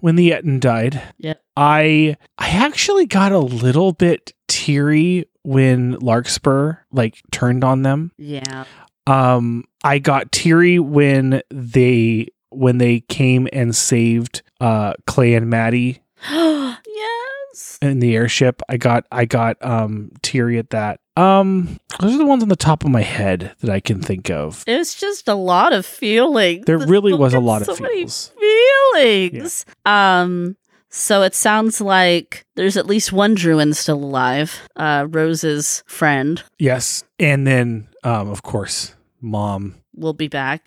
when 0.00 0.16
the 0.16 0.30
Etten 0.30 0.60
died 0.60 1.00
Yeah. 1.18 1.34
i 1.56 2.16
i 2.38 2.48
actually 2.50 3.06
got 3.06 3.32
a 3.32 3.38
little 3.38 3.92
bit 3.92 4.32
teary 4.48 5.26
when 5.42 5.92
larkspur 6.00 6.74
like 6.92 7.20
turned 7.30 7.62
on 7.64 7.82
them 7.82 8.12
Yeah. 8.18 8.64
um 9.06 9.64
i 9.84 9.98
got 9.98 10.32
teary 10.32 10.78
when 10.78 11.42
they 11.50 12.28
when 12.50 12.78
they 12.78 13.00
came 13.00 13.48
and 13.52 13.74
saved 13.76 14.42
uh 14.60 14.94
clay 15.06 15.34
and 15.34 15.48
matty 15.50 16.02
yes. 16.30 17.78
in 17.82 18.00
the 18.00 18.14
airship. 18.16 18.62
I 18.68 18.76
got 18.76 19.04
I 19.12 19.24
got 19.24 19.56
um 19.64 20.10
teary 20.22 20.58
at 20.58 20.70
that. 20.70 21.00
Um 21.16 21.78
those 22.00 22.14
are 22.14 22.18
the 22.18 22.26
ones 22.26 22.42
on 22.42 22.48
the 22.50 22.56
top 22.56 22.84
of 22.84 22.90
my 22.90 23.02
head 23.02 23.54
that 23.60 23.70
I 23.70 23.80
can 23.80 24.02
think 24.02 24.30
of. 24.30 24.64
It 24.66 24.76
was 24.76 24.94
just 24.94 25.28
a 25.28 25.34
lot 25.34 25.72
of 25.72 25.86
feelings. 25.86 26.66
There 26.66 26.78
really 26.78 27.14
was 27.14 27.32
a 27.34 27.40
lot 27.40 27.62
of 27.62 27.66
so 27.74 27.82
many 27.82 28.00
feels. 28.00 28.32
feelings. 28.38 29.64
Um 29.84 30.56
so 30.88 31.22
it 31.22 31.34
sounds 31.34 31.80
like 31.80 32.44
there's 32.54 32.76
at 32.76 32.86
least 32.86 33.12
one 33.12 33.34
Druin 33.36 33.74
still 33.74 34.02
alive. 34.02 34.60
Uh 34.76 35.06
Rose's 35.08 35.82
friend 35.86 36.42
Yes. 36.58 37.04
And 37.18 37.46
then 37.46 37.88
um 38.04 38.28
of 38.28 38.42
course 38.42 38.94
mom. 39.20 39.76
Will 39.96 40.12
be 40.14 40.28
back. 40.28 40.62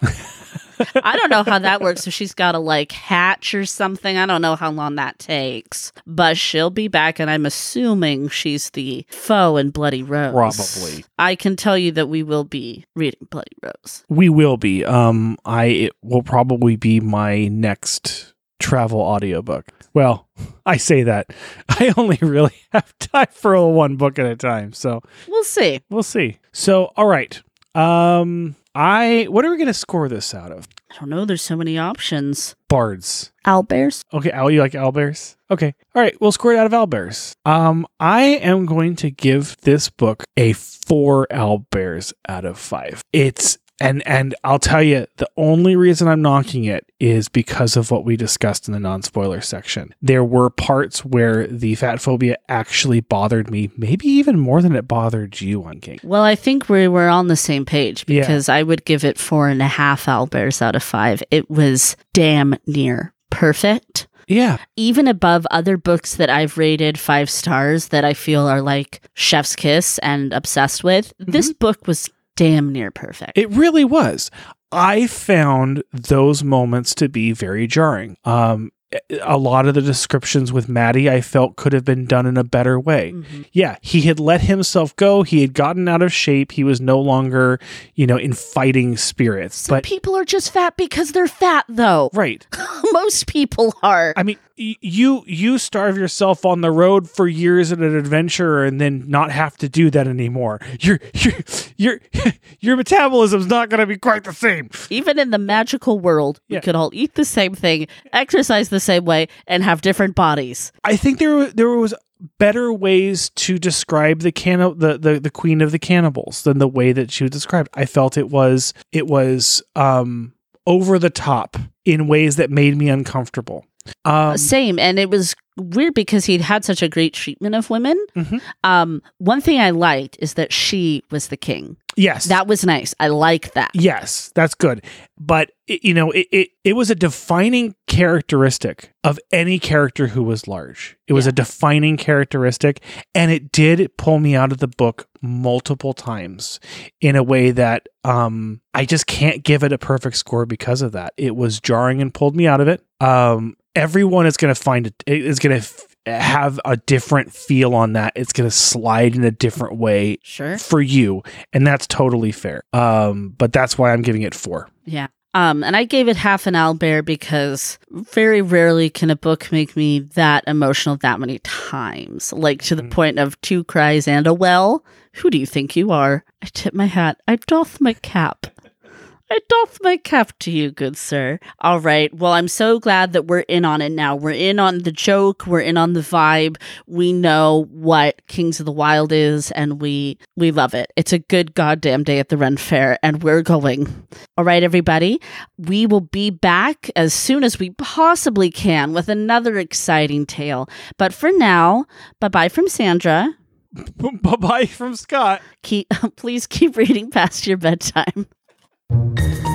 I 1.04 1.18
don't 1.18 1.30
know 1.30 1.44
how 1.44 1.60
that 1.60 1.82
works 1.82 2.08
if 2.08 2.14
she's 2.14 2.34
got 2.34 2.54
to 2.54 2.60
like 2.60 2.94
hatch 2.94 3.54
or 3.54 3.66
something. 3.66 4.16
I 4.18 4.26
don't 4.26 4.42
know 4.42 4.56
how 4.56 4.72
long 4.72 4.96
that 4.96 5.20
takes. 5.20 5.92
But 6.08 6.38
she'll 6.38 6.70
be 6.70 6.88
back 6.88 7.20
and 7.20 7.30
I'm 7.30 7.46
assuming 7.46 8.30
she's 8.30 8.70
the 8.70 9.06
foe 9.10 9.58
in 9.58 9.72
Bloody 9.72 10.04
Rose. 10.04 10.32
Probably. 10.34 11.04
I 11.18 11.36
can 11.36 11.58
tell 11.58 11.78
you 11.78 11.92
that 11.94 12.08
we 12.08 12.24
will 12.24 12.46
be 12.46 12.86
reading 12.96 13.28
Bloody 13.30 13.52
Rose. 13.62 14.06
We 14.08 14.30
will 14.30 14.56
be. 14.56 14.86
Um 14.86 15.38
I 15.44 15.66
it 15.66 15.92
will 16.02 16.24
probably 16.24 16.78
be 16.78 17.02
my 17.02 17.50
next 17.50 18.34
travel 18.60 19.02
audiobook. 19.02 19.66
Well, 19.94 20.30
I 20.66 20.78
say 20.78 21.04
that. 21.04 21.28
I 21.70 21.94
only 21.98 22.20
really 22.22 22.56
have 22.72 22.98
time 23.00 23.28
for 23.32 23.70
one 23.74 23.98
book 23.98 24.18
at 24.18 24.26
a 24.26 24.38
time. 24.38 24.72
So 24.72 25.02
We'll 25.28 25.44
see. 25.44 25.82
we'll 25.90 26.04
see. 26.04 26.40
So 26.54 26.86
all 26.96 27.08
right. 27.08 27.42
Um 27.76 28.56
I 28.76 29.26
what 29.30 29.46
are 29.46 29.50
we 29.50 29.58
gonna 29.58 29.74
score 29.74 30.08
this 30.08 30.34
out 30.34 30.52
of? 30.52 30.68
I 30.92 31.00
don't 31.00 31.10
know. 31.10 31.26
There's 31.26 31.42
so 31.42 31.56
many 31.56 31.78
options. 31.78 32.56
Bards. 32.68 33.32
Owlbears? 33.46 34.04
Okay, 34.14 34.32
Al, 34.32 34.50
you 34.50 34.60
like 34.60 34.72
owlbears? 34.74 35.36
Okay. 35.52 35.74
All 35.96 36.02
right, 36.02 36.20
we'll 36.20 36.32
score 36.32 36.54
it 36.54 36.58
out 36.58 36.72
of 36.72 36.72
owlbears. 36.72 37.34
Um, 37.46 37.86
I 38.00 38.22
am 38.24 38.66
going 38.66 38.96
to 38.98 39.12
give 39.12 39.56
this 39.62 39.90
book 39.90 40.24
a 40.38 40.54
four 40.54 41.28
owlbears 41.32 42.14
out 42.28 42.46
of 42.46 42.58
five. 42.58 43.04
It's 43.14 43.58
and 43.82 44.06
and 44.08 44.36
I'll 44.44 44.60
tell 44.60 44.84
you 44.84 45.08
the 45.18 45.30
only 45.38 45.76
reason 45.76 46.08
I'm 46.08 46.22
knocking 46.22 46.66
it 46.66 46.86
is 47.00 47.30
because 47.30 47.78
of 47.78 47.92
what 47.92 48.06
we 48.06 48.18
discussed 48.18 48.68
in 48.68 48.74
the 48.74 48.80
non-spoiler 48.80 49.42
section. 49.42 49.94
There 50.02 50.24
were 50.24 50.50
parts 50.50 51.06
where 51.06 51.48
the 51.48 51.76
fat 51.76 52.02
phobia 52.02 52.38
actually 52.50 53.00
bothered 53.00 53.50
me, 53.50 53.72
maybe 53.78 54.08
even 54.08 54.40
more 54.40 54.62
than 54.62 54.76
it 54.76 54.88
bothered 54.88 55.40
you 55.40 55.64
on 55.64 55.80
King. 55.80 56.00
Well, 56.04 56.24
I 56.24 56.36
think 56.36 56.68
we 56.68 56.88
were 56.88 57.08
on 57.08 57.28
the 57.28 57.36
same 57.36 57.66
page 57.66 58.04
Yeah. 58.08 58.22
because 58.22 58.50
I 58.50 58.64
would 58.64 58.86
give 58.86 59.04
it 59.04 59.18
four 59.18 59.48
and 59.48 59.62
a 59.62 59.68
half 59.68 60.06
owlbears 60.06 60.62
out 60.62 60.76
of 60.76 60.84
five. 60.84 61.24
It 61.32 61.50
was 61.50 61.96
damn 62.14 62.56
near 62.68 63.14
perfect. 63.30 64.08
Yeah. 64.28 64.58
even 64.76 65.08
above 65.08 65.48
other 65.50 65.76
books 65.76 66.16
that 66.18 66.30
I've 66.30 66.56
rated 66.60 67.00
five 67.00 67.32
stars 67.32 67.88
that 67.88 68.06
I 68.06 68.14
feel 68.14 68.48
are 68.48 68.62
like 68.62 69.02
Chef's 69.16 69.56
Kiss 69.56 69.98
and 70.04 70.34
obsessed 70.34 70.84
with, 70.84 71.14
this 71.18 71.50
mm-hmm. 71.50 71.58
book 71.58 71.88
was 71.88 72.12
damn 72.40 72.72
near 72.72 72.90
perfect. 72.90 73.34
It 73.36 73.50
really 73.50 73.84
was. 73.84 74.32
I 74.72 75.08
found 75.08 75.84
those 75.92 76.42
moments 76.42 76.96
to 76.96 77.10
be 77.10 77.34
very 77.34 77.68
jarring. 77.68 78.16
Um, 78.24 78.72
a 79.22 79.38
lot 79.38 79.68
of 79.68 79.76
the 79.76 79.82
descriptions 79.82 80.52
with 80.52 80.68
Matty, 80.68 81.10
I 81.10 81.22
felt 81.22 81.56
could 81.56 81.74
have 81.74 81.86
been 81.86 82.06
done 82.06 82.26
in 82.26 82.38
a 82.38 82.44
better 82.44 82.80
way. 82.80 83.12
Mhm. 83.16 83.46
Yeah, 83.52 83.76
he 83.82 84.02
had 84.02 84.20
let 84.20 84.42
himself 84.42 84.96
go. 84.96 85.22
He 85.24 85.42
had 85.42 85.54
gotten 85.54 85.88
out 85.88 86.02
of 86.02 86.12
shape. 86.12 86.54
He 86.54 86.64
was 86.64 86.82
no 86.82 87.00
longer, 87.00 87.60
you 87.96 88.08
know, 88.08 88.18
in 88.18 88.34
fighting 88.34 88.98
spirits. 88.98 89.56
Some 89.58 89.78
but 89.78 89.84
people 89.84 90.16
are 90.16 90.26
just 90.26 90.52
fat 90.52 90.76
because 90.78 91.12
they're 91.12 91.28
fat, 91.28 91.66
though. 91.70 92.10
right, 92.14 92.46
Most 92.94 93.28
people 93.28 93.74
are. 93.84 94.14
I 94.18 94.24
mean, 94.24 94.38
y- 94.58 94.76
you 94.82 95.24
you 95.28 95.58
starve 95.60 95.96
yourself 95.98 96.44
on 96.46 96.62
the 96.62 96.72
road 96.72 97.08
for 97.10 97.28
years 97.28 97.72
at 97.72 97.78
an 97.80 97.96
adventure, 97.96 98.64
and 98.64 98.82
then 98.82 99.04
not 99.08 99.30
have 99.32 99.56
to 99.58 99.70
do 99.70 99.90
that 99.92 100.08
anymore. 100.08 100.60
Your 100.80 101.00
your 101.14 101.34
your 101.78 102.00
your 102.60 102.76
metabolism's 102.76 103.46
not 103.48 103.70
going 103.70 103.80
to 103.82 103.86
be 103.86 103.98
quite 103.98 104.24
the 104.24 104.34
same. 104.34 104.70
Even 104.90 105.20
in 105.20 105.30
the 105.30 105.38
magical 105.38 106.00
world, 106.00 106.40
Yeah. 106.48 106.58
we 106.58 106.62
could 106.62 106.76
all 106.76 106.90
eat 106.94 107.14
the 107.14 107.26
same 107.26 107.54
thing, 107.54 107.88
exercise 108.14 108.70
the 108.70 108.79
same 108.80 109.06
way, 109.06 109.28
and 109.48 109.64
have 109.64 109.82
different 109.82 110.16
bodies. 110.16 110.72
I 110.84 110.96
think 110.96 111.20
there 111.20 111.48
there 111.48 111.70
was 111.70 111.94
better 112.38 112.74
ways 112.74 113.30
to 113.32 113.58
describe 113.58 114.20
the 114.22 114.32
can 114.32 114.60
the, 114.78 114.98
the 114.98 115.20
the 115.20 115.30
queen 115.32 115.62
of 115.62 115.72
the 115.72 115.80
cannibals 115.80 116.44
than 116.44 116.58
the 116.58 116.68
way 116.68 116.92
that 116.92 117.12
she 117.12 117.24
was 117.24 117.32
described. 117.32 117.70
I 117.74 117.86
felt 117.86 118.18
it 118.18 118.30
was 118.30 118.74
it 118.92 119.08
was 119.08 119.64
um 119.76 120.34
over 120.68 121.00
the 121.00 121.10
top 121.10 121.58
in 121.86 122.08
ways 122.08 122.36
that 122.36 122.52
made 122.52 122.78
me 122.78 122.90
uncomfortable. 122.90 123.66
Um, 124.06 124.38
Same. 124.38 124.78
And 124.78 125.00
it 125.00 125.10
was 125.10 125.36
weird 125.58 125.96
because 125.96 126.26
he'd 126.26 126.42
had 126.42 126.64
such 126.64 126.84
a 126.84 126.88
great 126.90 127.14
treatment 127.14 127.56
of 127.56 127.70
women. 127.72 127.98
Mhm. 128.16 128.40
Um, 128.64 129.02
one 129.18 129.42
thing 129.42 129.60
I 129.60 129.72
liked 129.72 130.18
is 130.20 130.36
that 130.36 130.54
she 130.54 131.02
was 131.10 131.30
the 131.30 131.38
king. 131.38 131.78
Yes, 132.00 132.26
That 132.26 132.48
was 132.48 132.66
nice. 132.66 132.96
I 133.00 133.08
like 133.10 133.54
that. 133.54 133.72
yes, 133.74 134.32
that's 134.36 134.56
good. 134.56 134.84
But 135.20 135.52
it, 135.68 135.84
you 135.84 135.94
know, 135.94 136.12
it, 136.12 136.28
it 136.32 136.50
it 136.64 136.74
was 136.74 136.90
a 136.90 136.96
defining 136.96 137.76
characteristic 137.88 138.92
of 139.04 139.20
any 139.32 139.60
character 139.60 140.08
who 140.08 140.24
was 140.24 140.48
large. 140.48 140.98
It 141.08 141.14
was 141.14 141.26
Yeah. 141.26 141.30
a 141.30 141.34
defining 141.34 141.98
characteristic, 141.98 142.82
and 143.14 143.32
it 143.32 143.52
did 143.52 143.96
pull 143.98 144.20
me 144.20 144.36
out 144.36 144.52
of 144.52 144.58
the 144.60 144.68
book 144.68 145.08
multiple 145.22 145.94
times 145.94 146.60
in 147.02 147.16
a 147.16 147.24
way 147.24 147.52
that 147.52 147.88
um 148.04 148.62
I 148.74 148.86
just 148.86 149.06
can't 149.08 149.44
give 149.44 149.64
it 149.64 149.72
a 149.74 149.78
perfect 149.78 150.16
score 150.18 150.46
because 150.46 150.82
of 150.82 150.94
that. 150.94 151.14
It 151.18 151.36
was 151.36 151.60
jarring 151.60 152.02
and 152.02 152.14
pulled 152.14 152.36
me 152.36 152.48
out 152.48 152.62
of 152.62 152.68
it. 152.68 152.82
Um 153.02 153.56
everyone 153.76 154.26
is 154.26 154.36
going 154.38 154.54
to 154.54 154.60
find 154.60 154.88
it 154.88 154.96
is 155.06 155.38
going 155.40 155.62
to 155.62 155.68
have 156.06 156.60
a 156.66 156.78
different 156.78 157.34
feel 157.34 157.76
on 157.76 157.94
that. 157.94 158.14
It's 158.16 158.34
going 158.34 158.50
to 158.50 158.56
slide 158.56 159.16
in 159.16 159.24
a 159.24 159.32
different 159.32 159.78
way 159.78 160.18
Sure. 160.24 160.58
for 160.58 160.82
you, 160.82 161.24
and 161.54 161.66
that's 161.68 161.86
totally 161.88 162.32
fair. 162.32 162.64
Um 162.74 163.30
but 163.38 163.52
that's 163.54 163.78
why 163.78 163.94
I'm 163.94 164.02
giving 164.02 164.22
it 164.24 164.34
4. 164.36 164.68
Yeah. 164.86 165.08
Um, 165.36 165.64
and 165.64 165.76
I 165.76 165.84
gave 165.84 166.08
it 166.08 166.16
half 166.18 166.48
an 166.48 166.56
owlbear 166.56 167.06
because 167.06 167.78
very 167.92 168.42
rarely 168.42 168.90
can 168.90 169.12
a 169.12 169.16
book 169.16 169.52
make 169.52 169.76
me 169.78 170.00
that 170.16 170.44
emotional 170.48 170.98
that 170.98 171.20
many 171.20 171.38
times. 171.40 172.34
Like 172.34 172.64
to 172.64 172.76
the 172.76 172.82
Mm. 172.82 172.90
point 172.90 173.20
of 173.20 173.40
two 173.42 173.64
cries 173.66 174.08
and 174.08 174.26
a 174.26 174.34
well. 174.34 174.84
Who 175.18 175.30
do 175.30 175.38
you 175.38 175.46
think 175.46 175.76
you 175.76 175.92
are? 175.92 176.24
I 176.42 176.48
tip 176.52 176.74
my 176.74 176.88
hat. 176.88 177.20
I 177.28 177.36
doff 177.36 177.80
my 177.80 177.94
cap. 177.94 178.48
I 179.32 179.40
doff 179.48 179.78
my 179.84 179.98
cap 179.98 180.34
to 180.40 180.52
you, 180.52 180.72
good 180.72 180.98
sir. 180.98 181.40
All 181.60 181.80
right. 181.80 182.12
Well, 182.14 182.34
I'm 182.34 182.48
so 182.48 182.80
glad 182.80 183.14
that 183.14 183.28
we're 183.28 183.42
in 183.42 183.64
on 183.64 183.80
it 183.82 183.92
now. 183.92 184.16
We're 184.16 184.32
in 184.32 184.60
on 184.60 184.80
the 184.80 184.92
joke. 184.92 185.46
We're 185.46 185.60
in 185.60 185.78
on 185.78 185.94
the 185.94 186.00
vibe. 186.00 186.58
We 186.88 187.14
know 187.14 187.68
what 187.70 188.26
Kings 188.28 188.60
of 188.60 188.66
the 188.66 188.74
Wyld 188.74 189.12
is, 189.12 189.52
and 189.52 189.80
we 189.80 190.18
we 190.36 190.50
love 190.50 190.74
it. 190.74 190.92
It's 190.96 191.14
a 191.14 191.20
good 191.20 191.54
goddamn 191.54 192.04
day 192.04 192.18
at 192.18 192.30
the 192.30 192.38
Ren 192.38 192.58
Fair, 192.58 192.98
and 193.04 193.22
we're 193.22 193.44
going. 193.44 194.08
All 194.36 194.44
right, 194.44 194.64
everybody. 194.64 195.22
We 195.58 195.86
will 195.86 196.02
be 196.02 196.32
back 196.32 196.90
as 196.96 197.14
soon 197.14 197.44
as 197.44 197.60
we 197.60 197.70
possibly 197.72 198.50
can 198.50 198.94
with 198.94 199.10
another 199.10 199.60
exciting 199.60 200.26
tale. 200.26 200.68
But 200.98 201.14
for 201.14 201.32
now, 201.32 201.86
bye 202.20 202.30
bye 202.30 202.50
from 202.50 202.68
Sandra. 202.68 203.36
bye 203.98 204.36
bye 204.38 204.66
from 204.66 204.96
Scott. 204.96 205.42
Keep, 205.62 205.90
please 206.16 206.48
keep 206.48 206.76
reading 206.76 207.12
past 207.12 207.46
your 207.46 207.58
bedtime. 207.58 208.26
Thank 208.90 209.44
you. 209.44 209.49